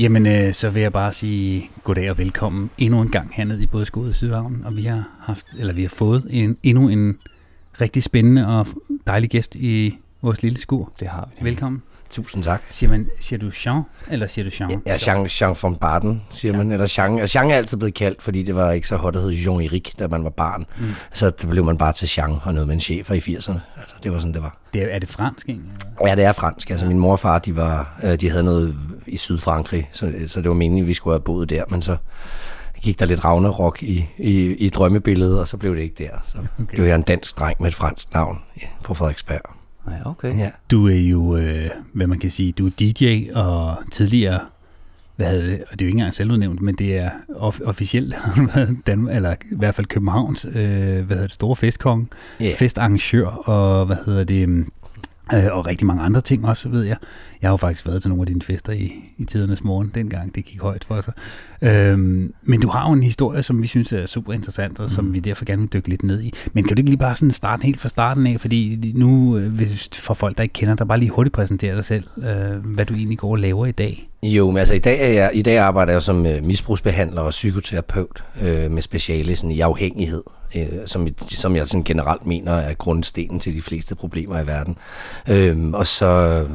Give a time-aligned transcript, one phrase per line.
[0.00, 3.66] Jamen, øh, så vil jeg bare sige goddag og velkommen endnu en gang hernede i
[3.66, 4.62] både Skåde og Sydhavn.
[4.64, 7.18] Og vi har, haft, eller vi har fået en, endnu en
[7.80, 8.66] rigtig spændende og
[9.06, 10.92] dejlig gæst i vores lille skur.
[11.00, 11.44] Det har vi.
[11.44, 11.82] Velkommen.
[12.10, 12.62] Tusind tak.
[12.70, 14.82] Siger, man, siger du Jean, eller siger du Jean?
[14.86, 16.72] Ja, Jean, Jean von Baden, siger man.
[16.72, 19.22] Eller Jean, altså, Jean er altid blevet kaldt, fordi det var ikke så hot at
[19.22, 20.66] hedde Jean-Erik, da man var barn.
[20.78, 20.86] Mm.
[21.12, 23.58] Så det blev man bare til Jean og noget med en chef i 80'erne.
[23.80, 24.56] Altså, det var sådan, det var.
[24.72, 25.48] Det er, er det fransk?
[25.48, 25.62] Eller?
[26.06, 26.70] Ja, det er fransk.
[26.70, 30.40] Altså, min mor og far, de, var, øh, de havde noget i Sydfrankrig, så, så
[30.40, 31.96] det var meningen, at vi skulle have boet der, men så
[32.82, 36.10] gik der lidt Ragnarok i, i, i drømmebilledet, og så blev det ikke der.
[36.24, 36.74] Så okay.
[36.74, 39.59] blev jeg en dansk dreng med et fransk navn ja, på Frederiksberg.
[39.90, 40.38] Ja, okay.
[40.38, 40.50] Ja.
[40.70, 44.40] Du er jo, øh, hvad man kan sige, du er DJ og tidligere,
[45.16, 48.14] hvad havde det, og det er jo ikke engang selvudnævnt, men det er of- officielt,
[48.86, 52.10] Danmark, eller i hvert fald Københavns, øh, hvad hedder det, store festkong,
[52.42, 52.54] yeah.
[52.56, 54.64] festarrangør, og hvad hedder det,
[55.34, 56.96] Øh, og rigtig mange andre ting også, ved jeg.
[57.42, 60.34] Jeg har jo faktisk været til nogle af dine fester i, i tidernes morgen, dengang
[60.34, 61.12] det gik højt for sig.
[61.62, 64.88] Øhm, men du har jo en historie, som vi synes er super interessant, og mm.
[64.88, 66.32] som vi derfor gerne vil dykke lidt ned i.
[66.52, 69.52] Men kan du ikke lige bare sådan starte helt fra starten af, fordi nu, øh,
[69.52, 72.86] hvis, for folk, der ikke kender dig, bare lige hurtigt præsentere dig selv, øh, hvad
[72.86, 74.10] du egentlig går og laver i dag?
[74.22, 77.30] Jo, men altså i dag, er jeg, i dag arbejder jeg som øh, misbrugsbehandler og
[77.30, 80.22] psykoterapeut øh, med speciale sådan, i afhængighed
[80.56, 84.78] øh, som, som jeg sådan generelt mener er grundstenen til de fleste problemer i verden.
[85.28, 86.06] Øhm, og så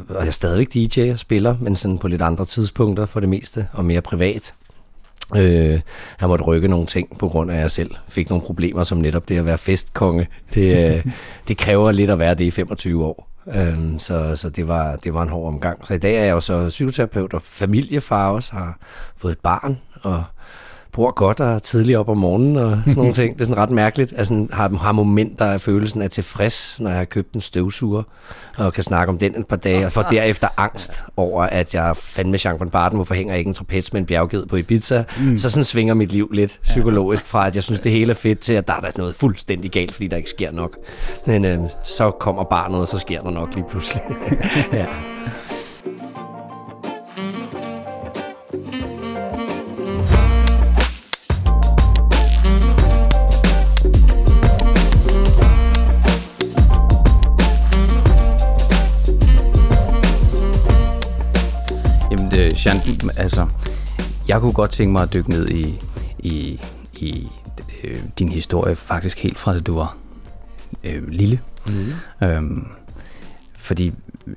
[0.09, 3.29] og jeg er stadigvæk DJ og spiller, men sådan på lidt andre tidspunkter for det
[3.29, 4.53] meste, og mere privat.
[5.35, 5.81] Øh,
[6.21, 8.97] jeg måtte rykke nogle ting på grund af, at jeg selv fik nogle problemer, som
[8.97, 10.27] netop det at være festkonge.
[10.53, 11.05] Det, øh,
[11.47, 13.29] det kræver lidt at være det i 25 år.
[13.55, 15.87] Øhm, så så det, var, det var en hård omgang.
[15.87, 18.77] Så i dag er jeg jo så psykoterapeut og familiefar også, har
[19.17, 20.23] fået et barn, og
[20.95, 23.33] bor godt og er tidligt op om morgenen og sådan nogle ting.
[23.33, 24.13] Det er sådan ret mærkeligt.
[24.17, 28.03] Altså, har, har momenter af følelsen af tilfreds, når jeg har købt en støvsuger,
[28.57, 31.97] og kan snakke om den et par dage, og får derefter angst over, at jeg
[31.97, 35.03] fandme Jean von Barton, hvorfor hænger jeg ikke en trapez med en bjergged på Ibiza?
[35.19, 35.37] Mm.
[35.37, 38.39] Så sådan svinger mit liv lidt psykologisk fra, at jeg synes, det hele er fedt,
[38.39, 40.77] til at der er der noget fuldstændig galt, fordi der ikke sker nok.
[41.25, 44.03] Men øh, så kommer barnet, og så sker der nok lige pludselig.
[44.73, 44.85] ja.
[62.35, 62.77] Jean,
[63.17, 63.47] altså,
[64.27, 65.79] jeg kunne godt tænke mig at dykke ned i,
[66.19, 66.59] i,
[66.93, 67.27] i
[67.83, 69.97] øh, din historie, faktisk helt fra det, du var
[70.83, 71.39] øh, lille.
[71.67, 72.27] Mm.
[72.27, 72.67] Øhm,
[73.53, 73.93] fordi
[74.27, 74.33] øh,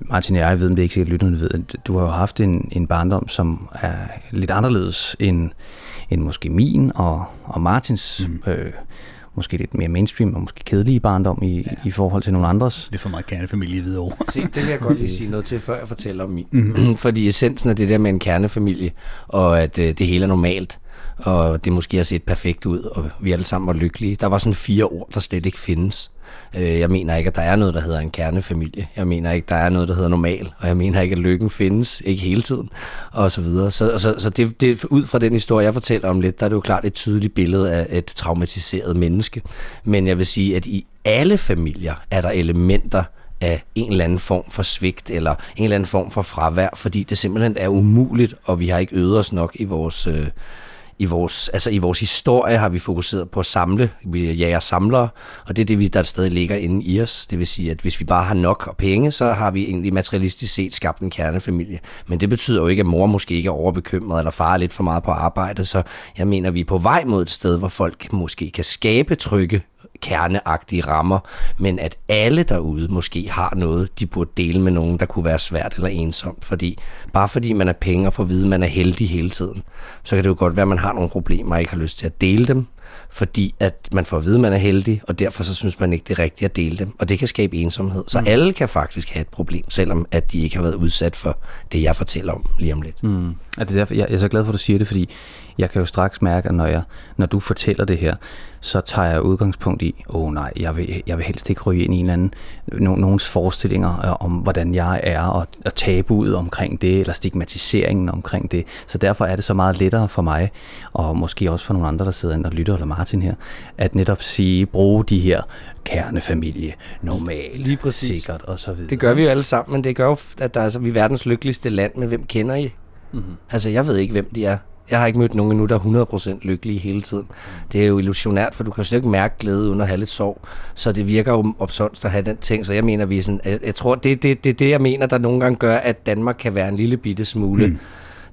[0.00, 2.40] Martin og jeg ved, om det ikke sikkert lytterne ved, at du har jo haft
[2.40, 3.96] en, en barndom, som er
[4.30, 5.50] lidt anderledes end,
[6.10, 8.52] end måske min og, og Martins mm.
[8.52, 8.72] øh,
[9.38, 11.70] måske lidt mere mainstream og måske kedelige barndom i, ja.
[11.84, 12.88] i forhold til nogle andres.
[12.92, 14.12] Det er for mig kernefamilie videre over.
[14.30, 16.46] Se, det vil jeg godt lige sige noget til, før jeg fortæller om min.
[16.50, 16.96] Mm-hmm.
[17.04, 18.90] Fordi essensen af det der med en kernefamilie,
[19.28, 20.78] og at øh, det hele er normalt,
[21.18, 24.16] og det måske har set perfekt ud, og vi alle sammen var lykkelige.
[24.16, 26.10] Der var sådan fire ord, der slet ikke findes.
[26.56, 28.88] Øh, jeg mener ikke, at der er noget, der hedder en kernefamilie.
[28.96, 30.52] Jeg mener ikke, at der er noget, der hedder normal.
[30.58, 32.02] Og jeg mener ikke, at lykken findes.
[32.04, 32.70] Ikke hele tiden.
[33.12, 33.70] Og så videre.
[33.70, 36.48] Så, så, så det, det, ud fra den historie, jeg fortæller om lidt, der er
[36.48, 39.42] det jo klart et tydeligt billede af et traumatiseret menneske.
[39.84, 43.02] Men jeg vil sige, at i alle familier er der elementer,
[43.40, 47.02] af en eller anden form for svigt eller en eller anden form for fravær, fordi
[47.02, 50.26] det simpelthen er umuligt, og vi har ikke øvet os nok i vores, øh,
[50.98, 55.08] i vores, altså i vores historie har vi fokuseret på at samle, vi jager samlere,
[55.46, 57.26] og det er det, der stadig ligger inde i os.
[57.26, 59.94] Det vil sige, at hvis vi bare har nok og penge, så har vi egentlig
[59.94, 61.80] materialistisk set skabt en kernefamilie.
[62.06, 64.72] Men det betyder jo ikke, at mor måske ikke er overbekymret, eller far er lidt
[64.72, 65.82] for meget på arbejde, så
[66.18, 69.62] jeg mener, vi er på vej mod et sted, hvor folk måske kan skabe trygge
[70.00, 71.18] kerneagtige rammer,
[71.58, 75.38] men at alle derude måske har noget, de burde dele med nogen, der kunne være
[75.38, 76.44] svært eller ensomt.
[76.44, 76.78] Fordi
[77.12, 79.62] bare fordi man er penge og får at vide, at man er heldig hele tiden,
[80.02, 81.98] så kan det jo godt være, at man har nogle problemer og ikke har lyst
[81.98, 82.66] til at dele dem,
[83.10, 85.92] fordi at man får at vide, at man er heldig, og derfor så synes man
[85.92, 86.94] ikke, det er rigtigt at dele dem.
[86.98, 88.04] Og det kan skabe ensomhed.
[88.06, 88.26] Så mm.
[88.28, 91.38] alle kan faktisk have et problem, selvom at de ikke har været udsat for
[91.72, 93.02] det, jeg fortæller om lige om lidt.
[93.02, 93.34] Mm.
[93.58, 95.08] Er det derfor, jeg er så glad for, at du siger det, fordi
[95.58, 96.82] jeg kan jo straks mærke, at når, jeg,
[97.16, 98.16] når du fortæller det her,
[98.60, 101.84] så tager jeg udgangspunkt i, åh oh, nej, jeg vil, jeg vil helst ikke ryge
[101.84, 102.34] ind i en eller anden,
[102.66, 108.08] no, nogens forestillinger øh, om, hvordan jeg er, og, og tabuet omkring det, eller stigmatiseringen
[108.08, 108.64] omkring det.
[108.86, 110.50] Så derfor er det så meget lettere for mig,
[110.92, 113.34] og måske også for nogle andre, der sidder og lytter, eller Martin her,
[113.78, 115.42] at netop sige, bruge de her
[115.84, 118.08] kernefamilie, normalt, Lige præcis.
[118.08, 118.90] sikkert, og så videre.
[118.90, 120.88] Det gør vi jo alle sammen, men det gør jo, at der er, altså, vi
[120.88, 122.72] er verdens lykkeligste land, men hvem kender I?
[123.12, 123.32] Mm-hmm.
[123.50, 124.58] Altså, jeg ved ikke, hvem de er.
[124.90, 127.26] Jeg har ikke mødt nogen endnu, der er 100% lykkelige hele tiden.
[127.72, 130.10] Det er jo illusionært, for du kan slet ikke mærke glæde uden at have lidt
[130.10, 130.40] sorg.
[130.74, 132.66] Så det virker jo opsonst at have den ting.
[132.66, 134.80] Så jeg mener, vi er sådan, jeg, jeg tror, det er det, det, det, jeg
[134.80, 137.66] mener, der nogle gange gør, at Danmark kan være en lille bitte smule...
[137.66, 137.78] Mm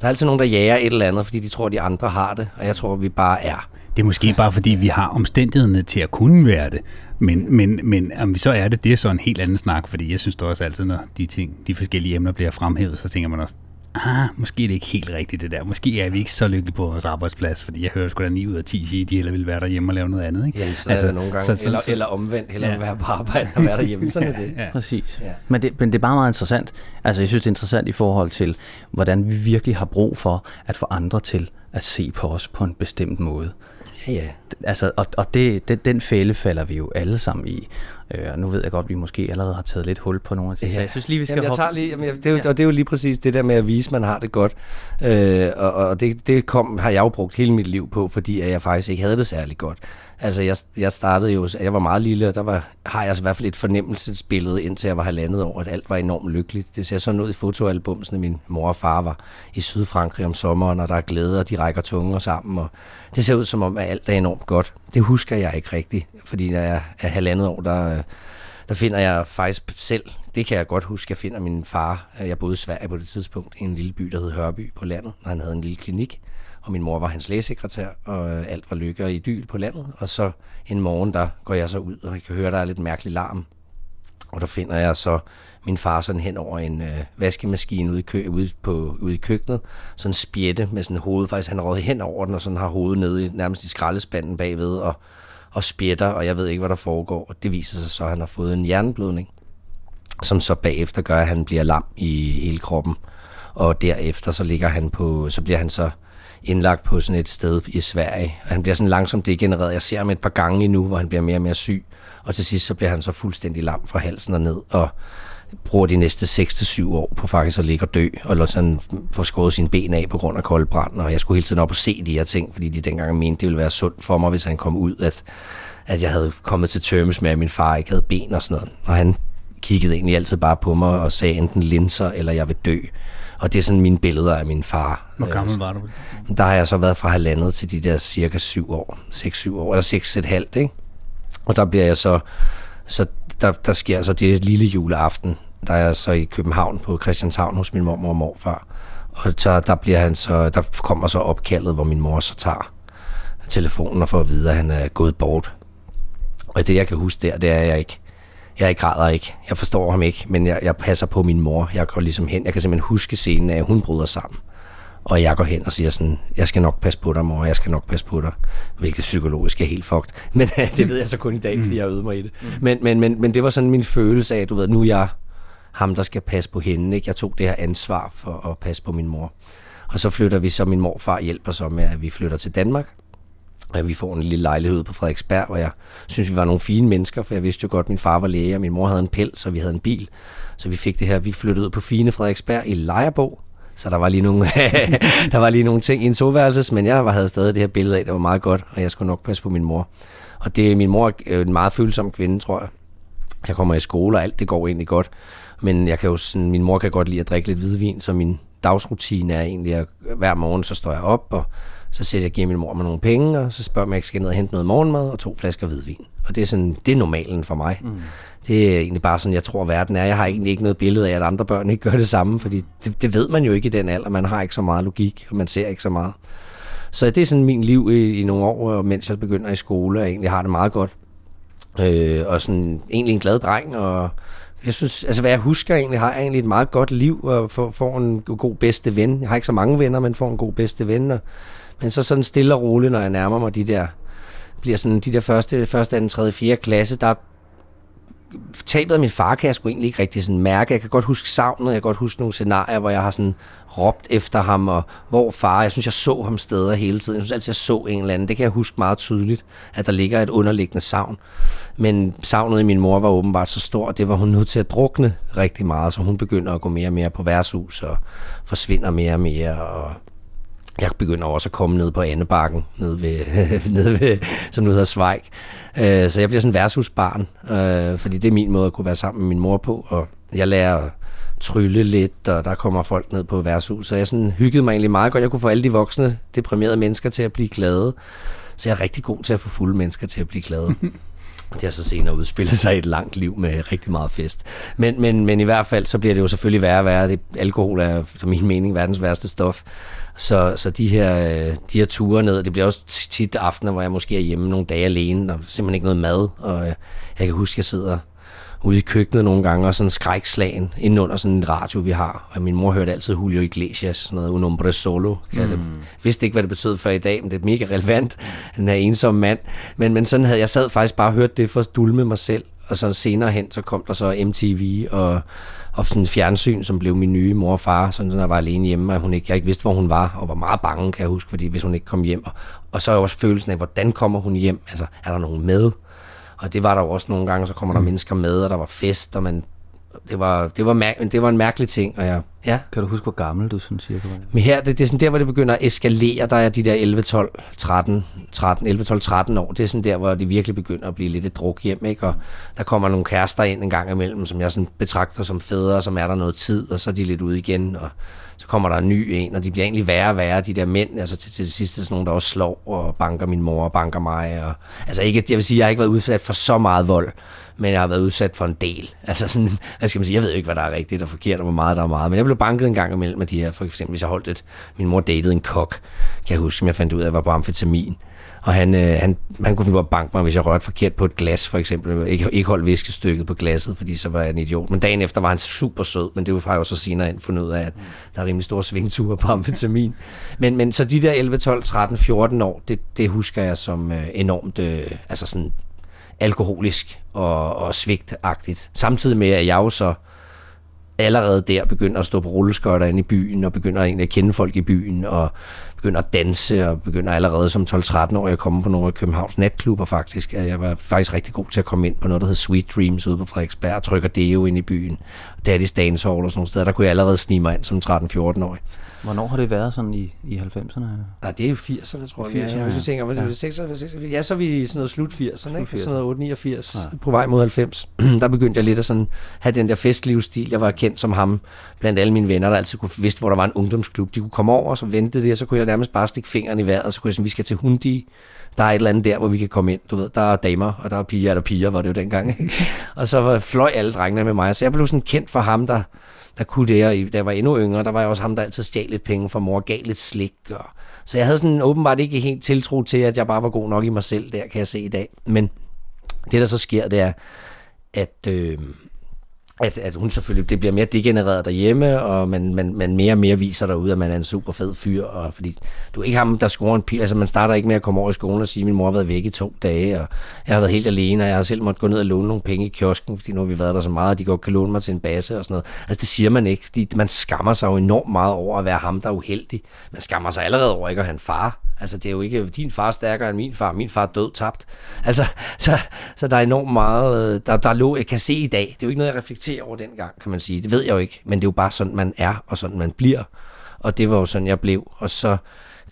[0.02, 2.34] Der er altid nogen, der jager et eller andet, fordi de tror, de andre har
[2.34, 3.70] det, og jeg tror, vi bare er.
[3.96, 6.80] Det er måske bare, fordi vi har omstændighederne til at kunne være det.
[7.20, 9.88] Men, men, men om vi så er det, det er så en helt anden snak,
[9.88, 13.30] fordi jeg synes også altid, når de ting, de forskellige emner bliver fremhævet, så tænker
[13.30, 13.56] man også,
[13.96, 15.64] ah, måske er det ikke helt rigtigt det der.
[15.64, 18.48] Måske er vi ikke så lykkelige på vores arbejdsplads, fordi jeg hører sgu da 9
[18.48, 20.48] ud af 10 sige, at de heller ville være derhjemme og lave noget andet.
[20.48, 20.60] Ikke?
[20.60, 21.46] Ja, så altså, er det nogle gange.
[21.46, 22.78] Så, så, eller, så, eller omvendt, heller ja.
[22.78, 24.12] være på arbejde og være derhjemme.
[24.12, 24.54] Sådan er det.
[24.58, 25.22] Ja, Præcis.
[25.24, 25.32] Ja.
[25.48, 26.74] Men, det, men det er bare meget interessant.
[27.04, 28.58] Altså, jeg synes, det er interessant i forhold til,
[28.92, 32.64] hvordan vi virkelig har brug for at få andre til at se på os på
[32.64, 33.52] en bestemt måde.
[34.08, 34.28] Ja, ja.
[34.64, 37.68] Altså, og og det, det, den fælde falder vi jo alle sammen i.
[38.12, 40.36] Øh, og nu ved jeg godt, at vi måske allerede har taget lidt hul på
[40.36, 40.74] nogle af de ja.
[40.74, 42.50] Så jeg synes lige, vi skal jamen, jeg tager lige, jamen, det, er jo, ja.
[42.50, 44.32] Og det er jo lige præcis det der med at vise, at man har det
[44.32, 44.56] godt.
[45.04, 48.42] Øh, og og det, det kom, har jeg jo brugt hele mit liv på, fordi
[48.42, 49.78] jeg faktisk ikke havde det særlig godt.
[50.20, 53.22] Altså, jeg, jeg startede jo, jeg var meget lille, og der var, har jeg altså
[53.22, 56.76] i hvert fald et fornemmelsesbillede, indtil jeg var halvandet år, at alt var enormt lykkeligt.
[56.76, 58.20] Det ser sådan ud i fotoalbumsene.
[58.20, 59.20] Min mor og far var
[59.54, 62.68] i Sydfrankrig om sommeren, og der er glæde, og de rækker tunger sammen, og
[63.16, 64.74] det ser ud som om, at alt er enormt godt.
[64.94, 68.04] Det husker jeg ikke rigtigt, fordi når jeg er halvandet år, der, øh,
[68.70, 70.04] der finder jeg faktisk selv,
[70.36, 73.08] det kan jeg godt huske, jeg finder min far, jeg boede i Sverige på det
[73.08, 75.78] tidspunkt, i en lille by, der hed Hørby på landet, og han havde en lille
[75.78, 76.22] klinik,
[76.62, 79.88] og min mor var hans lægesekretær, og øh, alt var lykke og idyl på landet.
[79.98, 80.32] Og så
[80.68, 83.14] en morgen, der går jeg så ud, og jeg kan høre, der er lidt mærkelig
[83.14, 83.46] larm.
[84.32, 85.20] Og der finder jeg så
[85.66, 89.18] min far sådan hen over en øh, vaskemaskine ude i, kø, ude, på, ude i
[89.18, 89.62] køkkenet.
[89.96, 91.18] Sådan en spjætte med sådan hovedet.
[91.18, 91.28] hoved.
[91.28, 94.38] Faktisk han råd hen over den, og sådan har hovedet nede i, nærmest i skraldespanden
[94.38, 94.94] bagved, og,
[95.52, 97.26] og spjætter, og jeg ved ikke, hvad der foregår.
[97.30, 99.30] Og det viser sig så, at han har fået en hjerneblødning,
[100.24, 102.96] som så bagefter gør, at han bliver lam i hele kroppen.
[103.54, 105.90] Og derefter så ligger han på, så bliver han så
[106.44, 108.36] indlagt på sådan et sted i Sverige.
[108.44, 109.74] Og han bliver sådan langsomt degenereret.
[109.74, 111.86] Jeg ser ham et par gange endnu, hvor han bliver mere og mere syg.
[112.24, 114.90] Og til sidst så bliver han så fuldstændig lam fra halsen og ned, og
[115.64, 118.80] bruger de næste 6-7 år på faktisk at ligge og dø, og sådan
[119.12, 120.98] få skåret sine ben af på grund af koldbrand.
[120.98, 123.42] Og jeg skulle hele tiden op og se de her ting, fordi de dengang mente,
[123.42, 125.24] det ville være sundt for mig, hvis han kom ud, at,
[125.86, 128.56] at jeg havde kommet til terms med, at min far ikke havde ben og sådan
[128.56, 128.72] noget.
[128.86, 129.16] Og han
[129.66, 132.80] kiggede egentlig altid bare på mig og sagde enten linser, eller jeg vil dø.
[133.40, 135.14] Og det er sådan mine billeder af min far.
[135.18, 135.82] Hvor gammel var du?
[136.38, 138.98] Der har jeg så været fra halvandet til de der cirka syv år.
[139.16, 140.74] 6-7 år, eller seks et halvt, ikke?
[141.46, 142.20] Og der bliver jeg så,
[142.86, 143.06] så
[143.42, 147.56] der, der sker så det lille juleaften, der er jeg så i København på Christianshavn
[147.58, 148.68] hos min mormor og morfar.
[149.12, 152.72] Og så, der, bliver han så, der kommer så opkaldet, hvor min mor så tager
[153.50, 155.56] telefonen og får at vide, at han er gået bort.
[156.48, 158.00] Og det, jeg kan huske der, det er, at jeg ikke
[158.60, 159.36] jeg græder ikke.
[159.50, 161.70] Jeg forstår ham ikke, men jeg, jeg passer på min mor.
[161.74, 162.46] Jeg går ligesom hen.
[162.46, 164.40] Jeg kan simpelthen huske scenen af, at hun bryder sammen.
[165.04, 167.56] Og jeg går hen og siger sådan, jeg skal nok passe på dig, mor, jeg
[167.56, 168.32] skal nok passe på dig.
[168.80, 170.10] Hvilket psykologisk er helt fucked.
[170.34, 172.32] Men det ved jeg så kun i dag, fordi jeg øvede mig i det.
[172.62, 175.08] Men, men, men, men det var sådan min følelse af, du ved, nu er jeg
[175.72, 176.96] ham, der skal passe på hende.
[176.96, 177.08] Ikke?
[177.08, 179.34] Jeg tog det her ansvar for at passe på min mor.
[179.88, 182.88] Og så flytter vi, så min morfar hjælper så med, at vi flytter til Danmark.
[183.70, 185.70] Og vi får en lille lejlighed på Frederiksberg, hvor jeg
[186.08, 188.28] synes, vi var nogle fine mennesker, for jeg vidste jo godt, at min far var
[188.28, 190.10] læge, og min mor havde en pels, så vi havde en bil.
[190.58, 193.40] Så vi fik det her, vi flyttede ud på fine Frederiksberg i Lejerbo,
[193.76, 194.46] så der var lige nogle,
[195.32, 197.98] der var lige nogle ting i en soværelses, men jeg havde stadig det her billede
[197.98, 199.88] af, det var meget godt, og jeg skulle nok passe på min mor.
[200.40, 202.70] Og det, min mor er en meget følsom kvinde, tror jeg.
[203.48, 205.10] Jeg kommer i skole, og alt det går egentlig godt.
[205.62, 208.14] Men jeg kan jo sådan, min mor kan godt lide at drikke lidt hvidvin, så
[208.14, 211.44] min dagsrutine er egentlig, at hver morgen så står jeg op, og
[211.96, 213.98] så sætter jeg giver min mor med nogle penge, og så spørger jeg, om jeg
[213.98, 216.06] ikke skal ned og hente noget morgenmad og to flasker hvidvin.
[216.28, 217.80] Og det er, sådan, det er normalen for mig.
[217.84, 217.92] Mm.
[218.48, 220.06] Det er egentlig bare sådan, jeg tror, verden er.
[220.06, 222.64] Jeg har egentlig ikke noget billede af, at andre børn ikke gør det samme, fordi
[222.84, 224.10] det, det ved man jo ikke i den alder.
[224.10, 226.14] Man har ikke så meget logik, og man ser ikke så meget.
[226.92, 230.00] Så det er sådan min liv i, i nogle år, mens jeg begynder i skole,
[230.00, 230.96] og jeg egentlig har det meget godt.
[231.80, 234.10] Øh, og sådan egentlig en glad dreng, og
[234.66, 237.52] jeg synes, altså hvad jeg husker egentlig, har jeg egentlig et meget godt liv, og
[237.52, 239.22] får, får en god bedste ven.
[239.22, 241.20] Jeg har ikke så mange venner, men får en god bedste ven, og
[241.82, 243.88] men så sådan stille og roligt, når jeg nærmer mig de der,
[244.62, 247.14] bliver sådan de der første, første, anden, tredje, fjerde klasse, der
[248.66, 250.74] tabet af min far kan jeg sgu egentlig ikke rigtig sådan mærke.
[250.74, 253.36] Jeg kan godt huske savnet, jeg kan godt huske nogle scenarier, hvor jeg har sådan
[253.78, 257.18] råbt efter ham, og hvor far, jeg synes, jeg så ham steder hele tiden.
[257.18, 258.28] Jeg synes altid, jeg så en eller anden.
[258.28, 261.18] Det kan jeg huske meget tydeligt, at der ligger et underliggende savn.
[261.78, 264.72] Men savnet i min mor var åbenbart så stort, det var hun nødt til at
[264.72, 267.98] drukne rigtig meget, så hun begynder at gå mere og mere på værtshus, og
[268.46, 269.92] forsvinder mere og mere, og
[270.82, 273.26] jeg begynder også at komme ned på Annebakken, ned ved,
[273.70, 274.18] ned ved,
[274.52, 275.22] som nu hedder Sveig.
[275.78, 278.96] Øh, så jeg bliver sådan værtshusbarn, øh, fordi det er min måde at kunne være
[278.96, 280.92] sammen med min mor på, og jeg lærer at
[281.40, 284.92] trylle lidt, og der kommer folk ned på værtshus, så jeg sådan hyggede mig egentlig
[284.92, 285.22] meget godt.
[285.22, 287.96] Jeg kunne få alle de voksne, deprimerede mennesker til at blive glade,
[288.58, 290.76] så jeg er rigtig god til at få fulde mennesker til at blive glade.
[291.54, 294.44] Det har så senere udspillet sig et langt liv med rigtig meget fest.
[294.78, 297.08] Men, men, men i hvert fald, så bliver det jo selvfølgelig værre og værre.
[297.08, 299.64] Det, alkohol er, for min mening, verdens værste stof.
[300.18, 301.16] Så, så de, her,
[301.74, 304.66] de her ture ned, det bliver også tit aftener, hvor jeg måske er hjemme nogle
[304.66, 306.28] dage alene, og simpelthen ikke noget mad.
[306.38, 306.76] Og jeg
[307.20, 307.98] kan huske, at jeg sidder
[308.64, 312.30] ude i køkkenet nogle gange, og sådan skrækslagen inden under sådan en radio, vi har.
[312.32, 315.16] Og min mor hørte altid Julio Iglesias, sådan noget Un Hombre Solo.
[315.32, 315.40] Mm.
[315.40, 315.58] Jeg
[316.04, 318.18] vidste ikke, hvad det betød for i dag, men det er mega relevant.
[318.54, 319.40] Han er ensom mand.
[319.78, 322.18] Men, men sådan havde jeg sad faktisk bare og hørt det for at dulme mig
[322.18, 322.44] selv.
[322.68, 325.22] Og så senere hen, så kom der så MTV og,
[325.74, 328.68] og sådan fjernsyn, som blev min nye mor og far, sådan, så jeg var alene
[328.68, 331.02] hjemme, og hun ikke, jeg ikke vidste, hvor hun var, og var meget bange, kan
[331.02, 332.26] jeg huske, fordi hvis hun ikke kom hjem.
[332.26, 332.32] Og,
[332.72, 334.60] og så er også følelsen af, hvordan kommer hun hjem?
[334.70, 335.72] Altså, er der nogen med?
[336.38, 337.86] Og det var der jo også nogle gange, så kommer der mm.
[337.86, 339.44] mennesker med, og der var fest, og man,
[340.10, 342.00] det var, det var, mær- det var en mærkelig ting.
[342.00, 342.60] Og jeg, ja.
[342.72, 344.18] Kan du huske, hvor gammel du synes cirka var?
[344.32, 346.26] Men her, det, det er sådan der, hvor det begynder at eskalere.
[346.26, 349.52] Der er de der 11, 12, 13, 13 11, 12, 13 år.
[349.52, 351.86] Det er sådan der, hvor det virkelig begynder at blive lidt et druk hjem.
[351.86, 352.08] Ikke?
[352.08, 352.14] Og
[352.58, 355.98] der kommer nogle kærester ind en gang imellem, som jeg sådan betragter som fædre, som
[355.98, 357.76] er der noget tid, og så er de lidt ude igen.
[357.76, 357.90] Og
[358.38, 360.66] så kommer der en ny en, og de bliver egentlig værre og værre, de der
[360.66, 363.64] mænd, altså til, til det sidste sådan nogle, der også slår og banker min mor
[363.64, 364.44] og banker mig.
[364.46, 364.54] Og,
[364.88, 367.10] altså ikke, jeg vil sige, jeg har ikke været udsat for så meget vold,
[367.58, 368.94] men jeg har været udsat for en del.
[369.04, 371.40] Altså sådan, hvad skal man sige, jeg ved ikke, hvad der er rigtigt og forkert,
[371.40, 373.40] og hvor meget der er meget, men jeg blev banket en gang imellem med de
[373.40, 374.44] her, for eksempel hvis jeg holdt et,
[374.78, 375.80] min mor datede en kok,
[376.28, 377.96] kan jeg huske, som jeg fandt ud af, at jeg var på amfetamin.
[378.46, 380.94] Og han, øh, han, han kunne finde på at banke mig, hvis jeg rørte forkert
[380.94, 382.08] på et glas, for eksempel.
[382.08, 384.70] Ikke, ikke holdt viskestykket på glasset, fordi så var jeg en idiot.
[384.70, 387.44] Men dagen efter var han super sød, men det var jo også senere ind fundet
[387.44, 387.74] ud af, at
[388.16, 389.96] der er rimelig store svingture på amfetamin.
[390.40, 393.92] Men, men så de der 11, 12, 13, 14 år, det, det husker jeg som
[393.92, 395.54] øh, enormt, øh, altså sådan
[396.20, 398.70] alkoholisk og, og svigtagtigt.
[398.74, 399.94] Samtidig med, at jeg jo så
[400.98, 404.34] allerede der begynder at stå på rulleskøjter inde i byen, og begynder egentlig at kende
[404.34, 405.30] folk i byen, og
[405.76, 409.38] begynder at danse, og begynder allerede som 12-13 år at komme på nogle af Københavns
[409.38, 410.34] natklubber faktisk.
[410.34, 413.08] Jeg var faktisk rigtig god til at komme ind på noget, der hedder Sweet Dreams
[413.08, 414.98] ude på Frederiksberg, og trykker det jo ind i byen.
[415.48, 417.82] Daddy's Dance Hall og sådan nogle steder, der kunne jeg allerede snige mig ind som
[417.86, 418.62] 13-14-årig.
[419.06, 420.80] Hvornår har det været sådan i, i 90'erne?
[421.22, 422.46] Nej, det er jo 80'erne, tror jeg.
[422.46, 422.64] 80'erne, ja.
[422.64, 423.32] Hvis du tænker, ja.
[423.32, 425.78] 86, 86, ja, så er vi sådan noget slut 80'erne, ikke?
[425.78, 426.98] Sådan noget 89, ja.
[426.98, 427.90] på vej mod 90.
[428.22, 429.08] der begyndte jeg lidt at sådan
[429.40, 430.50] have den der festlivsstil.
[430.50, 431.42] Jeg var kendt som ham
[431.80, 434.16] blandt alle mine venner, der altid kunne vidste, hvor der var en ungdomsklub.
[434.16, 436.30] De kunne komme over, og så vente det, og så kunne jeg nærmest bare stikke
[436.30, 438.08] fingeren i vejret, og så kunne jeg sige, vi skal til Hundi.
[438.58, 439.82] Der er et eller andet der, hvor vi kan komme ind.
[439.92, 442.30] Du ved, der er damer, og der er piger, der piger, var det jo dengang.
[442.30, 442.54] Ikke?
[442.96, 445.82] og så fløj alle drengene med mig, så jeg blev sådan kendt for ham, der
[446.38, 448.44] der kunne det, og da jeg var endnu yngre, der var jeg også ham, der
[448.44, 450.34] altid stjal lidt penge fra mor, gav lidt slik.
[450.50, 450.66] Og,
[451.06, 453.86] så jeg havde sådan åbenbart ikke helt tiltro til, at jeg bare var god nok
[453.86, 455.10] i mig selv, der kan jeg se i dag.
[455.26, 455.50] Men
[456.32, 457.14] det, der så sker, det er,
[457.94, 458.28] at...
[458.28, 458.58] Øh,
[459.62, 463.18] at, at hun selvfølgelig, det bliver mere degenereret derhjemme, og man, man, man mere og
[463.18, 465.58] mere viser derude, at man er en super fed fyr, og fordi
[465.96, 468.00] du er ikke ham, der scorer en pil, altså man starter ikke med at komme
[468.02, 470.08] over i skolen og sige, at min mor har været væk i to dage, og
[470.48, 472.42] jeg har været helt alene, og jeg har selv måttet gå ned og låne nogle
[472.42, 474.54] penge i kiosken, fordi nu har vi været der så meget, at de godt kan
[474.54, 475.66] låne mig til en base og sådan noget.
[475.90, 478.78] Altså det siger man ikke, fordi man skammer sig jo enormt meget over at være
[478.78, 479.62] ham, der er uheldig.
[479.92, 482.50] Man skammer sig allerede over ikke at have en far, Altså, det er jo ikke
[482.50, 483.72] din far stærkere end min far.
[483.72, 484.66] Min far er død tabt.
[485.06, 485.24] Altså,
[485.58, 485.72] så,
[486.16, 488.62] så der er enormt meget, øh, der, der lå, jeg kan se i dag.
[488.62, 490.62] Det er jo ikke noget, jeg reflekterer over dengang, kan man sige.
[490.62, 492.78] Det ved jeg jo ikke, men det er jo bare sådan, man er, og sådan
[492.78, 493.24] man bliver.
[493.80, 494.92] Og det var jo sådan, jeg blev.
[494.98, 495.38] Og så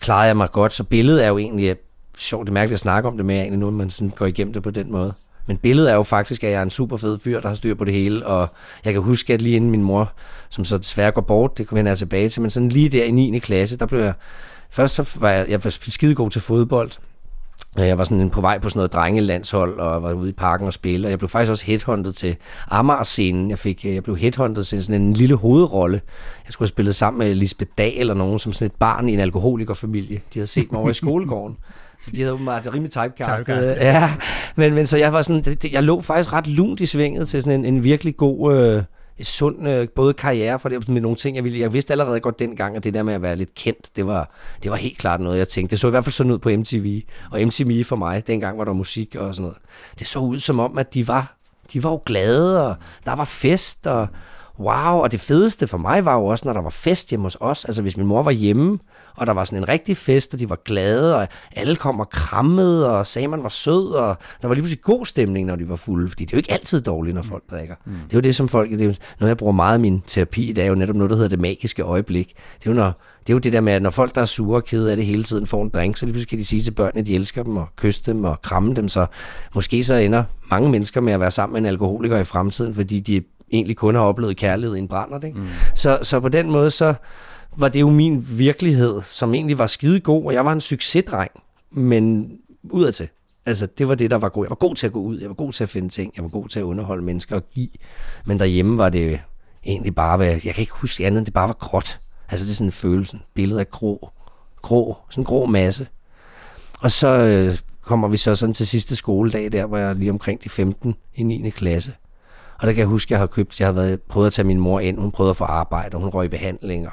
[0.00, 0.72] klarede jeg mig godt.
[0.72, 1.76] Så billedet er jo egentlig,
[2.18, 4.52] sjovt, det er mærkeligt at snakke om det med, egentlig nu, man sådan går igennem
[4.52, 5.14] det på den måde.
[5.46, 7.74] Men billedet er jo faktisk, at jeg er en super fed fyr, der har styr
[7.74, 8.48] på det hele, og
[8.84, 10.12] jeg kan huske, at lige inden min mor,
[10.48, 13.10] som så desværre går bort, det vender jeg tilbage til, men sådan lige der i
[13.10, 13.38] 9.
[13.38, 14.12] klasse, der blev jeg
[14.74, 16.90] Først så var jeg, jeg var skide god til fodbold.
[17.76, 20.72] Jeg var sådan på vej på sådan noget drengelandshold og var ude i parken og
[20.72, 21.06] spille.
[21.06, 22.36] Og jeg blev faktisk også headhunted til
[22.70, 23.50] Amager-scenen.
[23.50, 26.00] Jeg, fik, jeg blev headhunted til sådan en lille hovedrolle.
[26.46, 29.12] Jeg skulle have spillet sammen med Lisbeth Dahl eller nogen, som sådan et barn i
[29.12, 30.16] en alkoholikerfamilie.
[30.16, 31.56] De havde set mig over i skolegården.
[32.02, 33.46] Så de havde åbenbart rimelig typecastet.
[33.46, 33.76] typecastet.
[33.80, 34.10] Ja,
[34.56, 37.60] men, men så jeg var sådan, jeg lå faktisk ret lunt i svinget til sådan
[37.60, 38.56] en, en virkelig god...
[38.56, 38.82] Øh,
[39.22, 41.60] sund øh, både karriere for det med nogle ting, jeg ville.
[41.60, 44.30] Jeg vidste allerede godt dengang, at det der med at være lidt kendt, det var,
[44.62, 45.70] det var helt klart noget, jeg tænkte.
[45.70, 47.02] Det så i hvert fald sådan ud på MTV.
[47.30, 49.58] Og MTV for mig, dengang var der musik og sådan noget.
[49.98, 51.36] Det så ud som om, at de var,
[51.72, 54.08] de var jo glade, og der var fest, og
[54.58, 57.36] wow, og det fedeste for mig var jo også, når der var fest hjemme hos
[57.40, 57.64] os.
[57.64, 58.78] Altså hvis min mor var hjemme,
[59.16, 62.10] og der var sådan en rigtig fest, og de var glade, og alle kom og
[62.10, 65.68] krammede, og sagde, man var sød, og der var lige pludselig god stemning, når de
[65.68, 67.74] var fulde, fordi det er jo ikke altid dårligt, når folk drikker.
[67.84, 67.92] Mm.
[67.92, 70.02] Det er jo det, som folk, det er jo noget, jeg bruger meget af min
[70.06, 72.34] terapi, det er jo netop noget, der hedder det magiske øjeblik.
[72.58, 72.92] Det er jo, når,
[73.26, 74.96] det er jo det der med, at når folk, der er sure og kede af
[74.96, 77.06] det hele tiden, får en drink, så lige pludselig kan de sige til børnene, at
[77.06, 79.06] de elsker dem, og kysse dem, og kramme dem, så
[79.54, 83.00] måske så ender mange mennesker med at være sammen med en alkoholiker i fremtiden, fordi
[83.00, 85.26] de egentlig kun har oplevet kærlighed i en brænder.
[85.26, 85.38] Ikke?
[85.38, 85.46] Mm.
[85.74, 86.94] Så, så på den måde, så
[87.56, 91.30] var det jo min virkelighed, som egentlig var skide god, og jeg var en succesdreng,
[91.70, 92.32] men
[92.62, 93.08] udadtil.
[93.46, 94.44] Altså, det var det, der var god.
[94.44, 96.24] Jeg var god til at gå ud, jeg var god til at finde ting, jeg
[96.24, 97.68] var god til at underholde mennesker og give.
[98.24, 99.20] Men derhjemme var det
[99.64, 102.00] egentlig bare, hvad, jeg kan ikke huske andet, end det bare var gråt.
[102.28, 104.10] Altså, det er sådan en følelse, billede af grå,
[104.62, 105.86] grå, sådan en grå masse.
[106.80, 110.10] Og så øh, kommer vi så sådan til sidste skoledag der, hvor jeg er lige
[110.10, 111.50] omkring de 15 i 9.
[111.50, 111.92] klasse.
[112.58, 114.46] Og der kan jeg huske, at jeg har købt, jeg har været, prøvet at tage
[114.46, 116.92] min mor ind, hun prøvede at få arbejde, og hun røg i behandling, og,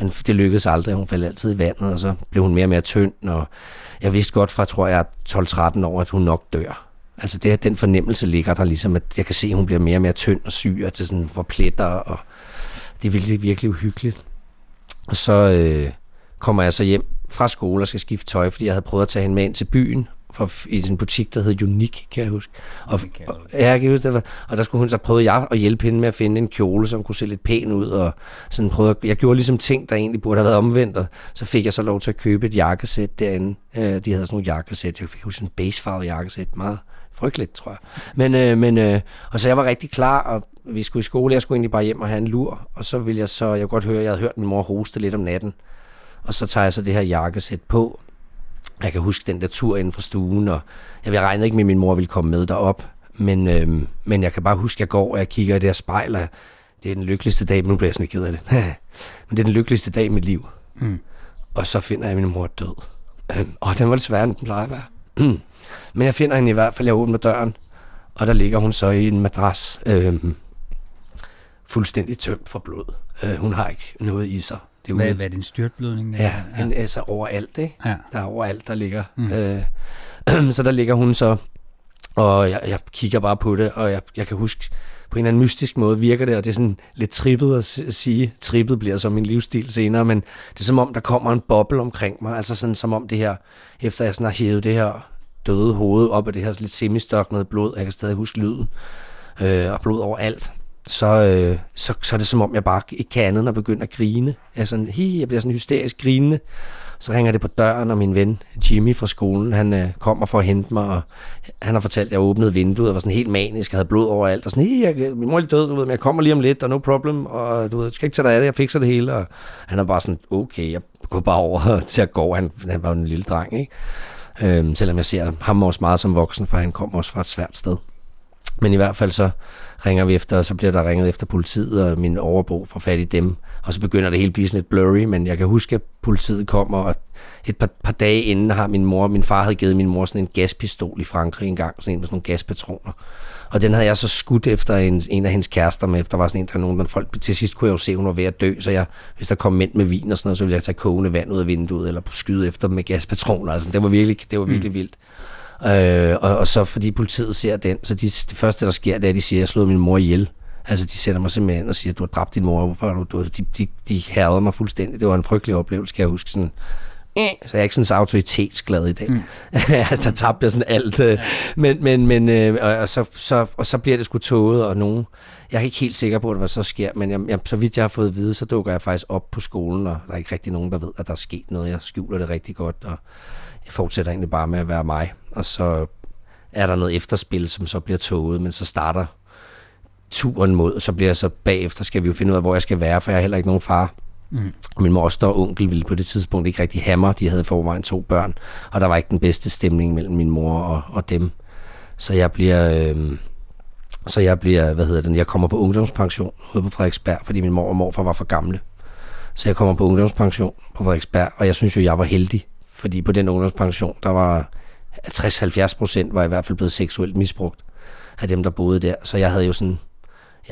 [0.00, 2.68] men det lykkedes aldrig, hun faldt altid i vandet, og så blev hun mere og
[2.68, 3.48] mere tynd, og
[4.02, 6.86] jeg vidste godt fra, tror jeg, 12-13 år, at hun nok dør.
[7.18, 9.96] Altså det, den fornemmelse ligger der ligesom, at jeg kan se, at hun bliver mere
[9.96, 12.18] og mere tynd og syg, og til sådan for pletter, og
[13.02, 14.16] det er virkelig, virkelig uhyggeligt.
[15.06, 15.90] Og så øh,
[16.38, 19.08] kommer jeg så hjem fra skole og skal skifte tøj, fordi jeg havde prøvet at
[19.08, 22.30] tage hende med ind til byen, for, i en butik, der hed Unik, kan jeg
[22.30, 22.52] huske.
[22.86, 24.24] Og, og, ja, jeg kan huske det.
[24.48, 26.88] Og der skulle hun så prøve jeg at hjælpe hende med at finde en kjole,
[26.88, 27.86] som kunne se lidt pæn ud.
[27.86, 28.14] Og
[28.50, 30.96] sådan prøvede, jeg gjorde ligesom ting, der egentlig burde have været omvendt.
[30.96, 33.54] Og så fik jeg så lov til at købe et jakkesæt derinde.
[33.76, 35.00] Øh, de havde sådan nogle jakkesæt.
[35.00, 36.56] Jeg fik huske en basefarvet jakkesæt.
[36.56, 36.78] Meget
[37.12, 37.78] frygteligt, tror jeg.
[38.14, 39.00] Men, øh, men øh,
[39.32, 41.34] og så jeg var rigtig klar, og vi skulle i skole.
[41.34, 42.68] Jeg skulle egentlig bare hjem og have en lur.
[42.74, 45.00] Og så ville jeg så, jeg kunne godt høre, jeg havde hørt min mor hoste
[45.00, 45.54] lidt om natten.
[46.22, 48.00] Og så tager jeg så det her jakkesæt på,
[48.84, 50.60] jeg kan huske den der tur inden fra stuen, og
[51.04, 52.88] jeg regnede ikke med, at min mor ville komme med derop.
[53.14, 55.68] Men, øhm, men jeg kan bare huske, at jeg går, og jeg kigger i det
[55.68, 56.28] her spejl, og
[56.82, 58.40] det er den lykkeligste dag, nu bliver jeg sådan ked af det.
[59.28, 60.46] men det er den lykkeligste dag i mit liv.
[60.80, 61.00] Mm.
[61.54, 62.74] Og så finder jeg, min mor død.
[63.36, 64.82] Øhm, og den var lidt sværere, end den plejer at være.
[65.16, 65.40] Mm.
[65.94, 67.56] Men jeg finder hende i hvert fald, jeg åbner døren,
[68.14, 70.36] og der ligger hun så i en madras, øhm,
[71.66, 72.84] fuldstændig tømt for blod.
[73.22, 74.58] Øh, hun har ikke noget i sig.
[74.86, 76.14] Det er hvad, hvad er det, en styrtblødning?
[76.14, 76.62] Ja, ja.
[76.62, 77.76] En, altså overalt, ikke?
[77.84, 77.94] Ja.
[78.12, 79.04] Der er overalt, der ligger.
[79.16, 79.32] Mm.
[79.32, 79.62] Øh,
[80.56, 81.36] så der ligger hun så,
[82.14, 84.70] og jeg, jeg kigger bare på det, og jeg, jeg kan huske,
[85.10, 87.64] på en eller anden mystisk måde virker det, og det er sådan lidt trippet at
[87.94, 88.34] sige.
[88.40, 90.20] Trippet bliver så min livsstil senere, men
[90.52, 93.18] det er som om, der kommer en boble omkring mig, altså sådan som om det
[93.18, 93.36] her,
[93.80, 95.08] efter jeg sådan har hævet det her
[95.46, 98.68] døde hoved op af det her lidt semistoknede blod, jeg kan stadig huske lyden,
[99.40, 100.52] øh, og blod overalt,
[100.86, 103.54] så, øh, så, så er det som om, jeg bare ikke kan andet end at
[103.54, 104.34] begynde at grine.
[104.56, 106.38] Jeg, sådan, hi, jeg bliver sådan hysterisk grinende.
[106.98, 110.38] Så ringer det på døren, og min ven Jimmy fra skolen, han øh, kommer for
[110.38, 111.00] at hente mig, og
[111.62, 114.06] han har fortalt, at jeg åbnede vinduet, og var sådan helt manisk, og havde blod
[114.06, 116.22] overalt, og sådan, hi, jeg, min mor er lige død, du ved, men jeg kommer
[116.22, 118.40] lige om lidt, og no problem, og du ved, du skal ikke tage dig af
[118.40, 119.26] det, jeg fikser det hele, og
[119.66, 122.88] han er bare sådan, okay, jeg går bare over til at gå, han, han var
[122.88, 123.72] jo en lille dreng, ikke?
[124.42, 127.26] Øhm, selvom jeg ser ham også meget som voksen, for han kommer også fra et
[127.26, 127.76] svært sted.
[128.60, 129.30] Men i hvert fald så
[129.86, 132.98] ringer vi efter, og så bliver der ringet efter politiet, og min overbo får fat
[132.98, 133.36] i dem.
[133.62, 135.82] Og så begynder det hele at blive sådan lidt blurry, men jeg kan huske, at
[136.02, 136.94] politiet kommer, og
[137.46, 140.20] et par, par dage inden har min mor, min far havde givet min mor sådan
[140.20, 142.92] en gaspistol i Frankrig engang, sådan en med sådan nogle gaspatroner.
[143.50, 146.22] Og den havde jeg så skudt efter en, en af hendes kærester med, efter der
[146.22, 148.06] var sådan en, der nogen, der folk, til sidst kunne jeg jo se, at hun
[148.06, 150.38] var ved at dø, så jeg, hvis der kom mænd med vin og sådan noget,
[150.38, 153.52] så ville jeg tage kogende vand ud af vinduet, eller skyde efter dem med gaspatroner.
[153.52, 154.74] Altså, det var virkelig, det var virkelig mm.
[154.74, 154.96] vildt.
[155.66, 159.04] Øh, og, og så fordi politiet ser den, så de, det første, der sker, det
[159.04, 160.30] er, at de siger, at jeg slog min mor ihjel.
[160.68, 162.66] Altså, de sætter mig simpelthen og siger, at du har dræbt din mor.
[162.66, 165.00] Hvorfor du, du, de, de, de hærede mig fuldstændig.
[165.00, 166.30] Det var en frygtelig oplevelse, kan jeg huske.
[166.30, 166.50] Sådan,
[167.16, 169.10] så jeg er ikke sådan så autoritetsglad i dag.
[169.10, 169.22] Mm.
[170.04, 171.00] der tabte jeg sådan alt.
[171.00, 171.18] Øh.
[171.56, 174.76] Men, men, men øh, og, og, så, så, og så bliver det sgu tåget, og
[174.76, 175.06] nogen...
[175.52, 177.82] Jeg er ikke helt sikker på, hvad så sker, men jeg, jeg, så vidt jeg
[177.82, 180.32] har fået at vide, så dukker jeg faktisk op på skolen, og der er ikke
[180.32, 181.70] rigtig nogen, der ved, at der er sket noget.
[181.70, 182.98] Jeg skjuler det rigtig godt, og
[183.66, 185.12] jeg fortsætter egentlig bare med at være mig.
[185.32, 185.86] Og så
[186.52, 189.06] er der noget efterspil, som så bliver toget, men så starter
[190.10, 192.54] turen mod, og så bliver jeg så bagefter, skal vi jo finde ud af, hvor
[192.54, 193.94] jeg skal være, for jeg har heller ikke nogen far.
[194.30, 194.52] Mm.
[194.76, 197.12] Og min moster og onkel ville på det tidspunkt ikke rigtig hammer.
[197.12, 198.34] De havde forvejen to børn,
[198.72, 201.30] og der var ikke den bedste stemning mellem min mor og, og dem.
[201.96, 202.88] Så jeg bliver...
[202.88, 203.16] Øh,
[204.06, 207.52] så jeg bliver, hvad hedder den, jeg kommer på ungdomspension ude på Frederiksberg, fordi min
[207.52, 208.60] mor og morfar var for gamle.
[209.34, 212.46] Så jeg kommer på ungdomspension på Frederiksberg, og jeg synes jo, jeg var heldig,
[212.80, 214.50] fordi på den ungdomspension, der var
[215.06, 217.60] 60-70 procent var i hvert fald blevet seksuelt misbrugt
[218.20, 218.94] af dem, der boede der.
[219.02, 219.78] Så jeg havde jo sådan,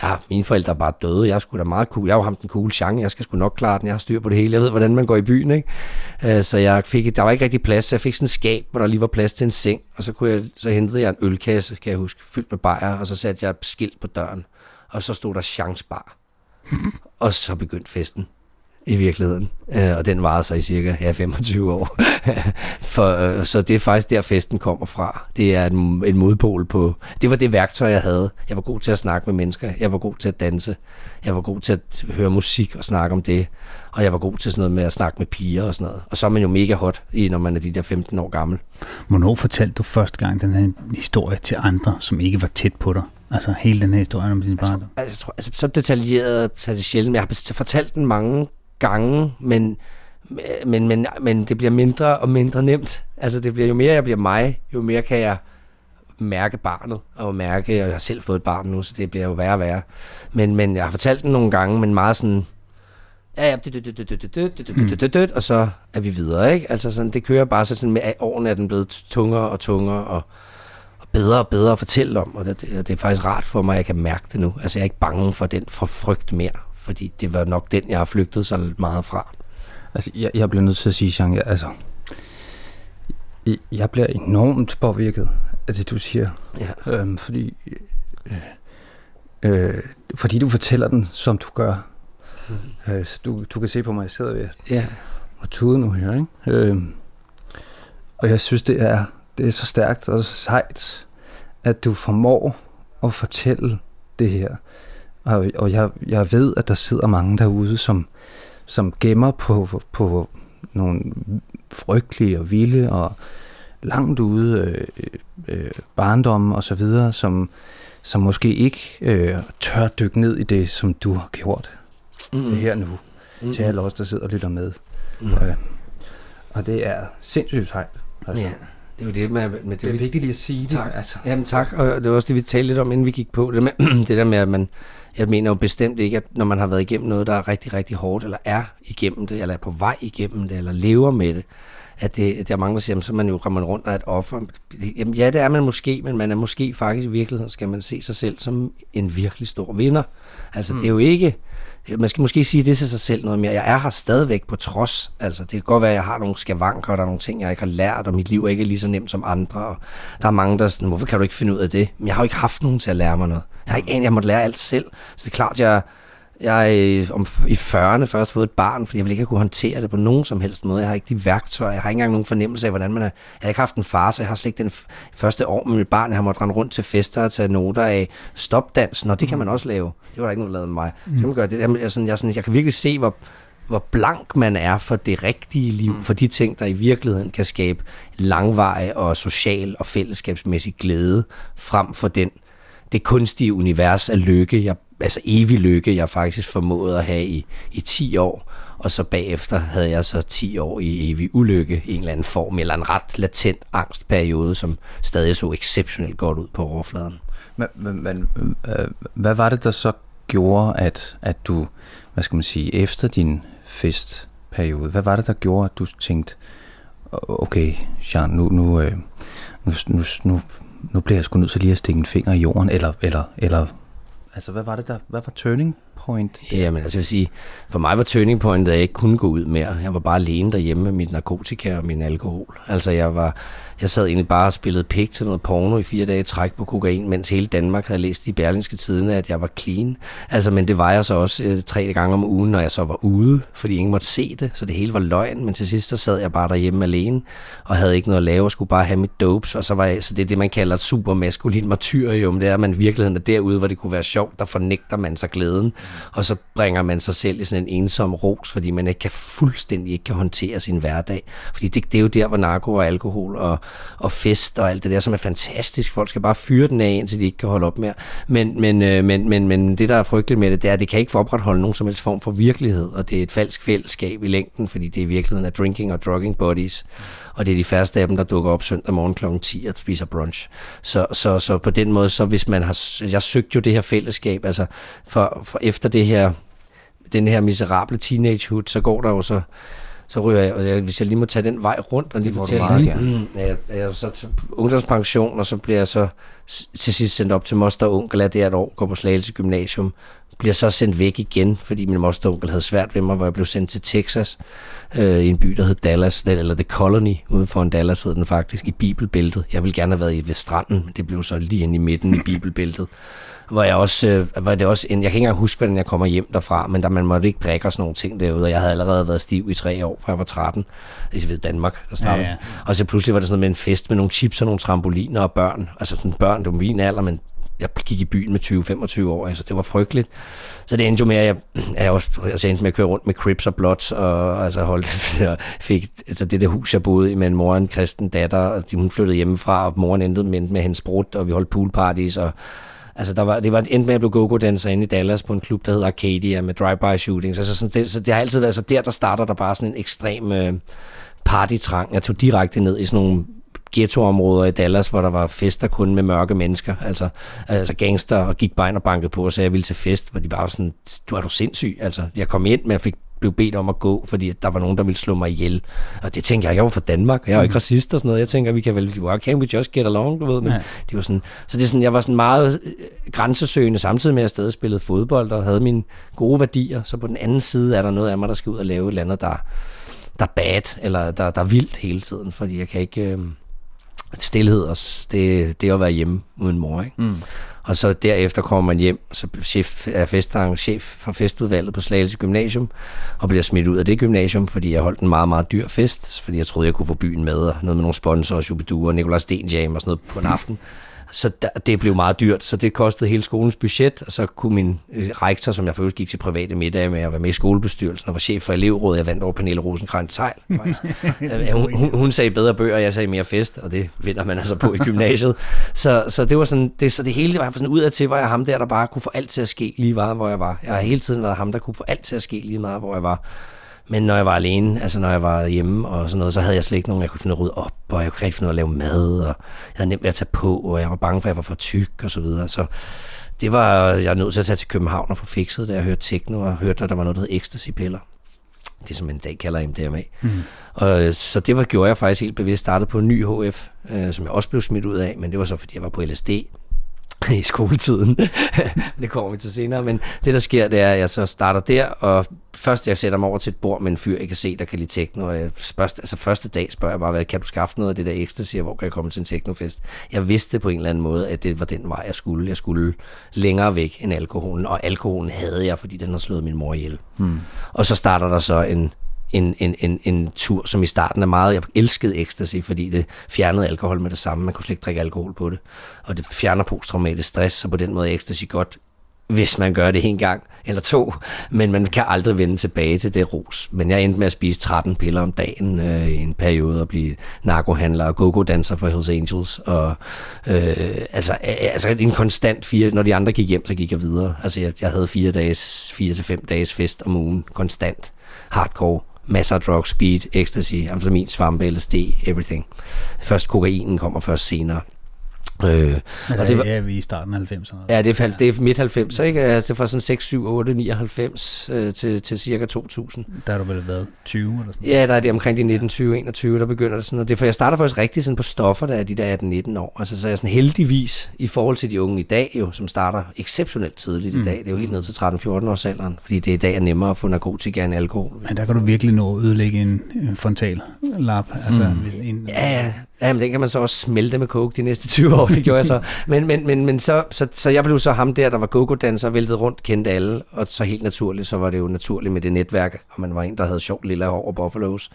[0.03, 2.49] ja, mine forældre er bare døde, jeg skulle da meget cool, jeg var ham den
[2.49, 4.61] cool chance, jeg skal sgu nok klare den, jeg har styr på det hele, jeg
[4.61, 5.69] ved, hvordan man går i byen, ikke?
[6.25, 8.67] Øh, så jeg fik, der var ikke rigtig plads, så jeg fik sådan en skab,
[8.71, 11.09] hvor der lige var plads til en seng, og så, kunne jeg, så hentede jeg
[11.09, 14.07] en ølkasse, kan jeg huske, fyldt med bajer, og så satte jeg et skilt på
[14.07, 14.47] døren,
[14.89, 16.17] og så stod der chance bar.
[17.19, 18.27] og så begyndte festen
[18.89, 19.51] i virkeligheden.
[19.73, 21.97] Øh, og den varede så i cirka ja, 25 år.
[22.83, 25.27] For, øh, så det er faktisk der, festen kommer fra.
[25.37, 26.95] Det er en, en modpol på...
[27.23, 28.31] Det var det værktøj, jeg havde.
[28.49, 29.73] Jeg var god til at snakke med mennesker.
[29.81, 30.77] Jeg var god til at danse.
[31.25, 33.47] Jeg var god til at høre musik og snakke om det.
[33.93, 36.03] Og jeg var god til sådan noget med at snakke med piger og sådan noget.
[36.11, 38.59] Og så er man jo mega hot, når man er de der 15 år gammel.
[39.09, 42.93] Hvornår fortalte du første gang den her historie til andre, som ikke var tæt på
[42.93, 43.03] dig?
[43.31, 44.89] Altså hele den her historie om din barndom?
[44.97, 47.15] Altså, altså, så detaljeret så er det sjældent.
[47.15, 48.47] Jeg har fortalt den mange
[48.79, 49.77] gange, men,
[50.67, 53.05] men, men, men det bliver mindre og mindre nemt.
[53.17, 55.37] Altså det bliver jo mere jeg bliver mig, jo mere kan jeg
[56.19, 59.27] mærke barnet, og mærke, og jeg har selv fået et barn nu, så det bliver
[59.27, 59.83] jo værre og værre.
[60.33, 62.47] Men, men jeg har fortalt den nogle gange, men meget sådan,
[63.37, 63.57] ja, ja,
[65.35, 66.71] og så er vi videre, ikke?
[66.71, 70.05] Altså sådan, det kører bare så sådan med årene er den blevet tungere og tungere,
[70.05, 70.23] og,
[70.99, 73.73] og bedre og bedre at fortælle om, og det, det er faktisk rart for mig,
[73.73, 74.55] at jeg kan mærke det nu.
[74.63, 76.51] Altså jeg er ikke bange for den, for frygt mere,
[76.89, 79.35] fordi det var nok den, jeg har flygtet så meget fra.
[79.95, 81.67] Altså, jeg, jeg bliver nødt til at sige, Jean, jeg, altså,
[83.47, 85.29] jeg, jeg bliver enormt påvirket
[85.67, 86.31] af det, du siger.
[86.61, 86.93] Ja.
[86.93, 87.57] Øhm, fordi,
[88.27, 88.37] øh,
[89.43, 89.83] øh,
[90.15, 91.87] fordi du fortæller den, som du gør.
[92.49, 92.93] Mm.
[92.93, 94.87] Øh, så du, du kan se på mig, jeg sidder ved ja.
[95.39, 96.13] og tude nu her.
[96.13, 96.27] Ikke?
[96.47, 96.95] Øhm,
[98.19, 99.05] og jeg synes, det er,
[99.39, 101.07] det er så stærkt og så sejt,
[101.65, 102.57] at du formår
[103.03, 103.79] at fortælle
[104.19, 104.57] det her.
[105.29, 108.07] Og, og jeg, jeg ved, at der sidder mange derude, som,
[108.67, 110.29] som gemmer på, på
[110.73, 111.01] nogle
[111.71, 113.13] frygtelige og vilde og
[113.83, 115.07] langt ude øh,
[115.49, 117.51] øh, barndomme og så videre, som,
[118.03, 121.71] som måske ikke øh, tør dykke ned i det, som du har gjort
[122.33, 122.55] mm.
[122.55, 122.87] her nu,
[123.43, 123.53] mm.
[123.53, 124.73] til alle os, der sidder og lytter med.
[125.21, 125.33] Mm.
[125.33, 125.55] Øh,
[126.51, 127.87] og det er sindssygt sejt.
[128.27, 128.45] Altså.
[128.45, 128.53] Ja.
[128.99, 130.87] Det er jo det med, med det, det er vigtigt lige at sige tak.
[130.87, 130.97] det.
[130.97, 131.19] Altså.
[131.25, 133.51] Jamen tak, og det var også det, vi talte lidt om, inden vi gik på.
[133.51, 133.73] Det, med,
[134.09, 134.69] det der med, at man,
[135.19, 137.73] jeg mener jo bestemt ikke, at når man har været igennem noget, der er rigtig,
[137.73, 141.35] rigtig hårdt, eller er igennem det, eller er på vej igennem det, eller lever med
[141.35, 141.45] det,
[142.01, 144.41] at det, der er mange, der siger, så man jo rammer rundt af et offer.
[144.97, 147.83] Jamen ja, det er man måske, men man er måske faktisk i virkeligheden, skal man
[147.83, 150.03] se sig selv som en virkelig stor vinder.
[150.55, 150.81] Altså mm.
[150.81, 151.37] det er jo ikke,
[151.97, 153.53] man skal måske sige det til sig selv noget mere.
[153.53, 155.13] Jeg er her stadigvæk på trods.
[155.21, 157.41] Altså, det kan godt være, at jeg har nogle skavanker, og der er nogle ting,
[157.41, 159.61] jeg ikke har lært, og mit liv er ikke lige så nemt som andre.
[159.61, 159.77] Og
[160.23, 161.89] der er mange, der er sådan, hvorfor kan du ikke finde ud af det?
[161.99, 163.43] Men jeg har jo ikke haft nogen til at lære mig noget.
[163.67, 164.85] Jeg har ikke anet, jeg måtte lære alt selv.
[165.17, 165.83] Så det er klart, jeg,
[166.41, 169.83] jeg er om, i 40'erne først fået et barn, fordi jeg vil ikke kunne håndtere
[169.83, 170.81] det på nogen som helst måde.
[170.81, 173.07] Jeg har ikke de værktøjer, jeg har ikke engang nogen fornemmelse af, hvordan man er.
[173.07, 174.73] Jeg har ikke haft en far, så jeg har slet ikke den
[175.15, 176.11] første år med mit barn.
[176.11, 179.39] Jeg har måttet rende rundt til fester og tage noter af stopdansen, og det kan
[179.39, 179.93] man også lave.
[180.15, 180.93] Det var der ikke noget, der lavede med mig.
[181.05, 181.59] Så kan man gøre det.
[181.59, 183.17] Jeg, jeg, sådan, jeg, sådan, jeg kan virkelig se, hvor,
[183.69, 186.05] hvor blank man er for det rigtige liv, mm.
[186.05, 187.85] for de ting, der i virkeligheden kan skabe
[188.17, 191.25] langveje og social og fællesskabsmæssig glæde,
[191.57, 192.31] frem for den
[192.93, 197.47] det kunstige univers af lykke, jeg altså evig lykke, jeg faktisk formåede at have i,
[197.73, 201.95] i 10 år, og så bagefter havde jeg så 10 år i evig ulykke i
[201.95, 206.47] en eller anden form, eller en ret latent angstperiode, som stadig så exceptionelt godt ud
[206.53, 207.21] på overfladen.
[207.57, 208.29] Men, men, men
[208.69, 209.93] øh, hvad var det, der så
[210.27, 211.67] gjorde, at, at du,
[212.15, 216.35] hvad skal man sige, efter din festperiode, hvad var det, der gjorde, at du tænkte,
[217.13, 217.75] okay,
[218.15, 218.93] Jean, nu, nu, øh,
[219.65, 220.41] nu, nu, nu,
[220.93, 223.23] nu bliver jeg sgu nødt til lige at stikke en finger i jorden, eller, eller,
[223.37, 223.67] eller
[224.35, 226.39] Altså, hvad var det der, hvad var turning point?
[226.53, 227.29] Jamen, altså jeg vil sige,
[227.69, 229.77] for mig var turning point, at jeg ikke kunne gå ud mere.
[229.83, 232.59] Jeg var bare alene derhjemme med mit narkotika og min alkohol.
[232.67, 233.37] Altså, jeg var,
[233.81, 236.65] jeg sad egentlig bare og spillede pik til noget porno i fire dage træk på
[236.65, 239.97] kokain, mens hele Danmark havde læst i Berlingske Tidene, at jeg var clean.
[240.31, 242.85] Altså, men det var jeg så også øh, tre gange om ugen, når jeg så
[242.85, 245.45] var ude, fordi ingen måtte se det, så det hele var løgn.
[245.45, 247.23] Men til sidst så sad jeg bare derhjemme alene,
[247.65, 249.85] og havde ikke noget at lave, og skulle bare have mit dopes, og så var
[249.85, 252.79] jeg, så det er det, man kalder et super maskulin martyrium, det er, at man
[252.79, 255.73] virkeligheden er derude, hvor det kunne være sjovt, der fornægter man sig glæden,
[256.13, 259.11] og så bringer man sig selv i sådan en ensom ros, fordi man ikke kan
[259.11, 261.23] fuldstændig ikke kan håndtere sin hverdag.
[261.53, 263.59] Fordi det, det er jo der, hvor narko og alkohol og,
[263.99, 265.93] og fest og alt det der, som er fantastisk.
[265.93, 267.95] Folk skal bare fyre den af, indtil de ikke kan holde op mere.
[268.27, 270.81] Men, men, øh, men, men, men det, der er frygteligt med det, det er, at
[270.81, 273.63] det kan ikke opretholde nogen som helst form for virkelighed, og det er et falsk
[273.63, 276.87] fællesskab i længden, fordi det i virkeligheden er drinking og drugging bodies,
[277.35, 279.25] og det er de færreste af dem, der dukker op søndag morgen kl.
[279.43, 280.49] 10 og spiser brunch.
[280.83, 283.83] Så, så, så på den måde, så hvis man har, jeg søgte jo det her
[283.83, 284.67] fællesskab, altså
[285.07, 286.33] for, for efter det her,
[287.13, 289.41] den her miserable teenagehood, så går der jo så
[290.09, 292.35] så ryger jeg, og jeg, hvis jeg lige må tage den vej rundt og lige
[292.35, 292.95] fortælle, meget, ja.
[292.95, 296.09] mm, jeg, jeg så til ungdomspension, og så bliver jeg så
[296.79, 298.95] til sidst sendt op til moster og onkel, at det er et år, går på
[298.95, 299.95] Slagelse Gymnasium,
[300.39, 303.27] bliver så sendt væk igen, fordi min moster og onkel havde svært ved mig, hvor
[303.27, 304.39] jeg blev sendt til Texas,
[304.99, 308.15] øh, i en by, der hed Dallas, eller The Colony, uden for en Dallas hed
[308.15, 309.45] den faktisk, i Bibelbæltet.
[309.53, 311.79] Jeg ville gerne have været i ved stranden, men det blev så lige ind i
[311.79, 312.87] midten i Bibelbæltet
[313.51, 315.87] hvor jeg også, øh, var det også en, jeg kan ikke engang huske, hvordan jeg
[315.87, 318.51] kommer hjem derfra, men der man måtte ikke drikke og sådan nogle ting derude, og
[318.51, 320.65] jeg havde allerede været stiv i tre år, fra jeg var 13,
[321.13, 322.27] i ved Danmark, der startede.
[322.27, 322.37] Ja, ja.
[322.67, 324.59] Og så pludselig var det sådan noget med en fest med nogle chips og nogle
[324.59, 327.21] trampoliner og børn, altså sådan børn, det var min alder, men
[327.61, 328.41] jeg gik i byen med
[329.05, 330.09] 20-25 år, altså det var frygteligt.
[330.67, 331.37] Så det endte jo med, at jeg,
[331.77, 335.21] jeg også altså endte med at køre rundt med Crips og Bloods, og altså holdt,
[335.21, 338.09] jeg fik altså det der hus, jeg boede i med en mor og en kristen
[338.09, 341.33] datter, og de, hun flyttede hjemmefra, og moren endte med, med hendes brud, og vi
[341.33, 342.33] holdt poolparties, og
[342.99, 345.41] Altså, der var, det var endte med at blive go-go-danser inde i Dallas på en
[345.41, 347.39] klub, der hedder Arcadia med drive-by shootings.
[347.39, 349.73] Altså, sådan, det, så det har altid været, så der, der starter der bare sådan
[349.75, 350.55] en ekstrem øh,
[351.25, 351.95] partytrang.
[351.95, 353.25] Jeg tog direkte ned i sådan nogle
[353.73, 357.09] ghettoområder i Dallas, hvor der var fester kun med mørke mennesker, altså,
[357.49, 359.77] altså gangster, og gik bare ind og bankede på og sagde, at jeg ville til
[359.77, 360.75] fest, hvor de bare var sådan,
[361.11, 363.79] du er du sindssyg, altså, jeg kom ind, men jeg fik blev bedt om at
[363.79, 365.63] gå, fordi der var nogen, der ville slå mig ihjel.
[366.03, 367.57] Og det tænker jeg, jeg var fra Danmark, jeg er jo ikke mm.
[367.57, 368.21] racist og sådan noget.
[368.21, 370.41] Jeg tænker, vi kan vel, can't we just get along, du ved.
[370.41, 370.59] Men ja.
[370.91, 372.73] det var sådan, så det er sådan, jeg var sådan meget øh,
[373.13, 375.83] grænsesøgende, samtidig med at jeg stadig spillede fodbold og havde mine
[376.17, 376.83] gode værdier.
[376.83, 378.85] Så på den anden side er der noget af mig, der skal ud og lave
[378.85, 379.37] et eller andet, der,
[380.19, 383.01] der er bad, eller der, der er vildt hele tiden, fordi jeg kan ikke...
[383.01, 383.19] Øh,
[384.19, 386.97] stillhed også, det, det at være hjemme uden mor, ikke?
[386.99, 387.17] Mm.
[387.69, 392.19] Og så derefter kommer man hjem, så chef, er festang, chef for festudvalget på Slagelse
[392.19, 392.71] Gymnasium,
[393.19, 396.21] og bliver smidt ud af det gymnasium, fordi jeg holdt en meget, meget dyr fest,
[396.21, 398.95] fordi jeg troede, jeg kunne få byen med, og noget med nogle sponsorer, Shubidu og
[398.95, 400.59] Nikolaj Stenjam og sådan noget på en aften.
[401.11, 404.55] Så der, det blev meget dyrt, så det kostede hele skolens budget, og så kunne
[404.55, 407.33] min øh, rektor, som jeg først gik til private middag med, at være med i
[407.33, 408.99] skolebestyrelsen og var chef for elevrådet.
[408.99, 410.35] Jeg vandt over Pernille Rosenkrantz Sejl,
[411.21, 414.25] øh, hun, hun, hun sagde bedre bøger, og jeg sagde mere fest, og det vinder
[414.25, 415.35] man altså på i gymnasiet.
[415.75, 418.19] Så, så det var sådan, det, så det hele var sådan ud af til, var
[418.19, 420.41] jeg ham der, der bare kunne få alt til at ske lige meget, hvor jeg
[420.41, 420.59] var.
[420.63, 422.81] Jeg har hele tiden været ham, der kunne få alt til at ske lige meget,
[422.81, 423.23] hvor jeg var.
[423.89, 426.55] Men når jeg var alene, altså når jeg var hjemme og sådan noget, så havde
[426.55, 428.47] jeg slet ikke nogen, jeg kunne finde at rydde op, og jeg kunne rigtig finde
[428.47, 429.35] ud af at lave mad, og jeg
[429.75, 431.55] havde nemt ved at tage på, og jeg var bange for, at jeg var for
[431.55, 432.49] tyk og så videre.
[432.49, 432.67] Så
[433.41, 436.01] det var, jeg nødt til at tage til København og få fikset, da jeg hørte
[436.01, 437.99] techno og hørte, at der var noget, der hed ecstasy-piller.
[438.89, 440.03] Det som man i dag kalder MDMA.
[440.23, 440.31] Mm.
[440.75, 442.61] Og, så det var, gjorde jeg faktisk helt bevidst.
[442.61, 445.39] Startede på en ny HF, øh, som jeg også blev smidt ud af, men det
[445.39, 446.31] var så, fordi jeg var på LSD
[447.41, 448.17] i skoletiden.
[449.01, 449.83] det kommer vi til senere.
[449.83, 453.19] Men det, der sker, det er, at jeg så starter der, og først jeg sætter
[453.19, 455.27] mig over til et bord med en fyr, jeg kan se, der kan lide techno.
[455.27, 457.97] Og jeg spørger, altså første dag spørger jeg bare, hvad, kan du skaffe noget af
[457.97, 459.83] det der ekstra, siger, hvor kan jeg komme til en technofest?
[460.13, 462.49] Jeg vidste på en eller anden måde, at det var den vej, jeg skulle.
[462.49, 462.95] Jeg skulle
[463.33, 466.99] længere væk end alkoholen, og alkoholen havde jeg, fordi den har slået min mor ihjel.
[467.17, 467.41] Hmm.
[467.73, 468.93] Og så starter der så en
[469.33, 471.55] en, en, en, en tur, som i starten er meget...
[471.55, 474.45] Jeg elskede ecstasy, fordi det fjernede alkohol med det samme.
[474.45, 475.59] Man kunne slet ikke drikke alkohol på det.
[476.05, 478.79] Og det fjerner posttraumatisk stress, så på den måde er ecstasy godt,
[479.29, 481.15] hvis man gør det en gang eller to,
[481.51, 483.69] men man kan aldrig vende tilbage til det ros.
[483.73, 486.89] Men jeg endte med at spise 13 piller om dagen øh, i en periode og
[486.89, 489.59] blive narkohandler og go-go-danser for Hells Angels.
[489.59, 489.95] Og,
[490.47, 490.77] øh,
[491.13, 494.03] altså, øh, øh, altså en konstant fire, når de andre gik hjem, så gik jeg
[494.03, 494.35] videre.
[494.43, 498.13] Altså jeg, jeg havde fire, dages, fire til fem dages fest om ugen, konstant,
[498.49, 501.95] hardcore masser af drugs, speed, ecstasy, amfetamin, svampe, LSD,
[502.27, 502.67] everything.
[503.21, 504.81] Først kokainen kommer først senere.
[505.65, 506.01] Øh,
[506.39, 507.77] og det var, er vi i starten af 90'erne?
[507.89, 509.41] Ja, det er, det er midt 90'er, ikke?
[509.41, 513.25] Altså fra sådan 6, 7, 8, 99 øh, til, til cirka 2000.
[513.47, 515.89] Der har du vel været 20 eller sådan Ja, der er det omkring de 19,
[515.89, 517.19] 20, 21, der begynder det sådan.
[517.19, 519.37] Og det er for jeg starter faktisk rigtig sådan på stoffer, der er de der
[519.37, 519.97] 18-19 år.
[519.99, 522.89] Altså så er jeg sådan heldigvis i forhold til de unge i dag jo, som
[522.89, 524.41] starter exceptionelt tidligt mm.
[524.41, 524.59] i dag.
[524.59, 527.11] Det er jo helt ned til 13-14 års alderen, fordi det i dag er nemmere
[527.11, 528.33] at få narkotika end alkohol.
[528.49, 530.81] Men der kan du virkelig nå at ødelægge en, en frontal
[531.19, 531.47] lap.
[531.67, 532.21] Altså mm.
[532.23, 535.09] en, ja, ja, Ja, men den kan man så også smelte med coke de næste
[535.09, 536.01] 20 år, det gjorde jeg så.
[536.27, 539.31] Men, men, men, men så, så, så jeg blev så ham der, der var go-go-danser,
[539.31, 542.53] væltet rundt, kendte alle, og så helt naturligt, så var det jo naturligt med det
[542.53, 545.11] netværk, og man var en, der havde sjovt lille hår og Buffalos,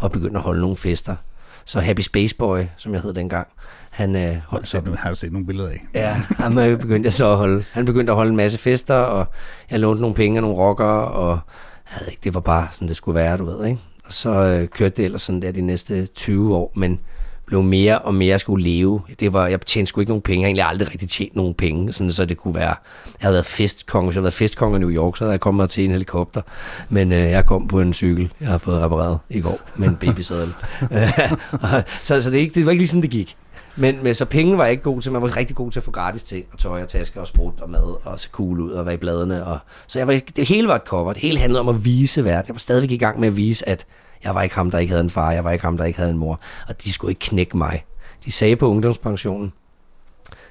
[0.00, 1.16] og begyndte at holde nogle fester.
[1.64, 3.46] Så Happy Space Boy, som jeg hed dengang,
[3.90, 4.82] han øh, holdt så...
[4.98, 5.86] Har du set nogle billeder af?
[5.94, 7.64] Ja, han begyndte jeg så at holde.
[7.72, 9.26] Han begyndte at holde en masse fester, og
[9.70, 11.38] jeg lånte nogle penge af nogle rockere, og jeg
[11.84, 13.80] havde ikke, det var bare sådan, det skulle være, du ved, ikke?
[14.06, 17.00] Og så øh, kørte det ellers sådan der de næste 20 år, men
[17.48, 19.00] blev mere og mere skulle leve.
[19.20, 20.42] Det var, jeg tjente sgu ikke nogen penge.
[20.42, 22.74] Jeg har egentlig aldrig rigtig tjent nogen penge, sådan, så det kunne være...
[23.04, 25.40] Jeg havde været festkonge, hvis jeg havde været festkonge i New York, så havde jeg
[25.40, 26.42] kommet til en helikopter.
[26.88, 29.96] Men øh, jeg kom på en cykel, jeg har fået repareret i går med en
[29.96, 30.48] babysadel.
[32.04, 33.36] så, så det, ikke, det var ikke lige sådan, det gik.
[33.76, 35.12] Men, men så penge var jeg ikke god til.
[35.12, 37.60] Man var rigtig god til at få gratis ting, og tøj og tasker og sprut
[37.60, 39.46] og mad, og se cool ud og være i bladene.
[39.46, 41.12] Og, så jeg var, det hele var et cover.
[41.12, 42.48] Det hele handlede om at vise verden.
[42.48, 43.86] Jeg var stadigvæk i gang med at vise, at
[44.24, 45.32] jeg var ikke ham, der ikke havde en far.
[45.32, 46.40] Jeg var ikke ham, der ikke havde en mor.
[46.68, 47.84] Og de skulle ikke knække mig.
[48.24, 49.52] De sagde på ungdomspensionen,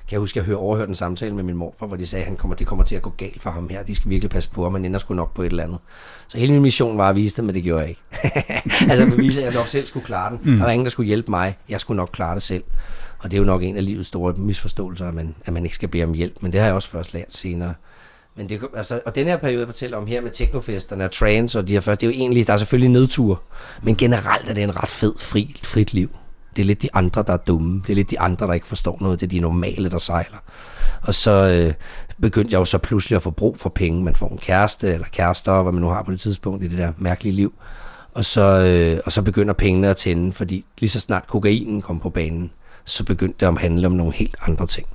[0.08, 2.23] kan jeg huske, at jeg hørte overhørte en samtale med min morfar, hvor de sagde,
[2.23, 3.84] at han kommer, det kommer til at gå galt for ham her.
[3.84, 5.80] De skal virkelig passe på, og man ender sgu nok på et eller andet.
[6.27, 8.01] Så hele min mission var at vise det, men det gjorde jeg ikke.
[8.89, 10.39] altså at bevise, at jeg nok selv skulle klare den.
[10.43, 10.58] Mm.
[10.58, 11.58] Der var ingen, der skulle hjælpe mig.
[11.69, 12.63] Jeg skulle nok klare det selv.
[13.19, 15.75] Og det er jo nok en af livets store misforståelser, at man, at man ikke
[15.75, 16.38] skal bede om hjælp.
[16.41, 17.73] Men det har jeg også først lært senere.
[18.38, 21.60] Men det, altså, og den her periode, jeg fortæller om her med teknofesterne og trance
[21.60, 23.41] og de her første, det er jo egentlig, der er selvfølgelig nedtur,
[23.84, 26.10] men generelt er det en ret fed, fri, frit liv.
[26.56, 27.82] Det er lidt de andre, der er dumme.
[27.82, 29.19] Det er lidt de andre, der ikke forstår noget.
[29.19, 30.38] Det er de normale, der sejler.
[31.02, 31.73] Og så øh,
[32.21, 34.04] begyndte jeg jo så pludselig at få brug for penge.
[34.04, 36.78] Man får en kæreste eller kærester, hvad man nu har på det tidspunkt i det
[36.78, 37.54] der mærkelige liv.
[38.13, 42.00] Og så, øh, og så begynder pengene at tænde, fordi lige så snart kokainen kom
[42.00, 42.52] på banen,
[42.86, 44.88] så begyndte det at handle om nogle helt andre ting.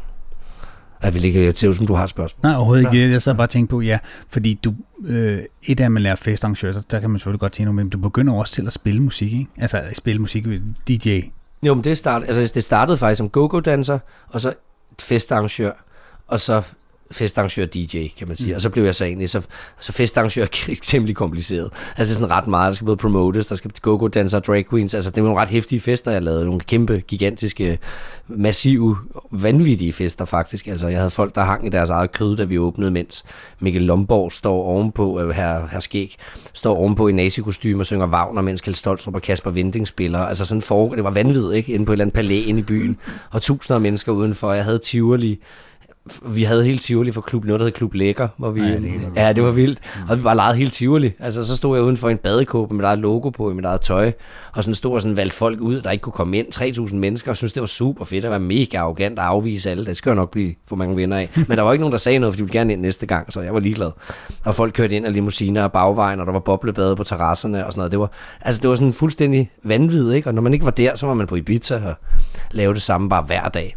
[1.02, 2.40] Jeg vil ikke til, som du har et spørgsmål.
[2.42, 3.10] Nej, overhovedet ikke.
[3.10, 6.72] Jeg sad bare og tænkte på, ja, fordi du, øh, et af man lærer festarrangør,
[6.90, 9.46] der kan man selvfølgelig godt tænke men du begynder også selv at spille musik, ikke?
[9.58, 11.20] Altså at spille musik ved DJ.
[11.62, 14.54] Jo, men det, start, altså, det startede faktisk som go-go-danser, og så
[15.00, 15.72] festarrangør,
[16.26, 16.62] og så
[17.12, 18.48] festarrangør DJ, kan man sige.
[18.48, 18.54] Mm.
[18.54, 19.40] Og så blev jeg så egentlig, så,
[19.80, 21.70] så festarrangør er temmelig kompliceret.
[21.96, 25.10] Altså sådan ret meget, der skal både promotes, der skal go-go danser drag queens, altså
[25.10, 26.44] det er nogle ret hæftige fester, jeg lavede.
[26.44, 27.78] Nogle kæmpe, gigantiske,
[28.28, 28.96] massive,
[29.30, 30.66] vanvittige fester faktisk.
[30.68, 33.24] Altså jeg havde folk, der hang i deres eget kød, da vi åbnede, mens
[33.60, 36.16] Mikkel Lomborg står ovenpå, øh, her, her skæg,
[36.52, 40.18] står ovenpå i nazikostyme og synger Wagner, mens Kjeld Stoltrup og Kasper Vinding spiller.
[40.18, 41.72] Altså sådan for, det var vanvittigt, ikke?
[41.72, 42.98] Inde på et eller andet palæ inde i byen,
[43.30, 44.52] og tusinder af mennesker udenfor.
[44.52, 45.40] Jeg havde Tivoli,
[46.26, 48.92] vi havde helt Tivoli for klub, noget der hed Klub Lækker, hvor vi, ja, det,
[49.16, 50.10] ja, det var vildt, mm.
[50.10, 52.84] og vi bare legede helt Tivoli, altså så stod jeg uden for en badekåbe med
[52.84, 54.12] eget logo på, i mit eget tøj,
[54.54, 56.46] og sådan stod og sådan valgte folk ud, der ikke kunne komme ind,
[56.88, 59.86] 3.000 mennesker, og synes det var super fedt, at være mega arrogant og afvise alle,
[59.86, 61.98] det skal jeg nok blive for mange venner af, men der var ikke nogen, der
[61.98, 63.90] sagde noget, for de ville gerne ind næste gang, så jeg var ligeglad,
[64.44, 67.72] og folk kørte ind af limousiner og bagvejen, og der var boblebade på terrasserne og
[67.72, 68.10] sådan noget, det var,
[68.40, 70.28] altså det var sådan fuldstændig vanvittigt, ikke?
[70.28, 71.94] og når man ikke var der, så var man på Ibiza og
[72.50, 73.76] lavede det samme bare hver dag.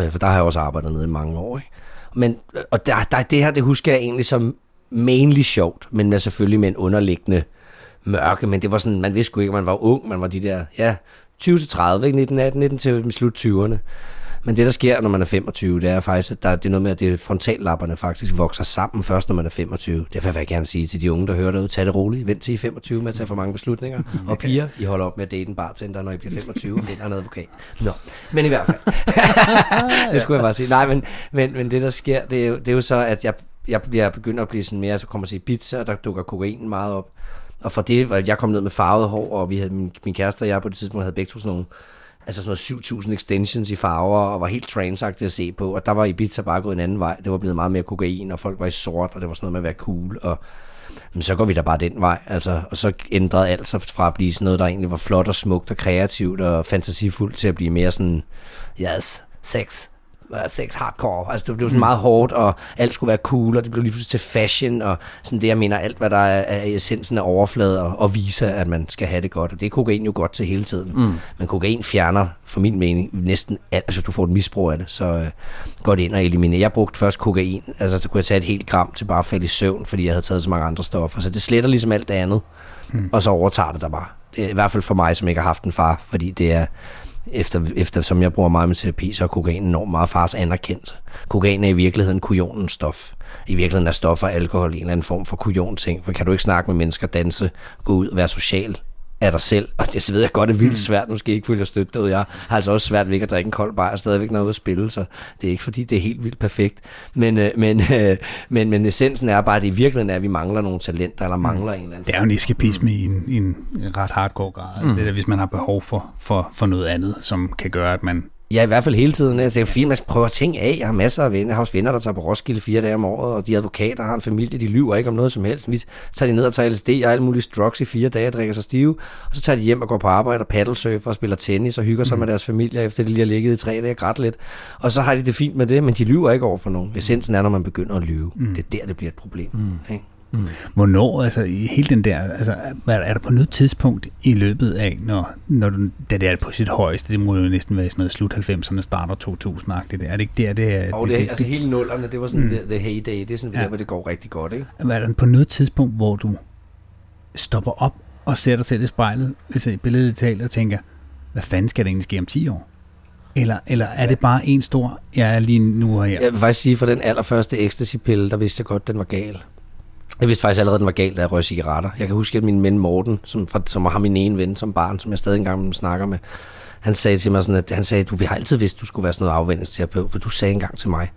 [0.00, 1.58] Øh, for der har jeg også arbejdet nede i mange år.
[1.58, 1.70] Ikke?
[2.14, 4.56] Men, øh, og der, der, det her, det husker jeg egentlig som
[4.90, 7.42] mainly sjovt, men med selvfølgelig med en underliggende
[8.04, 10.26] mørke, men det var sådan, man vidste sgu ikke, at man var ung, man var
[10.26, 10.96] de der, ja,
[11.38, 12.16] 20 til 30, ikke?
[12.16, 13.76] 19, 18, 19 til slut 20'erne.
[14.46, 16.70] Men det, der sker, når man er 25, det er faktisk, at der, det er
[16.70, 20.06] noget med, at det frontallapperne faktisk vokser sammen først, når man er 25.
[20.12, 22.26] Derfor vil jeg gerne sige til de unge, der hører derude, tag det roligt.
[22.26, 24.02] Vent til I 25 med at tage for mange beslutninger.
[24.26, 26.84] Og piger, I holder op med at date en bartender, når I bliver 25 og
[26.84, 27.46] finder en advokat.
[27.80, 27.90] Nå,
[28.32, 28.78] men i hvert fald.
[30.12, 30.68] det skulle jeg bare sige.
[30.68, 33.24] Nej, men, men, men det, der sker, det er, jo, det er jo så, at
[33.24, 33.34] jeg,
[33.68, 36.68] jeg bliver begynder at blive sådan mere, så kommer sige pizza, og der dukker kokain
[36.68, 37.10] meget op.
[37.60, 40.42] Og for det, jeg kom ned med farvet hår, og vi havde, min, min kæreste
[40.42, 41.64] og jeg på det tidspunkt havde begge to sådan nogle
[42.26, 45.86] altså sådan noget 7.000 extensions i farver, og var helt transagtig at se på, og
[45.86, 47.16] der var Ibiza bare gået en anden vej.
[47.24, 49.44] Det var blevet meget mere kokain, og folk var i sort, og det var sådan
[49.44, 50.38] noget med at være cool, og
[51.12, 54.06] men så går vi da bare den vej, altså, og så ændrede alt sig fra
[54.06, 57.48] at blive sådan noget, der egentlig var flot og smukt og kreativt og fantasifuldt, til
[57.48, 58.22] at blive mere sådan,
[58.80, 59.88] yes, sex,
[60.48, 61.32] sex hardcore.
[61.32, 61.80] Altså det blev sådan mm.
[61.80, 64.98] meget hårdt, og alt skulle være cool, og det blev lige pludselig til fashion, og
[65.22, 68.48] sådan det, jeg mener, alt hvad der er, er essensen af overflade, og, og viser,
[68.48, 69.52] at man skal have det godt.
[69.52, 70.92] Og det er kokain jo godt til hele tiden.
[70.94, 71.12] Mm.
[71.38, 73.84] Men kokain fjerner, for min mening, næsten alt.
[73.86, 75.26] Altså hvis du får et misbrug af det, så øh,
[75.82, 76.60] går det ind og eliminerer.
[76.60, 79.26] Jeg brugte først kokain, altså så kunne jeg tage et helt gram til bare at
[79.26, 81.20] falde i søvn, fordi jeg havde taget så mange andre stoffer.
[81.20, 82.40] Så det sletter ligesom alt det andet,
[82.92, 83.08] mm.
[83.12, 84.06] og så overtager det der bare.
[84.36, 86.52] Det er i hvert fald for mig, som ikke har haft en far, fordi det
[86.52, 86.66] er,
[87.32, 90.94] efter, efter som jeg bruger meget med terapi, så er kokain enormt meget fars anerkendelse.
[91.28, 93.12] Kokain er i virkeligheden kujonens stof.
[93.46, 96.04] I virkeligheden er stoffer og alkohol en eller anden form for kujon ting.
[96.04, 97.50] For kan du ikke snakke med mennesker, danse,
[97.84, 98.76] gå ud og være social,
[99.20, 99.68] af dig selv.
[99.76, 100.76] Og det så ved jeg godt er vildt mm.
[100.76, 101.08] svært.
[101.08, 102.10] Nu skal jeg ikke følge støtte derude.
[102.10, 103.96] Jeg har altså også svært ved ikke at drikke en kold bajer.
[103.96, 105.04] stadigvæk noget at spille, så
[105.40, 106.78] det er ikke fordi, det er helt vildt perfekt.
[107.14, 108.16] Men, øh, men, øh,
[108.48, 111.36] men, men essensen er bare, at i virkeligheden er, at vi mangler nogle talenter, eller
[111.36, 111.78] mangler mm.
[111.78, 112.96] en eller anden Det er jo en eskapisme mm.
[112.96, 113.56] i, en, i en
[113.96, 114.84] ret hardcore grad.
[114.84, 114.94] Mm.
[114.94, 118.02] Det er, hvis man har behov for, for, for noget andet, som kan gøre, at
[118.02, 119.40] man Ja, i hvert fald hele tiden.
[119.40, 120.76] Jeg tænker, fint, man skal prøve at tænke af.
[120.78, 121.48] Jeg har masser af venner.
[121.48, 124.04] Jeg har også venner, der tager på Roskilde fire dage om året, og de advokater
[124.04, 125.70] har en familie, de lyver ikke om noget som helst.
[125.70, 125.82] Vi
[126.12, 128.54] tager de ned og tager LSD og alle mulige drugs i fire dage og drikker
[128.54, 128.96] sig stive,
[129.30, 131.84] og så tager de hjem og går på arbejde og paddlesurfer og spiller tennis og
[131.84, 132.18] hygger sig mm.
[132.18, 134.36] med deres familie, efter de lige har ligget i tre dage og grædt lidt.
[134.80, 136.92] Og så har de det fint med det, men de lyver ikke over for nogen.
[136.96, 138.30] Essensen er, når man begynder at lyve.
[138.36, 138.54] Mm.
[138.54, 139.50] Det er der, det bliver et problem.
[139.52, 139.94] Mm.
[139.94, 140.04] Ikke?
[140.36, 140.48] Mm.
[140.74, 144.98] Hvornår, altså i hele den der, altså er der på noget tidspunkt i løbet af,
[145.00, 148.00] når, når du, da det er på sit højeste, det må jo næsten være sådan
[148.00, 150.94] noget slut 90'erne, starter 2000-agtigt, er det ikke der, det er?
[150.94, 152.50] Og det, det, det, altså det, hele nullerne, det var sådan mm.
[152.50, 153.60] the, the heyday, det er sådan ja.
[153.60, 154.66] der, hvor det går rigtig godt, ikke?
[154.78, 156.36] Er der på noget tidspunkt, hvor du
[157.34, 157.94] stopper op
[158.24, 160.78] og ser dig selv i spejlet, hvis jeg billedet taler og tænker,
[161.32, 162.68] hvad fanden skal det egentlig ske om 10 år?
[163.36, 166.20] Eller, eller er det bare en stor, jeg er lige nu her?
[166.20, 169.38] Jeg vil faktisk sige, for den allerførste ecstasy-pille, der vidste jeg godt, den var gal.
[170.20, 171.90] Jeg vidste faktisk allerede, den var galt, da jeg røg cigaretter.
[171.98, 174.98] Jeg kan huske, at min ven Morten, som, som har min ene ven som barn,
[174.98, 176.18] som jeg stadig engang snakker med,
[176.80, 179.04] han sagde til mig sådan, at han sagde, du vi har altid vidst, du skulle
[179.04, 181.12] være sådan noget afvendingsterapeut, for du sagde engang til mig,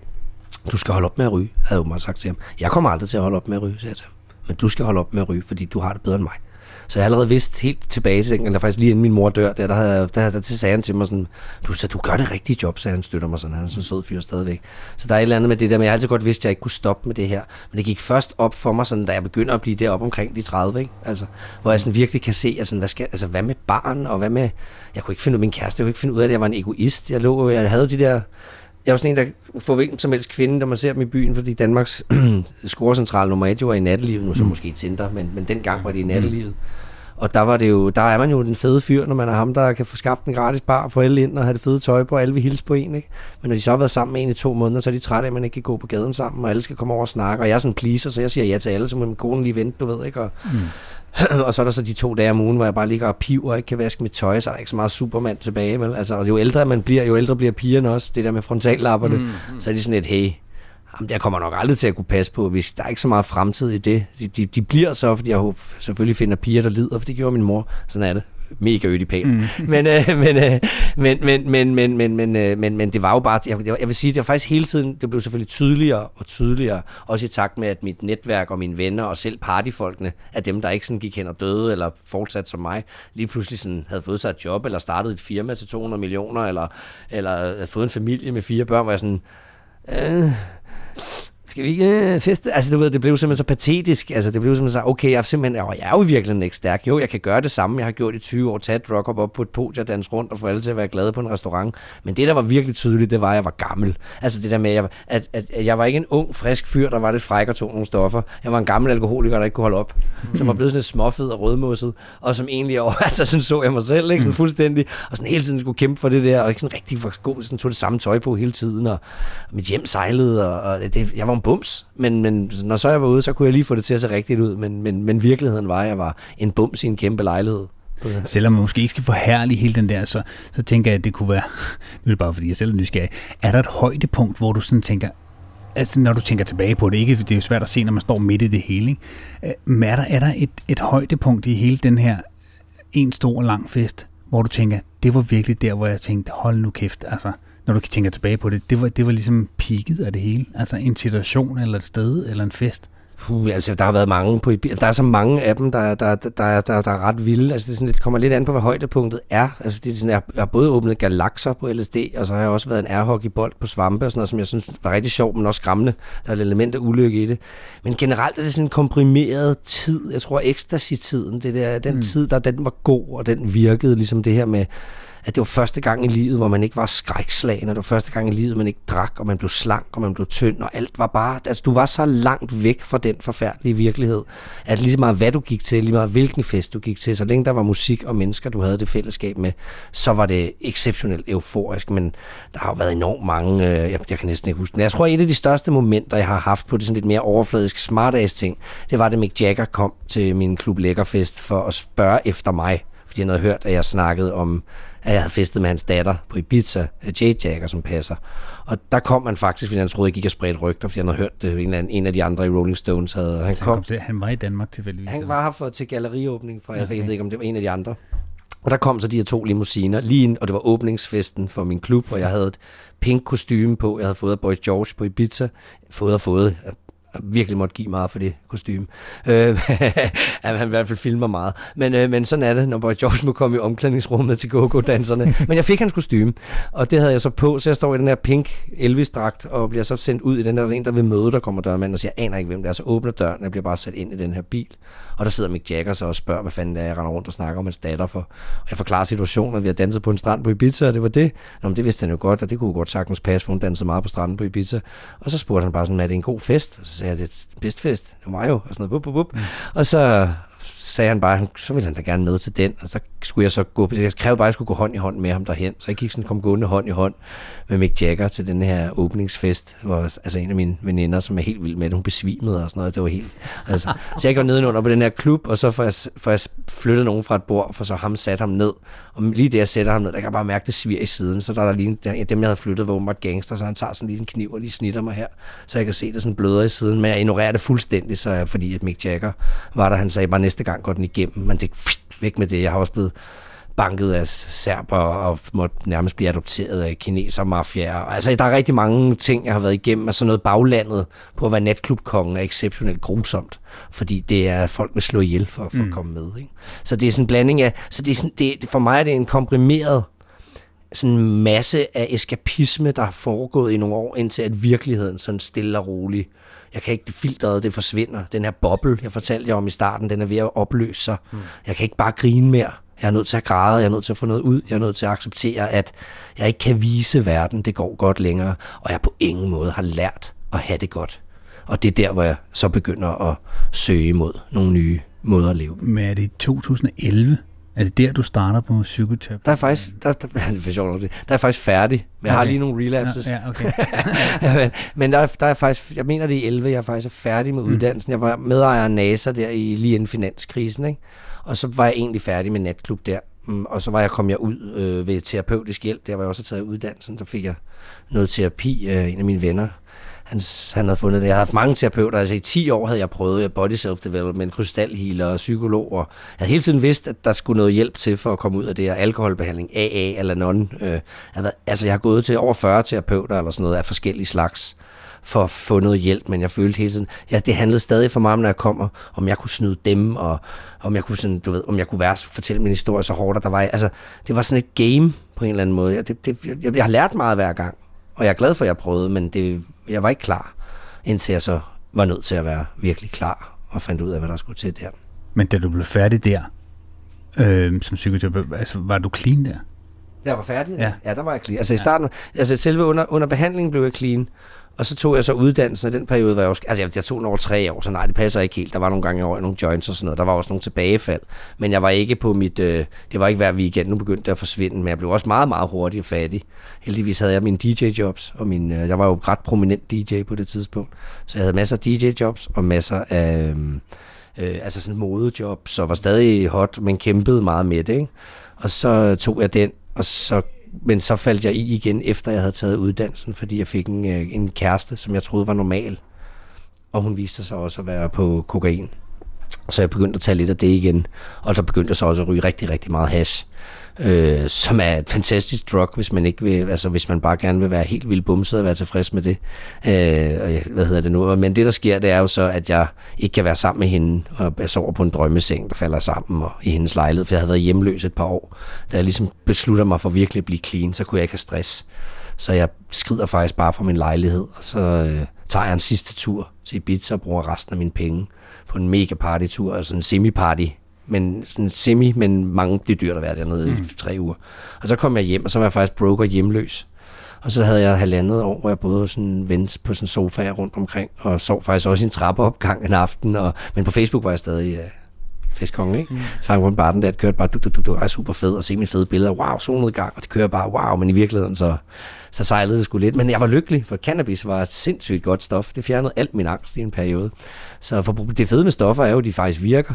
[0.71, 2.37] du skal holde op med at ryge, havde jeg sagt til ham.
[2.59, 4.13] Jeg kommer aldrig til at holde op med at ryge, sagde jeg til ham.
[4.47, 6.33] Men du skal holde op med at ryge, fordi du har det bedre end mig.
[6.89, 9.67] Så jeg allerede vidst helt tilbage til eller faktisk lige inden min mor dør, der,
[9.67, 11.27] der, havde, der, der, der sagde han til mig sådan,
[11.67, 13.79] du, så du gør det rigtige job, så han, støtter mig sådan, han er sådan
[13.79, 14.61] en sød fyr stadigvæk.
[14.97, 16.39] Så der er et eller andet med det der, men jeg har altid godt vidst,
[16.39, 17.41] at jeg ikke kunne stoppe med det her.
[17.71, 20.35] Men det gik først op for mig, sådan, da jeg begynder at blive deroppe omkring
[20.35, 20.91] de 30, ikke?
[21.05, 21.25] Altså,
[21.61, 24.29] hvor jeg sådan virkelig kan se, altså, hvad, skal, altså, hvad med barn, og hvad
[24.29, 24.49] med,
[24.95, 26.31] jeg kunne ikke finde ud af min kæreste, jeg kunne ikke finde ud af, at
[26.31, 27.11] jeg var en egoist.
[27.11, 28.21] Jeg, lå, jeg havde de der
[28.85, 31.05] jeg er sådan en, der får hvilken som helst kvinde, når man ser dem i
[31.05, 32.03] byen, fordi Danmarks
[32.65, 34.49] scorecentral nummer et jo er i nattelivet, nu så mm.
[34.49, 36.53] måske Tinder, men, men dengang var det i nattelivet.
[37.19, 39.33] Og der, var det jo, der er man jo den fede fyr, når man er
[39.33, 41.79] ham, der kan få skabt en gratis bar, få alle ind og have det fede
[41.79, 42.95] tøj på, og alle vil hilse på en.
[42.95, 43.09] Ikke?
[43.41, 44.99] Men når de så har været sammen med en i to måneder, så er de
[44.99, 47.01] trætte af, at man ikke kan gå på gaden sammen, og alle skal komme over
[47.01, 47.43] og snakke.
[47.43, 49.15] Og jeg er sådan en pleaser, så jeg siger ja til alle, så må min
[49.15, 50.05] kone lige vente, du ved.
[50.05, 50.21] Ikke?
[50.21, 50.59] Og, mm.
[51.45, 53.15] og så er der så de to dage om ugen, hvor jeg bare ligger og
[53.15, 55.79] piver og ikke kan vaske mit tøj, så er der ikke så meget supermand tilbage.
[55.79, 55.95] Vel?
[55.95, 58.11] Altså, og jo ældre man bliver, jo ældre bliver pigerne også.
[58.15, 59.17] Det der med frontallapperne.
[59.17, 59.59] Mm, mm.
[59.59, 60.31] Så er de sådan et, hey,
[60.93, 63.07] Jamen, der kommer nok aldrig til at kunne passe på, hvis der er ikke så
[63.07, 64.05] meget fremtid i det.
[64.19, 67.31] De, de, de bliver så, fordi jeg selvfølgelig finder piger, der lider, for det gjorde
[67.31, 67.67] min mor.
[67.87, 68.23] Sådan er det
[68.59, 69.27] mega ødipal.
[69.27, 69.43] Mm.
[69.67, 70.59] Men, øh, men, øh,
[70.97, 73.87] men, men, men, men, men, men, øh, men, men det var jo bare, jeg, jeg
[73.87, 77.29] vil sige, det var faktisk hele tiden, det blev selvfølgelig tydeligere og tydeligere, også i
[77.29, 80.87] takt med, at mit netværk og mine venner og selv partyfolkene, at dem, der ikke
[80.87, 82.83] sådan gik hen og døde, eller fortsat som mig,
[83.13, 86.41] lige pludselig sådan havde fået sig et job, eller startet et firma til 200 millioner,
[86.41, 86.67] eller,
[87.09, 89.21] eller fået en familie med fire børn, hvor jeg sådan,
[89.89, 90.31] øh,
[91.49, 92.51] skal vi ikke øh, feste?
[92.53, 94.11] Altså, du ved, det blev simpelthen så patetisk.
[94.11, 96.87] Altså, det blev simpelthen så, okay, jeg er simpelthen, jeg er jo virkelig ikke stærk.
[96.87, 97.77] Jo, jeg kan gøre det samme.
[97.77, 100.39] Jeg har gjort i 20 år, taget rock op på et podium, danse rundt og
[100.39, 101.75] få alle til at være glade på en restaurant.
[102.03, 103.97] Men det, der var virkelig tydeligt, det var, at jeg var gammel.
[104.21, 106.89] Altså, det der med, at, at, at, at jeg var ikke en ung, frisk fyr,
[106.89, 108.21] der var lidt fræk og tog nogle stoffer.
[108.43, 109.95] Jeg var en gammel alkoholiker, der ikke kunne holde op.
[110.23, 110.35] Mm.
[110.35, 111.93] Som var blevet sådan småfed og rødmosset.
[112.21, 114.21] Og som egentlig, over, altså, sådan så jeg mig selv, ikke?
[114.21, 114.35] Sådan mm.
[114.35, 114.85] fuldstændig.
[115.11, 117.57] Og sådan hele tiden skulle kæmpe for det der, og ikke sådan rigtig god, sådan
[117.57, 118.99] tog det samme tøj på hele tiden, og,
[119.49, 121.87] og mit hjem sejlede, og, og det, jeg var en bums.
[121.95, 124.01] Men men, når så jeg var ude, så kunne jeg lige få det til at
[124.01, 124.55] se rigtigt ud.
[124.55, 127.67] Men, men, men virkeligheden var, at jeg var en bums i en kæmpe lejlighed.
[128.25, 130.21] Selvom man måske ikke skal forhærlige hele den der, så,
[130.51, 131.41] så tænker jeg, at det kunne være,
[132.03, 133.09] nu er det bare fordi jeg selv er nysgerrig,
[133.41, 135.09] er der et højdepunkt, hvor du sådan tænker,
[135.75, 137.15] altså når du tænker tilbage på det, ikke?
[137.15, 139.01] det er jo svært at se, når man står midt i det hele, ikke?
[139.45, 142.17] Øh, men er der, er der et, et højdepunkt i hele den her
[142.91, 146.57] en stor lang fest, hvor du tænker, det var virkelig der, hvor jeg tænkte, hold
[146.57, 147.31] nu kæft, altså,
[147.69, 150.45] når du tænker tilbage på det, det var, det var ligesom peaket af det hele.
[150.55, 152.89] Altså en situation, eller et sted, eller en fest.
[153.17, 156.15] Puh, altså, der har været mange på Der er så mange af dem, der, der,
[156.15, 157.53] der, der, der, der er ret vilde.
[157.53, 159.49] Altså, det, er sådan, det kommer lidt an på, hvad højdepunktet er.
[159.59, 162.41] Altså, det er sådan, jeg, jeg har både åbnet galakser på LSD, og så har
[162.41, 165.11] jeg også været en airhockeybold på svampe, og sådan noget, som jeg synes var rigtig
[165.11, 165.93] sjovt, men også skræmmende.
[166.25, 167.39] Der er et element af ulykke i det.
[167.83, 170.13] Men generelt er det sådan en komprimeret tid.
[170.13, 172.01] Jeg tror, ecstasy-tiden, det der, den mm.
[172.01, 174.65] tid, der den var god, og den virkede ligesom det her med
[175.25, 177.81] at det var første gang i livet, hvor man ikke var skrækslagen, og det var
[177.81, 180.61] første gang i livet, man ikke drak, og man blev slank, og man blev tynd,
[180.61, 184.23] og alt var bare, altså du var så langt væk fra den forfærdelige virkelighed,
[184.65, 187.25] at lige meget hvad du gik til, lige meget hvilken fest du gik til, så
[187.25, 189.51] længe der var musik og mennesker, du havde det fællesskab med,
[189.91, 192.15] så var det exceptionelt euforisk, men
[192.53, 194.91] der har jo været enormt mange, øh, jeg, jeg kan næsten ikke huske, men jeg
[194.91, 197.77] tror, et af de største momenter, jeg har haft på det sådan lidt mere overfladisk
[197.77, 198.57] smartass ting,
[198.89, 202.85] det var, da Mick Jagger kom til min klub Lækkerfest for at spørge efter mig,
[203.07, 204.63] fordi han havde hørt, at jeg snakkede om
[205.03, 206.85] at jeg havde festet med hans datter på Ibiza,
[207.21, 208.15] Jade Jagger, som passer.
[208.65, 211.07] Og der kom han faktisk, fordi han troede, jeg gik og spredte rygter, fordi han
[211.07, 213.37] havde hørt det, en af, en af de andre i Rolling Stones havde.
[213.37, 215.11] Han, han, kom, kom til, han var i Danmark tilfældigvis?
[215.11, 216.81] Han var her for, til galleriåbning, for okay.
[216.81, 217.95] jeg ved ikke, om det var en af de andre.
[218.61, 221.63] Og der kom så de her to limousiner, lige ind, og det var åbningsfesten for
[221.63, 222.59] min klub, og jeg havde et
[222.99, 225.47] pink kostume på, jeg havde fået af Boy George på Ibiza,
[225.89, 226.57] fået og fået,
[227.23, 228.87] virkelig måtte give meget for det kostume.
[229.27, 229.59] Øh,
[230.43, 231.53] at han i hvert fald filmer meget.
[231.75, 235.35] Men, øh, men sådan er det, når Boy George må komme i omklædningsrummet til go-go-danserne.
[235.47, 236.33] men jeg fik hans kostume,
[236.71, 239.69] og det havde jeg så på, så jeg står i den her pink Elvis-dragt, og
[239.69, 241.99] bliver så sendt ud i den der, en, der vil møde, der kommer dørmanden og
[241.99, 242.73] siger, jeg aner ikke, hvem det er.
[242.73, 244.67] Så åbner døren, og jeg bliver bare sat ind i den her bil.
[245.17, 247.27] Og der sidder Mick Jagger så og spørger, hvad fanden det er, jeg render rundt
[247.27, 248.19] og snakker om hans datter for.
[248.61, 251.01] Og jeg forklarer situationen, at vi har danset på en strand på Ibiza, og det
[251.01, 251.31] var det.
[251.63, 253.59] Nå, men det vidste han jo godt, og det kunne godt sagtens passe, for hun
[253.59, 254.79] dansede meget på stranden på Ibiza.
[255.19, 256.79] Og så spurgte han bare sådan, er det en god fest?
[256.87, 258.05] Så sagde jeg, det er bedst fest.
[258.19, 258.89] Det var mig jo, og sådan noget.
[258.89, 259.33] Bup, bup, bup.
[259.33, 259.39] Mm.
[259.73, 260.29] Og så
[260.81, 263.51] sagde han bare, så ville han da gerne med til den, og så skulle jeg
[263.51, 265.73] så gå, jeg krævede bare, at jeg skulle gå hånd i hånd med ham derhen,
[265.79, 267.13] så jeg gik sådan, kom gående hånd i hånd
[267.69, 271.41] med Mick Jagger til den her åbningsfest, hvor altså en af mine veninder, som er
[271.41, 273.31] helt vild med det, hun besvimede og sådan noget, det var helt,
[273.67, 276.39] altså, så jeg går nedenunder på den her klub, og så får jeg, får jeg
[276.69, 278.73] flyttet nogen fra et bord, for så ham sat ham ned,
[279.13, 281.05] og lige det, jeg sætter ham ned, der kan jeg bare mærke, det svir i
[281.05, 283.65] siden, så der er der lige, der, dem jeg havde flyttet, var åbenbart gangster, så
[283.65, 285.27] han tager sådan lige en kniv og lige snitter mig her,
[285.67, 288.31] så jeg kan se det sådan bløder i siden, men jeg ignorerer det fuldstændig, så
[288.31, 289.31] jeg, fordi at Mick Jagger
[289.75, 291.71] var der, han sagde bare næste gang går den igennem, men det
[292.21, 293.11] væk med det, jeg har også blevet
[293.79, 297.93] banket af serber og måtte nærmest blive adopteret af kineser mafiaer.
[297.95, 301.05] Altså, der er rigtig mange ting, jeg har været igennem, og sådan noget baglandet
[301.37, 303.59] på at være natklubkongen er exceptionelt grusomt,
[303.91, 305.87] fordi det er, folk vil slå ihjel for, for mm.
[305.87, 306.31] at komme med.
[306.37, 306.49] Ikke?
[306.83, 309.03] Så det er sådan en blanding af, så det er sådan, det, for mig er
[309.03, 310.03] det en komprimeret
[310.93, 315.39] sådan en masse af eskapisme, der har foregået i nogle år, indtil at virkeligheden sådan
[315.39, 316.29] stille og roligt
[316.73, 318.23] jeg kan ikke, det filtret, det forsvinder.
[318.31, 321.17] Den her boble, jeg fortalte jer om i starten, den er ved at opløse sig.
[321.31, 321.39] Mm.
[321.67, 322.71] Jeg kan ikke bare grine mere.
[323.01, 324.75] Jeg er nødt til at græde, jeg er nødt til at få noget ud, jeg
[324.75, 325.91] er nødt til at acceptere, at
[326.37, 329.81] jeg ikke kan vise verden, det går godt længere, og jeg på ingen måde har
[329.81, 331.21] lært at have det godt.
[331.65, 333.35] Og det er der, hvor jeg så begynder at
[333.71, 335.75] søge imod nogle nye måde at leve.
[335.81, 337.37] Men er det i 2011?
[337.79, 339.41] Er det der, du starter på psykoterapi?
[339.45, 341.11] Der er faktisk, der, der, det er sjovt, det.
[341.27, 342.07] der er faktisk færdig.
[342.21, 343.27] Men jeg har lige nogle relapses.
[343.29, 343.71] Ja, ja okay.
[344.59, 346.81] men men der, er- der er faktisk, jeg mener det er i 11, jeg er
[346.81, 348.11] faktisk færdig med uddannelsen.
[348.11, 350.99] Jeg var medejer af NASA der i, lige inden finanskrisen, ikke?
[351.43, 353.19] og så var jeg egentlig færdig med natklub der.
[353.45, 356.29] Mm, Og så var jeg, kom jeg ud øh, ved terapeutisk hjælp, der var jeg
[356.29, 357.53] også taget uddannelsen, der fik jeg
[358.11, 359.67] noget terapi af en af mine venner.
[360.29, 360.41] Han,
[360.73, 361.27] han havde fundet det.
[361.27, 364.51] Jeg har haft mange terapeuter, altså i 10 år havde jeg prøvet øh, body self-development,
[364.51, 366.05] krystalhealer og psykolog, og jeg
[366.37, 368.75] havde hele tiden vidst, at der skulle noget hjælp til for at komme ud af
[368.75, 370.71] det her alkoholbehandling, AA eller non.
[370.81, 370.99] Øh,
[371.67, 374.77] altså jeg har gået til over 40 terapeuter eller sådan noget af forskellige slags
[375.23, 378.19] for at få noget hjælp, men jeg følte hele tiden, ja, det handlede stadig for
[378.19, 380.37] mig om, når jeg kommer, om jeg kunne snyde dem, og
[380.81, 383.37] om jeg kunne, sådan, du ved, om jeg kunne være, fortælle min historie så hårdt,
[383.37, 383.89] og der var, altså,
[384.27, 385.95] det var sådan et game på en eller anden måde.
[385.95, 387.77] Jeg, det, det, jeg, jeg har lært meget hver gang,
[388.15, 390.53] og jeg er glad for, at jeg prøvede, men det, jeg var ikke klar,
[391.05, 391.59] indtil jeg så
[391.93, 394.77] var nødt til at være virkelig klar, og fandt ud af, hvad der skulle til
[394.77, 394.89] der.
[395.33, 396.41] Men da du blev færdig der,
[397.37, 399.57] øh, som psykoterapeut, altså var du clean der?
[400.25, 400.77] Jeg var færdig?
[400.77, 400.93] Ja.
[401.05, 401.57] ja der var jeg clean.
[401.57, 404.29] Altså i starten, altså selve under, under behandlingen blev jeg clean,
[404.79, 407.03] og så tog jeg så uddannelsen, og den periode var jeg også, altså jeg, jeg
[407.03, 408.73] tog den over tre år, så nej, det passer ikke helt.
[408.73, 411.21] Der var nogle gange over nogle joints og sådan noget, der var også nogle tilbagefald,
[411.57, 414.31] men jeg var ikke på mit, øh, det var ikke hver weekend, nu begyndte det
[414.31, 416.43] at forsvinde, men jeg blev også meget, meget hurtigt fattig.
[416.81, 420.35] Heldigvis havde jeg mine DJ-jobs, og min, øh, jeg var jo ret prominent DJ på
[420.35, 420.93] det tidspunkt,
[421.25, 423.57] så jeg havde masser af DJ-jobs og masser af, øh,
[424.37, 428.07] øh, altså sådan modejobs, og var stadig hot, men kæmpede meget med det, ikke?
[428.55, 430.41] Og så tog jeg den, og så,
[430.85, 434.05] men så faldt jeg i igen, efter jeg havde taget uddannelsen, fordi jeg fik en,
[434.05, 435.99] øh, en kæreste, som jeg troede var normal.
[436.91, 438.89] Og hun viste sig også at være på kokain.
[439.69, 441.07] Så jeg begyndte at tage lidt af det igen,
[441.41, 443.45] og så begyndte jeg så også at ryge rigtig, rigtig meget hash.
[443.99, 447.59] Øh, som er et fantastisk drug, hvis man ikke vil, altså hvis man bare gerne
[447.59, 449.37] vil være helt vildt bumset og være tilfreds med det.
[449.85, 451.35] Øh, og jeg, hvad hedder det nu?
[451.35, 452.87] Men det der sker, det er jo så, at jeg
[453.17, 456.43] ikke kan være sammen med hende, og jeg sover på en drømmeseng, der falder sammen
[456.43, 458.57] og i hendes lejlighed, for jeg havde været hjemløs et par år.
[458.91, 461.39] Da jeg ligesom beslutter mig for virkelig at blive clean, så kunne jeg ikke have
[461.39, 461.85] stress.
[462.37, 466.15] Så jeg skrider faktisk bare fra min lejlighed, og så øh, tager jeg en sidste
[466.15, 468.27] tur til Ibiza og bruger resten af mine penge
[468.67, 470.69] på en mega partytur, altså en semi-party
[471.09, 473.71] men sådan semi, men mange, det er dyrt at være dernede mm.
[473.71, 474.33] i tre uger.
[474.81, 476.87] Og så kom jeg hjem, og så var jeg faktisk broke og hjemløs.
[477.41, 480.49] Og så havde jeg halvandet år, hvor jeg boede hos en ven på sådan sofa
[480.49, 483.35] rundt omkring, og sov faktisk også i en trappeopgang en aften.
[483.35, 484.85] Og, men på Facebook var jeg stadig uh,
[485.51, 486.13] festkonge, ikke?
[486.13, 486.19] Mm.
[486.41, 488.53] Fandt rundt bare den der, det kørte bare, du, du, du, du, er super fed,
[488.53, 491.55] og se mine fede billeder, wow, solnedgang, og det kører bare, wow, men i virkeligheden
[491.55, 491.77] så,
[492.31, 493.15] så sejlede det sgu lidt.
[493.15, 495.73] Men jeg var lykkelig, for cannabis var et sindssygt godt stof.
[495.73, 497.29] Det fjernede alt min angst i en periode.
[497.79, 499.93] Så for, det fede med stoffer er jo, at de faktisk virker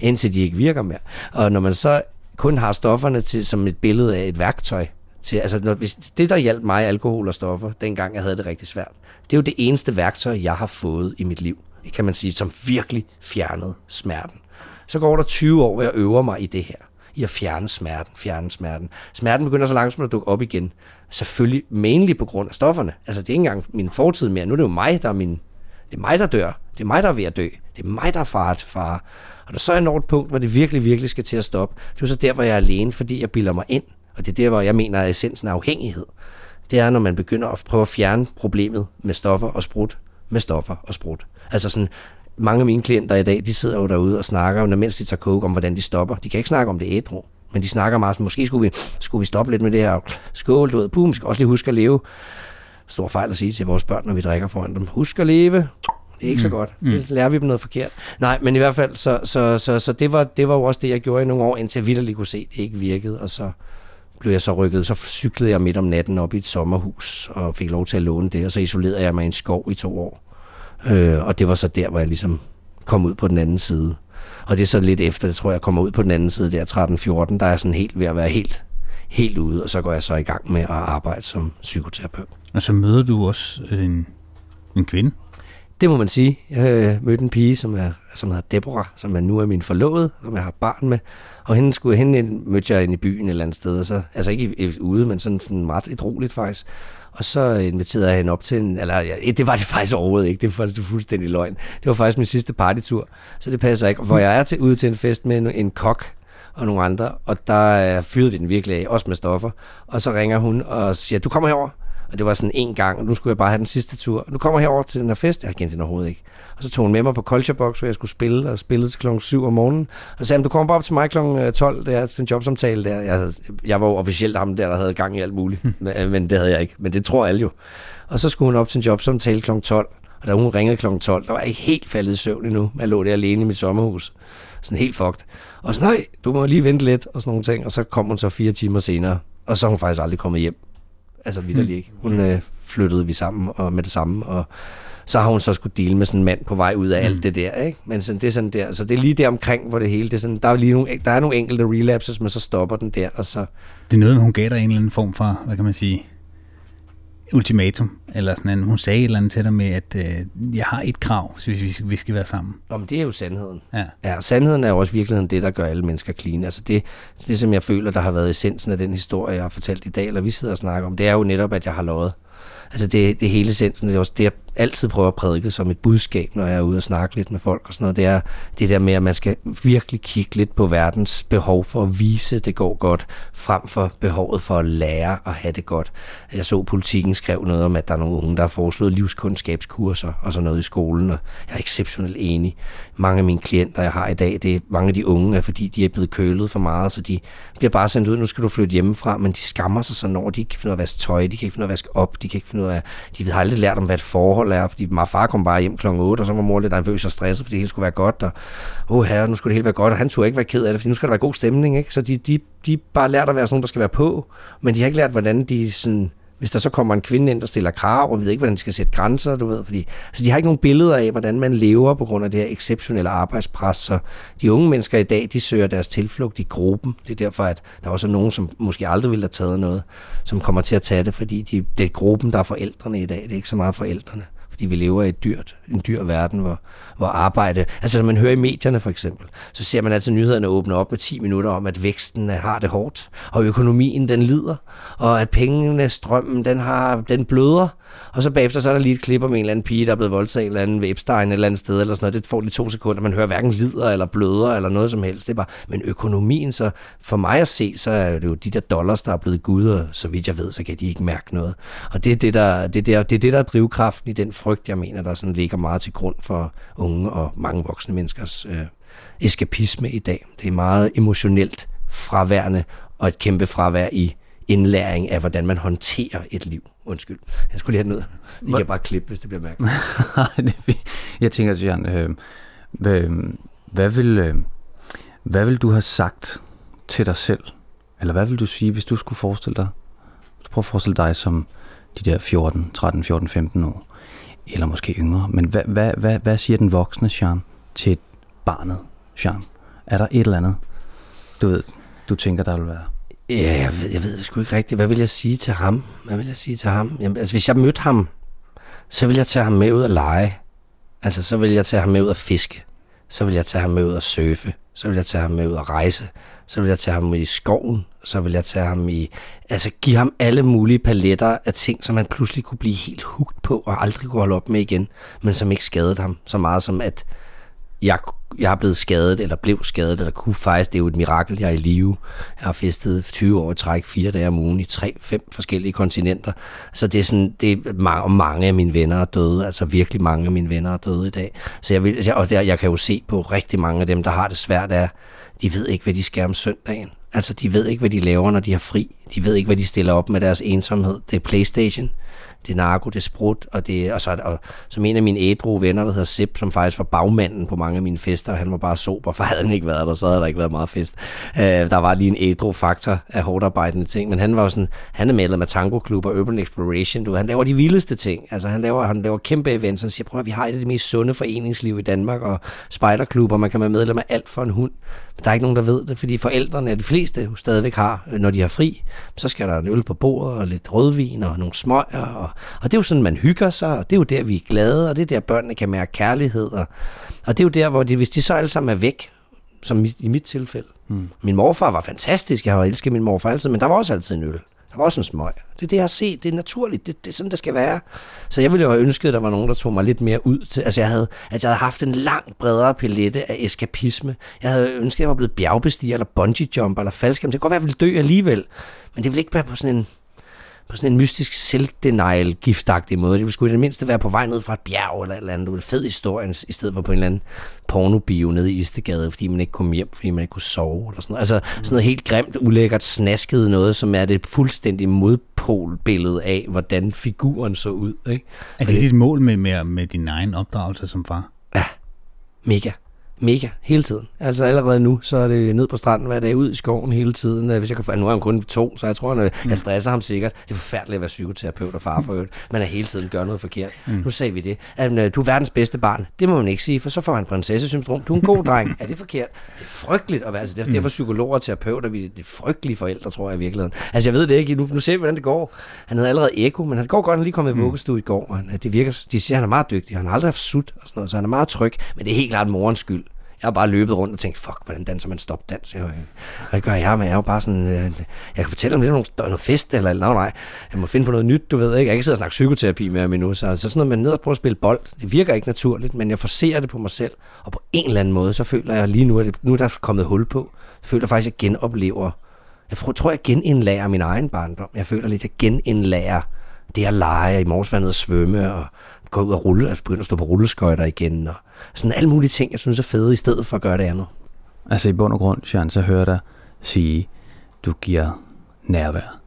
[0.00, 0.98] indtil de ikke virker mere.
[1.32, 2.02] Og når man så
[2.36, 4.86] kun har stofferne til, som et billede af et værktøj,
[5.22, 8.46] til, altså når, hvis, det der hjalp mig, alkohol og stoffer, dengang jeg havde det
[8.46, 8.90] rigtig svært,
[9.24, 11.58] det er jo det eneste værktøj, jeg har fået i mit liv,
[11.92, 14.40] kan man sige, som virkelig fjernede smerten.
[14.86, 16.76] Så går der 20 år, hvor jeg øver mig i det her,
[17.14, 18.88] i at fjerne smerten, fjerne smerten.
[19.12, 20.72] Smerten begynder så langsomt at dukke op igen.
[21.10, 22.92] Selvfølgelig mainly på grund af stofferne.
[23.06, 24.46] Altså det er ikke engang min fortid mere.
[24.46, 25.40] Nu er det jo mig, der er min
[25.90, 26.52] det er mig, der dør.
[26.72, 27.48] Det er mig, der er ved at dø.
[27.76, 29.04] Det er mig, der er far til far.
[29.50, 31.80] Og der så er et punkt, hvor det virkelig, virkelig skal til at stoppe.
[31.94, 33.82] Det er så der, hvor jeg er alene, fordi jeg bilder mig ind.
[34.16, 36.06] Og det er der, hvor jeg mener, at essensen af afhængighed.
[36.70, 39.98] Det er, når man begynder at prøve at fjerne problemet med stoffer og sprut.
[40.28, 41.26] Med stoffer og sprut.
[41.50, 41.88] Altså sådan,
[42.36, 45.04] mange af mine klienter i dag, de sidder jo derude og snakker, når mens de
[45.04, 46.14] tager coke, om hvordan de stopper.
[46.14, 47.22] De kan ikke snakke om det ædru.
[47.52, 50.00] Men de snakker meget som, måske skulle vi, skulle vi stoppe lidt med det her.
[50.32, 52.00] Skål, du ved, boom, skal også lige huske at leve
[52.86, 54.86] stor fejl at sige til vores børn, når vi drikker foran dem.
[54.86, 55.68] Husk at leve.
[56.20, 56.42] Det er ikke mm.
[56.42, 56.74] så godt.
[56.80, 57.90] Det lærer vi dem noget forkert.
[58.18, 60.80] Nej, men i hvert fald, så, så, så, så det, var, det var jo også
[60.82, 63.20] det, jeg gjorde i nogle år, indtil jeg vidderligt kunne se, at det ikke virkede.
[63.20, 63.50] Og så
[64.20, 64.86] blev jeg så rykket.
[64.86, 68.02] Så cyklede jeg midt om natten op i et sommerhus, og fik lov til at
[68.02, 68.46] låne det.
[68.46, 70.22] Og så isolerede jeg mig i en skov i to år.
[70.86, 72.40] Øh, og det var så der, hvor jeg ligesom
[72.84, 73.96] kom ud på den anden side.
[74.46, 76.30] Og det er så lidt efter, det tror jeg, jeg kommer ud på den anden
[76.30, 76.64] side der
[77.30, 78.64] 13-14, der er jeg sådan helt ved at være helt,
[79.08, 82.28] helt ude, og så går jeg så i gang med at arbejde som psykoterapeut.
[82.52, 84.06] Og så møder du også en,
[84.76, 85.10] en kvinde.
[85.80, 86.38] Det må man sige.
[86.50, 89.62] Jeg øh, mødte en pige, som, er, som hedder Deborah, som er nu er min
[89.62, 90.98] forlovede, som jeg har barn med.
[91.44, 93.80] Og hende, skulle, hende mødte jeg inde i byen et eller andet sted.
[93.80, 96.66] Og så, altså ikke i, ude, men sådan, sådan ret et roligt faktisk.
[97.12, 99.96] Og så øh, inviterede jeg hende op til en, eller ja, det var det faktisk
[99.96, 101.54] overhovedet ikke, det var faktisk fuldstændig løgn.
[101.54, 103.08] Det var faktisk min sidste partytur,
[103.38, 104.02] så det passer ikke.
[104.02, 106.04] Hvor jeg er til, ude til en fest med en, en kok,
[106.54, 109.50] og nogle andre, og der øh, fyrede vi den virkelig af, også med stoffer.
[109.86, 111.68] Og så ringer hun og siger, du kommer herover.
[112.12, 114.24] Og det var sådan en gang, og nu skulle jeg bare have den sidste tur.
[114.28, 115.44] Nu kommer jeg herover til den her fest.
[115.44, 116.22] Jeg kendte hende overhovedet ikke.
[116.56, 118.90] Og så tog hun med mig på Culture Box, hvor jeg skulle spille, og spillede
[118.90, 119.88] til klokken 7 om morgenen.
[120.18, 123.00] Og sagde, du kommer bare op til mig klokken 12, der til en jobsamtale der.
[123.00, 123.32] Jeg, havde,
[123.64, 125.64] jeg var jo officielt ham der, der havde gang i alt muligt.
[125.80, 126.74] men, men det havde jeg ikke.
[126.78, 127.50] Men det tror alle jo.
[128.08, 129.88] Og så skulle hun op til en jobsamtale klokken 12.
[130.20, 130.86] Og da hun ringede kl.
[131.00, 132.70] 12, der var jeg ikke helt faldet i søvn endnu.
[132.78, 134.12] Jeg lå der alene i mit sommerhus.
[134.62, 135.24] Sådan helt fucked.
[135.62, 137.64] Og så, nej, du må lige vente lidt, og sådan nogle ting.
[137.64, 140.40] Og så kom hun så fire timer senere, og så er hun faktisk aldrig kommet
[140.40, 140.56] hjem.
[141.24, 141.90] Altså vidderligt ikke.
[142.02, 144.44] Hun øh, flyttede vi sammen og med det samme, og
[145.04, 147.06] så har hun så skulle dele med sådan en mand på vej ud af mm.
[147.06, 147.78] alt det der, ikke?
[147.84, 150.08] Men sådan, det er sådan der, så det er lige der omkring, hvor det hele,
[150.08, 152.76] det er sådan, der er, lige nogle, der er nogle enkelte relapses, men så stopper
[152.76, 153.46] den der, og så...
[153.90, 156.06] Det er noget, hun gav dig en eller anden form for, hvad kan man sige,
[157.32, 160.64] ultimatum, eller sådan en, hun sagde et eller andet til dig med, at øh, jeg
[160.64, 162.54] har et krav, hvis vi, vi skal være sammen.
[162.68, 163.62] Om det er jo sandheden.
[163.72, 163.84] Ja.
[164.04, 164.20] ja.
[164.20, 166.44] sandheden er jo også virkeligheden det, der gør alle mennesker clean.
[166.44, 166.82] Altså det,
[167.26, 169.88] det, som jeg føler, der har været essensen af den historie, jeg har fortalt i
[169.88, 172.12] dag, eller vi sidder og snakker om, det er jo netop, at jeg har lovet.
[172.72, 175.78] Altså det, det hele essensen, det er også det, altid prøver at prædike som et
[175.78, 177.96] budskab, når jeg er ude og snakke lidt med folk og sådan noget.
[177.96, 178.20] Det er
[178.58, 182.36] det der med, at man skal virkelig kigge lidt på verdens behov for at vise,
[182.36, 185.92] at det går godt, frem for behovet for at lære at have det godt.
[186.32, 190.12] Jeg så politikken skrev noget om, at der er nogle unge, der har foreslået livskundskabskurser
[190.22, 192.56] og sådan noget i skolen, og jeg er exceptionelt enig.
[192.96, 195.40] Mange af mine klienter, jeg har i dag, det er mange af de unge, er,
[195.40, 197.20] fordi de er blevet kølet for meget, så de
[197.58, 200.30] bliver bare sendt ud, nu skal du flytte hjemmefra, men de skammer sig sådan over,
[200.30, 201.70] de kan finde ud af at vaske tøj, de kan ikke finde ud af at
[201.70, 202.82] vaske op, de kan ikke finde ud af,
[203.18, 205.76] de har aldrig lært om, hvad et forhold er, fordi min far kom bare hjem
[205.76, 205.86] kl.
[205.86, 208.22] 8, og så var mor lidt nervøs og stresset, fordi det hele skulle være godt,
[208.22, 208.30] og
[208.88, 210.72] oh herre, nu skulle det hele være godt, og han turde ikke være ked af
[210.72, 211.94] det, fordi nu skal der være god stemning, ikke?
[211.94, 214.26] Så de, de, de bare lært at være sådan nogen, der skal være på,
[214.60, 217.40] men de har ikke lært, hvordan de sådan, hvis der så kommer en kvinde ind,
[217.40, 220.24] der stiller krav, og ved ikke, hvordan de skal sætte grænser, du ved, fordi altså,
[220.24, 223.10] de har ikke nogen billeder af, hvordan man lever på grund af det her exceptionelle
[223.10, 223.98] arbejdspres, så
[224.40, 226.94] de unge mennesker i dag, de søger deres tilflugt i gruppen.
[227.02, 229.82] Det er derfor, at der også er nogen, som måske aldrig ville have taget noget,
[230.24, 233.06] som kommer til at tage det, fordi de, det er gruppen, der er forældrene i
[233.06, 234.24] dag, det er ikke så meget forældrene
[234.60, 236.60] fordi vi lever i et dyrt, en dyr verden, hvor,
[236.96, 237.64] hvor arbejde...
[237.82, 240.90] Altså, når man hører i medierne for eksempel, så ser man altså nyhederne åbne op
[240.92, 244.56] med 10 minutter om, at væksten har det hårdt, og økonomien den lider,
[244.98, 247.68] og at pengene, strømmen, den, har, den bløder,
[248.12, 249.92] og så bagefter så er der lige et klip om en eller anden pige, der
[249.92, 252.14] er blevet voldtaget en eller anden Webstein et eller andet sted, eller sådan noget.
[252.14, 253.02] Det får lige to sekunder.
[253.02, 255.26] Man hører hverken lider eller bløder eller noget som helst.
[255.26, 256.70] Det er bare, men økonomien, så
[257.02, 259.86] for mig at se, så er det jo de der dollars, der er blevet guder,
[259.92, 261.54] så vidt jeg ved, så kan de ikke mærke noget.
[261.92, 264.32] Og det er det, der, det, der, det, er det, der er drivkraften i den
[264.50, 268.46] frygt, jeg mener, der sådan ligger meget til grund for unge og mange voksne menneskers
[268.46, 268.66] øh,
[269.20, 270.26] eskapisme i dag.
[270.40, 272.64] Det er meget emotionelt fraværende
[272.98, 274.14] og et kæmpe fravær i
[274.48, 276.62] indlæring af, hvordan man håndterer et liv.
[276.84, 277.18] Undskyld,
[277.52, 278.04] jeg skulle lige have noget.
[278.48, 280.84] I kan bare klippe, hvis det bliver mærkeligt.
[281.20, 282.10] jeg tænker, Jan, øh,
[282.72, 283.02] hvad,
[283.66, 284.34] hvad, vil, øh,
[285.22, 286.40] hvad vil du have sagt
[286.88, 287.44] til dig selv?
[288.00, 289.68] Eller hvad vil du sige, hvis du skulle forestille dig?
[290.50, 291.46] Prøv at forestille dig som
[291.98, 293.89] de der 14, 13, 14, 15 år.
[294.52, 295.28] Eller måske yngre.
[295.28, 297.42] Men hvad, hvad, hvad, hvad siger den voksne Jean
[297.74, 297.98] til
[298.44, 298.78] barnet
[299.24, 299.44] Jean?
[299.86, 300.56] Er der et eller andet,
[301.40, 301.62] du ved,
[302.08, 302.84] du tænker, der vil være?
[303.28, 304.78] Ja, jeg ved, jeg ved det sgu ikke rigtigt.
[304.78, 305.82] Hvad vil jeg sige til ham?
[306.04, 306.96] Hvad vil jeg sige til ham?
[307.00, 308.08] Jamen, altså, hvis jeg mødte ham,
[308.88, 310.38] så vil jeg tage ham med ud at lege.
[311.02, 312.64] Altså, så vil jeg tage ham med ud at fiske.
[313.08, 314.54] Så vil jeg tage ham med ud at surfe.
[314.74, 316.08] Så vil jeg tage ham med ud at rejse.
[316.50, 317.86] Så vil jeg tage ham i skoven.
[318.04, 319.10] Så vil jeg tage ham i...
[319.50, 323.42] Altså, give ham alle mulige paletter af ting, som han pludselig kunne blive helt hugt
[323.42, 324.88] på og aldrig kunne holde op med igen.
[325.22, 327.04] Men som ikke skadede ham så meget som at
[327.82, 327.98] jeg,
[328.38, 331.38] jeg er blevet skadet, eller blev skadet, eller kunne faktisk, det er jo et mirakel,
[331.38, 331.96] jeg er i live.
[332.40, 335.72] Jeg har festet 20 år i træk, fire dage om ugen, i tre, fem forskellige
[335.72, 336.32] kontinenter.
[336.72, 339.64] Så det er sådan, det er mange, og mange af mine venner er døde, altså
[339.64, 341.34] virkelig mange af mine venner er døde i dag.
[341.60, 344.02] Så jeg, vil, altså, og der, jeg kan jo se på rigtig mange af dem,
[344.02, 344.88] der har det svært, er,
[345.42, 346.90] de ved ikke, hvad de skal om søndagen.
[347.12, 348.96] Altså, de ved ikke, hvad de laver, når de har fri.
[349.14, 351.00] De ved ikke, hvad de stiller op med deres ensomhed.
[351.10, 351.90] Det er Playstation
[352.46, 354.38] det er narko, det er sprut, og, det, og, så, og
[354.68, 357.76] som en af mine ædru venner, der hedder Sip, som faktisk var bagmanden på mange
[357.76, 360.20] af mine fester, han var bare sober, for havde han ikke været der, så havde
[360.20, 360.94] der ikke været meget fest.
[361.38, 364.48] Øh, der var lige en ædru faktor af hårdt arbejdende ting, men han var jo
[364.48, 367.96] sådan, han er medlem af Tango Club og Urban Exploration, du, han laver de vildeste
[367.96, 370.52] ting, altså han laver, han laver kæmpe events, han siger, prøv at vi har et
[370.52, 374.28] af de mest sunde foreningsliv i Danmark, og spejderklubber, man kan være medlem af alt
[374.28, 374.72] for en hund,
[375.24, 378.30] der er ikke nogen, der ved det, fordi forældrene, de fleste jo stadigvæk har, når
[378.30, 378.82] de har fri,
[379.16, 382.30] så skal der en øl på bordet, og lidt rødvin, og nogle smøger, og
[382.62, 384.40] og det er jo sådan, man hygger sig, og det er jo der, vi er
[384.48, 386.52] glade, og det er der, børnene kan mærke kærlighed.
[386.52, 386.66] Og,
[387.26, 389.10] og det er jo der, hvor de, hvis de så alle sammen er væk,
[389.62, 390.68] som i, i mit tilfælde.
[390.88, 391.08] Mm.
[391.22, 394.16] Min morfar var fantastisk, jeg har elsket min morfar altid, men der var også altid
[394.16, 394.40] en øl.
[394.70, 395.32] Der var også en smøg.
[395.56, 396.22] Det er det, jeg har set.
[396.22, 396.86] Det er naturligt.
[396.86, 397.80] Det, det er sådan, det skal være.
[398.28, 400.26] Så jeg ville jo have ønsket, at der var nogen, der tog mig lidt mere
[400.26, 400.60] ud til.
[400.60, 404.16] Altså, jeg havde, at jeg havde haft en langt bredere palette af eskapisme.
[404.42, 407.30] Jeg havde ønsket, at jeg var blevet bjergbestiger, eller bungee jump, eller faldskærm.
[407.30, 408.44] Det kunne godt være, at jeg ville dø alligevel.
[408.94, 409.86] Men det ville ikke være på sådan en
[410.70, 413.18] på sådan en mystisk self-denial giftagtig måde.
[413.18, 415.32] Det skulle i det mindste være på vej ned fra et bjerg eller et eller
[415.32, 415.46] andet.
[415.46, 417.20] Det var en fed historie, i stedet for på en eller anden
[417.68, 420.88] pornobio nede i Istegade, fordi man ikke kom hjem, fordi man ikke kunne sove.
[420.90, 421.20] Eller sådan noget.
[421.20, 426.92] Altså sådan noget helt grimt, ulækkert, snasket noget, som er det fuldstændig modpolbillede af, hvordan
[426.92, 427.94] figuren så ud.
[428.10, 428.24] Ikke?
[428.58, 431.32] Er det dit mål med, med, med din egen opdragelse som far?
[431.54, 431.64] Ja,
[432.44, 432.70] mega
[433.20, 434.08] mega hele tiden.
[434.20, 437.12] Altså allerede nu, så er det ned på stranden hver dag, ud i skoven hele
[437.12, 437.58] tiden.
[437.58, 439.90] Hvis jeg kan få, nu er han kun to, så jeg tror, at jeg stresser
[439.90, 440.32] ham sikkert.
[440.48, 442.32] Det er forfærdeligt at være psykoterapeut og far for øvrigt.
[442.50, 443.70] Man er hele tiden gør noget forkert.
[443.86, 444.02] Mm.
[444.04, 444.58] Nu sagde vi det.
[444.76, 446.06] At, øh, du er verdens bedste barn.
[446.20, 448.00] Det må man ikke sige, for så får han prinsessesyndrom.
[448.00, 448.76] Du er en god dreng.
[448.78, 449.28] Er det forkert?
[449.58, 450.40] Det er frygteligt at være.
[450.40, 450.86] Altså, derfor, mm.
[450.86, 453.72] psykologer og terapeuter, vi er frygtelige forældre, tror jeg i virkeligheden.
[453.92, 454.54] Altså jeg ved det ikke.
[454.54, 455.54] Nu, nu ser vi, hvordan det går.
[455.86, 457.62] Han havde allerede eko, men han går godt, han lige kommet i mm.
[457.62, 458.26] vuggestue i går.
[458.28, 459.96] Og han, det virker, de siger, at han er meget dygtig.
[459.96, 461.72] Han har aldrig haft sut og sådan noget, så han er meget tryg.
[461.96, 463.04] Men det er helt klart morens skyld.
[463.42, 465.74] Jeg har bare løbet rundt og tænkt, fuck, hvordan danser man stopdans?
[465.74, 465.90] Jeg,
[466.50, 466.98] hvad gør jeg?
[466.98, 467.82] Men jeg er jo bare sådan, øh,
[468.36, 470.32] jeg kan fortælle om det er noget, noget fest, eller nej, nej,
[470.72, 471.78] jeg må finde på noget nyt, du ved ikke.
[471.78, 473.96] Jeg kan ikke sidde og snakke psykoterapi med ham endnu, så, så sådan noget med
[473.96, 476.78] ned og prøve at spille bold, det virker ikke naturligt, men jeg forser det på
[476.78, 477.12] mig selv,
[477.44, 479.56] og på en eller anden måde, så føler jeg lige nu, at det, nu er
[479.56, 480.50] der kommet hul på.
[480.82, 482.10] Jeg føler faktisk, at jeg genoplever,
[482.70, 484.68] jeg tror, jeg genindlærer min egen barndom.
[484.74, 486.20] Jeg føler lidt, at jeg genindlærer
[486.76, 488.64] det at lege i morgesvandet og svømme, og
[489.10, 491.34] gå ud og rulle, altså begynde at stå på rulleskøjter igen, og
[491.74, 494.06] sådan alle mulige ting, jeg synes er fede, i stedet for at gøre det andet.
[494.70, 496.18] Altså i bund og grund, Jean, så hører dig
[496.60, 497.08] sige,
[497.62, 498.22] du giver
[498.64, 499.20] nærvær,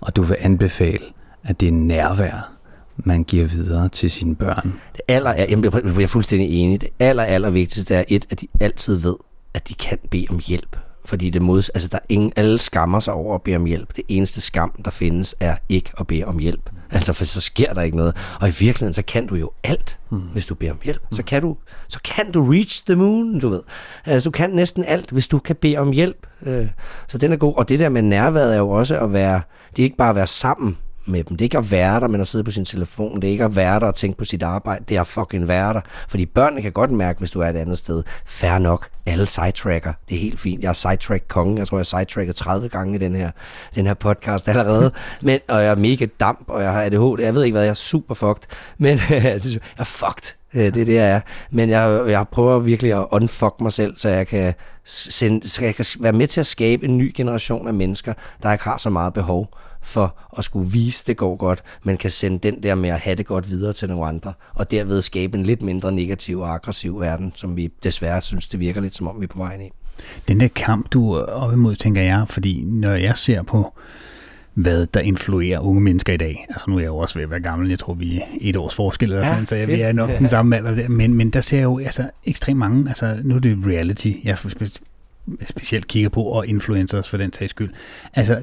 [0.00, 1.04] og du vil anbefale,
[1.44, 2.52] at det er nærvær,
[2.96, 4.80] man giver videre til sine børn.
[4.92, 6.80] Det aller, jeg, jeg er fuldstændig enig.
[6.80, 9.14] Det aller, aller vigtigste er et, at de altid ved,
[9.54, 10.76] at de kan bede om hjælp.
[11.06, 13.96] Fordi det mod, altså der er ingen, alle skammer sig over at bede om hjælp.
[13.96, 16.70] Det eneste skam, der findes, er ikke at bede om hjælp.
[16.90, 18.16] Altså, for så sker der ikke noget.
[18.40, 20.18] Og i virkeligheden, så kan du jo alt, mm.
[20.18, 21.02] hvis du beder om hjælp.
[21.12, 21.56] Så kan, du,
[21.88, 23.62] så kan du reach the moon, du ved.
[24.04, 26.26] Altså, du kan næsten alt, hvis du kan bede om hjælp.
[26.42, 26.66] Øh,
[27.08, 27.54] så den er god.
[27.56, 29.40] Og det der med nærværet er jo også at være,
[29.70, 30.76] det er ikke bare at være sammen
[31.06, 31.36] med dem.
[31.36, 33.20] Det er ikke at være der, men at sidde på sin telefon.
[33.20, 34.84] Det er ikke at være der og tænke på sit arbejde.
[34.88, 35.80] Det er at fucking være der.
[36.08, 38.02] Fordi børnene kan godt mærke, hvis du er et andet sted.
[38.26, 38.88] Fær nok.
[39.06, 39.92] Alle sidetracker.
[40.08, 40.62] Det er helt fint.
[40.62, 41.58] Jeg er sidetrack kongen.
[41.58, 43.30] Jeg tror, jeg har sidetracket 30 gange i den her,
[43.74, 44.92] den her podcast allerede.
[45.22, 47.20] men, og jeg er mega damp, og jeg har ADHD.
[47.20, 48.42] Jeg ved ikke hvad, jeg er super fucked.
[48.78, 49.40] Men jeg
[49.78, 50.34] er fucked.
[50.52, 51.20] Det er det, jeg er.
[51.50, 54.54] Men jeg, jeg prøver virkelig at unfuck mig selv, så jeg kan,
[54.84, 58.52] sende, så jeg kan være med til at skabe en ny generation af mennesker, der
[58.52, 59.48] ikke har så meget behov
[59.86, 63.16] for at skulle vise, det går godt, men kan sende den der med at have
[63.16, 67.00] det godt videre til nogle andre, og derved skabe en lidt mindre negativ og aggressiv
[67.00, 69.62] verden, som vi desværre synes, det virker lidt som om, vi er på vej ind
[69.62, 69.70] i.
[70.28, 73.72] Den der kamp, du er op imod, tænker jeg, fordi når jeg ser på,
[74.56, 76.46] hvad der influerer unge mennesker i dag.
[76.48, 78.56] Altså nu er jeg jo også ved at være gammel, jeg tror vi er et
[78.56, 80.88] års forskel, eller ja, sådan, så jeg, vi er nok den samme alder der.
[80.88, 84.38] Men, men der ser jeg jo altså, ekstremt mange, altså nu er det reality, jeg
[85.48, 87.70] specielt kigger på, og influencers for den sags skyld.
[88.14, 88.42] Altså,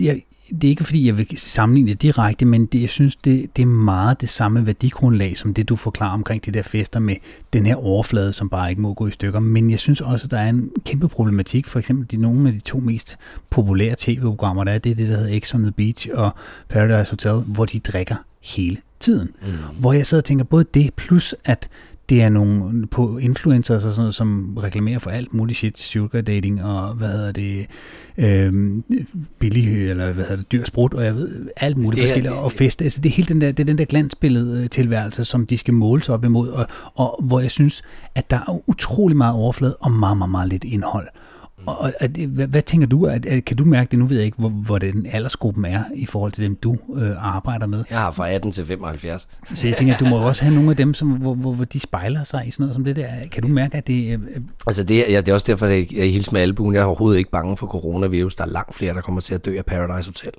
[0.00, 3.56] jeg, det er ikke fordi, jeg vil sammenligne det direkte, men det, jeg synes, det,
[3.56, 7.16] det er meget det samme værdigrundlag, som det du forklarer omkring de der fester med
[7.52, 9.40] den her overflade, som bare ikke må gå i stykker.
[9.40, 11.66] Men jeg synes også, at der er en kæmpe problematik.
[11.66, 13.16] For eksempel de, nogle af de to mest
[13.50, 16.30] populære tv-programmer, der er det, det der hedder X on the Beach og
[16.68, 19.28] Paradise Hotel, hvor de drikker hele tiden.
[19.42, 19.52] Mm.
[19.78, 21.68] Hvor jeg sidder og tænker, både det, plus at
[22.08, 26.20] det er nogle på influencers og sådan noget, som reklamerer for alt muligt shit, sugar
[26.20, 27.66] dating og hvad hedder det,
[28.18, 28.84] øhm,
[29.38, 32.52] billig, eller hvad hedder det, dyr sprut, og jeg ved, alt muligt det forskelligt, og
[32.52, 32.82] fest.
[32.82, 35.74] Altså, det er helt den der, det er den der glansbillede tilværelse, som de skal
[35.74, 37.82] måles op imod, og, og hvor jeg synes,
[38.14, 41.08] at der er utrolig meget overflade og meget, meget, meget lidt indhold.
[41.66, 43.06] Og, og hvad, hvad tænker du?
[43.06, 43.98] At, at, kan du mærke det?
[43.98, 47.34] Nu ved jeg ikke, hvor, hvor den aldersgruppen er i forhold til dem, du øh,
[47.34, 47.84] arbejder med.
[47.90, 49.28] Jeg har fra 18 til 75.
[49.54, 51.64] Så jeg tænker, at du må også have nogle af dem, som, hvor, hvor, hvor
[51.64, 53.08] de spejler sig i sådan noget som det der.
[53.32, 54.12] Kan du mærke, at det...
[54.12, 54.20] Øh,
[54.66, 56.74] altså det, ja, det er også derfor, at jeg hilser med albuen.
[56.74, 58.34] Jeg er overhovedet ikke bange for coronavirus.
[58.34, 60.32] Der er langt flere, der kommer til at dø af Paradise Hotel.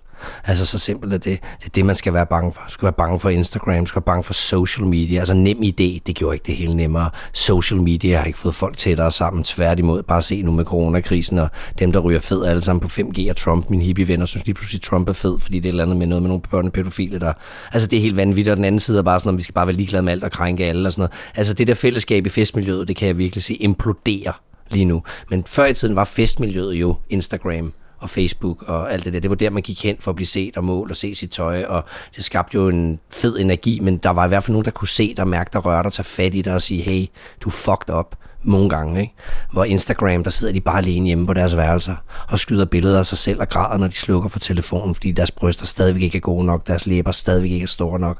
[0.45, 1.39] Altså så simpelt er det.
[1.59, 2.61] Det er det, man skal være bange for.
[2.67, 5.19] Du skal være bange for Instagram, du skal være bange for social media.
[5.19, 7.09] Altså nem idé, det gjorde ikke det hele nemmere.
[7.33, 9.43] Social media har ikke fået folk tættere sammen.
[9.43, 11.49] Tværtimod, bare se nu med coronakrisen og
[11.79, 13.69] dem, der ryger fed alle sammen på 5G og Trump.
[13.69, 15.97] Mine hippie venner synes lige pludselig, Trump er fed, fordi det er et eller andet
[15.97, 17.33] med noget med nogle børnepædofile der.
[17.73, 19.53] Altså det er helt vanvittigt, og den anden side er bare sådan, at vi skal
[19.53, 21.11] bare være ligeglade med alt og krænke alle og sådan noget.
[21.35, 24.33] Altså det der fællesskab i festmiljøet, det kan jeg virkelig se implodere
[24.69, 25.03] lige nu.
[25.29, 29.19] Men før i tiden var festmiljøet jo Instagram og Facebook og alt det der.
[29.19, 31.31] Det var der, man gik hen for at blive set og målt og se sit
[31.31, 31.83] tøj, og
[32.15, 34.87] det skabte jo en fed energi, men der var i hvert fald nogen, der kunne
[34.87, 37.05] se dig, mærke dig, røre dig, tage fat i dig og sige, hey,
[37.41, 39.13] du er fucked up nogle gange, ikke?
[39.51, 41.95] hvor Instagram, der sidder de bare alene hjemme på deres værelser
[42.29, 45.31] og skyder billeder af sig selv og græder, når de slukker for telefonen, fordi deres
[45.31, 48.17] bryster stadigvæk ikke er gode nok, deres læber stadigvæk ikke er store nok,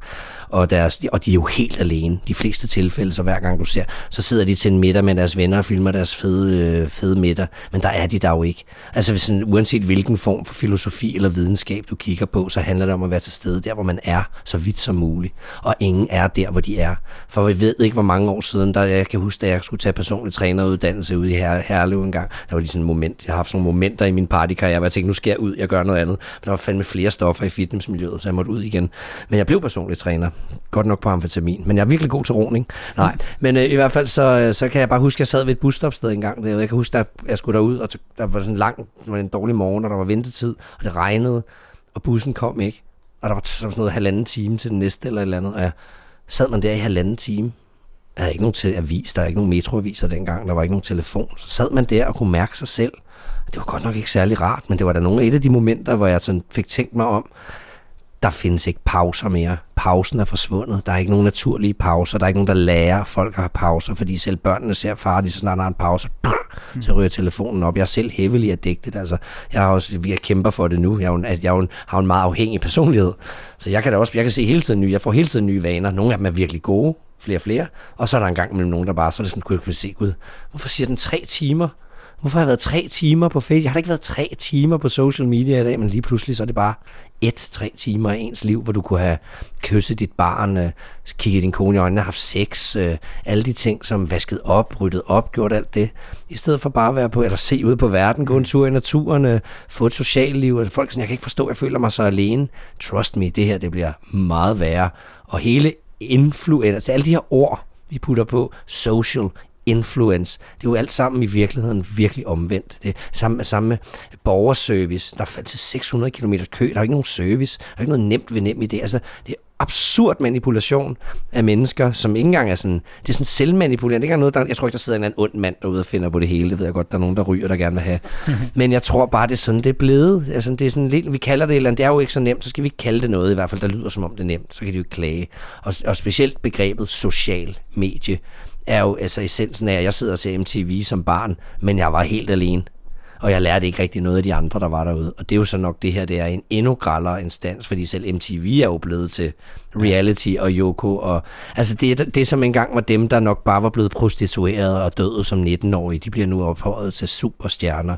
[0.54, 2.20] og, deres, og de er jo helt alene.
[2.28, 5.16] De fleste tilfælde, så hver gang du ser, så sidder de til en middag med
[5.16, 8.44] deres venner og filmer deres fede, øh, fede middag, men der er de der jo
[8.44, 8.64] ikke.
[8.94, 12.86] Altså hvis en, uanset hvilken form for filosofi eller videnskab du kigger på, så handler
[12.86, 15.34] det om at være til stede der, hvor man er, så vidt som muligt.
[15.64, 16.96] Og ingen er der, hvor de er.
[17.30, 19.80] For vi ved ikke, hvor mange år siden, der jeg kan huske, at jeg skulle
[19.80, 22.30] tage personlig træneruddannelse ude i Her Herlev en gang.
[22.30, 24.80] Der var lige sådan en moment, jeg har haft sådan nogle momenter i min partykarriere,
[24.80, 26.18] hvor jeg tænkte, nu skal jeg ud, jeg gør noget andet.
[26.18, 28.90] Men der var fandme flere stoffer i fitnessmiljøet, så jeg måtte ud igen.
[29.30, 30.30] Men jeg blev personlig træner.
[30.72, 31.64] Godt nok på amfetamin.
[31.66, 32.68] Men jeg er virkelig god til roning.
[32.98, 35.28] Nej, men øh, i hvert fald så, øh, så kan jeg bare huske, at jeg
[35.28, 36.48] sad ved et busstopsted en gang.
[36.48, 39.28] Jeg kan huske, at jeg skulle derud, og der var sådan lang, det var en
[39.28, 41.44] dårlig morgen, og der var ventetid, og det regnede,
[41.94, 42.84] og bussen kom ikke.
[43.22, 45.62] Og der var sådan noget halvanden time til den næste eller et eller andet, og
[45.62, 45.72] jeg
[46.28, 47.52] sad man der i halvanden time.
[48.16, 50.74] Jeg havde ikke nogen til avis, der var ikke nogen metroaviser dengang, der var ikke
[50.74, 51.30] nogen telefon.
[51.38, 52.94] Så sad man der og kunne mærke sig selv.
[53.46, 55.42] Det var godt nok ikke særlig rart, men det var da nogle af et af
[55.42, 57.30] de momenter, hvor jeg sådan fik tænkt mig om,
[58.24, 59.58] der findes ikke pauser mere.
[59.76, 60.86] Pausen er forsvundet.
[60.86, 62.18] Der er ikke nogen naturlige pauser.
[62.18, 65.22] Der er ikke nogen, der lærer folk at have pauser, fordi selv børnene ser far,
[65.22, 66.10] lige så snart der er en pause,
[66.82, 67.76] så ryger telefonen op.
[67.76, 68.96] Jeg er selv heavily addicted.
[68.96, 69.18] Altså,
[69.54, 71.00] jeg har også, jeg kæmper for det nu.
[71.00, 73.14] Jeg, er jo, jeg er jo, har en meget afhængig personlighed.
[73.58, 75.46] Så jeg kan da også, jeg kan se hele tiden nye, jeg får hele tiden
[75.46, 75.92] nye vaner.
[75.92, 77.66] Nogle af dem er virkelig gode, flere og flere.
[77.98, 79.60] Og så er der en gang mellem nogen, der bare, så er det sådan, kunne
[79.68, 80.14] jeg se, gud,
[80.52, 81.68] hvorfor siger den tre timer?
[82.22, 83.64] Hvorfor har jeg været tre timer på Facebook?
[83.64, 86.36] Jeg har da ikke været tre timer på social media i dag, men lige pludselig
[86.36, 86.74] så er det bare
[87.22, 89.18] et, tre timer af ens liv, hvor du kunne have
[89.62, 90.72] kysset dit barn, øh,
[91.18, 95.02] kigget din kone i øjnene, haft sex, øh, alle de ting, som vasket op, ryddet
[95.06, 95.90] op, gjort alt det.
[96.30, 98.68] I stedet for bare at være på, eller se ud på verden, gå en tur
[98.68, 99.40] i naturen, øh,
[99.70, 100.60] få et socialt liv.
[100.60, 102.48] Altså, folk sådan, jeg kan ikke forstå, jeg føler mig så alene.
[102.80, 104.90] Trust me, det her det bliver meget værre.
[105.24, 109.28] Og hele influencer, altså alle de her ord, vi putter på, social,
[109.66, 110.40] influence.
[110.40, 112.78] Det er jo alt sammen i virkeligheden virkelig omvendt.
[112.84, 113.78] Det er samme, samme med
[114.24, 115.16] borgerservice.
[115.18, 116.70] Der er til 600 km kø.
[116.74, 117.60] Der er ikke nogen service.
[117.60, 118.82] Der er ikke noget nemt ved nem idé.
[118.82, 120.98] Altså, det er absurd manipulation
[121.32, 124.08] af mennesker, som ikke engang er sådan, det er sådan selvmanipulerende.
[124.08, 125.86] Det er noget, der, jeg tror ikke, der sidder en anden ond mand derude og
[125.86, 126.50] finder på det hele.
[126.50, 128.00] Det ved jeg godt, der er nogen, der ryger, der gerne vil have.
[128.56, 130.26] Men jeg tror bare, det er sådan, det er blevet.
[130.34, 132.44] Altså, det er sådan lidt, vi kalder det, eller det er jo ikke så nemt,
[132.44, 134.20] så skal vi ikke kalde det noget, i hvert fald, der lyder som om det
[134.20, 134.56] er nemt.
[134.56, 135.28] Så kan de jo ikke klage.
[135.64, 138.20] Og, og specielt begrebet social medie
[138.68, 141.94] er jo altså essensen af, at jeg sidder og ser MTV som barn, men jeg
[141.94, 142.64] var helt alene.
[143.24, 145.14] Og jeg lærte ikke rigtig noget af de andre, der var derude.
[145.18, 147.86] Og det er jo så nok det her, det er en endnu grallere instans, fordi
[147.86, 149.34] selv MTV er jo blevet til
[149.76, 150.98] reality og Yoko.
[150.98, 151.24] Og,
[151.56, 155.24] altså det, det som engang var dem, der nok bare var blevet prostitueret og døde
[155.24, 157.98] som 19-årige, de bliver nu ophøjet til superstjerner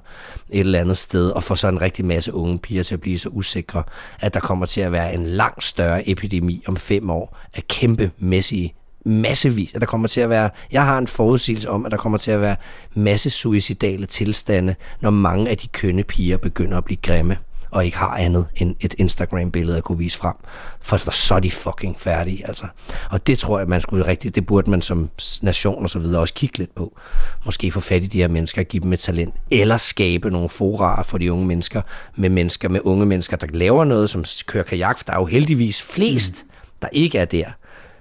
[0.49, 3.20] et eller andet sted, og får så en rigtig masse unge piger til at blive
[3.20, 3.84] så usikre,
[4.20, 8.74] at der kommer til at være en langt større epidemi om fem år af kæmpemæssige
[9.06, 12.18] massevis, at der kommer til at være, jeg har en forudsigelse om, at der kommer
[12.18, 12.56] til at være
[12.93, 17.38] masse suicidale tilstande, når mange af de kønne piger begynder at blive grimme
[17.76, 20.34] og ikke har andet end et Instagram-billede at kunne vise frem.
[20.82, 22.66] For så er de fucking færdige, altså.
[23.12, 25.10] Og det tror jeg, man skulle rigtigt, det burde man som
[25.41, 26.97] nation og så videre også kigge lidt på.
[27.45, 29.34] Måske få fat i de her mennesker og give dem et talent.
[29.51, 31.82] Eller skabe nogle forarer for de unge mennesker,
[32.16, 35.26] med mennesker, med unge mennesker, der laver noget, som kører kajak, for der er jo
[35.26, 36.51] heldigvis flest, mm.
[36.82, 37.45] der ikke er der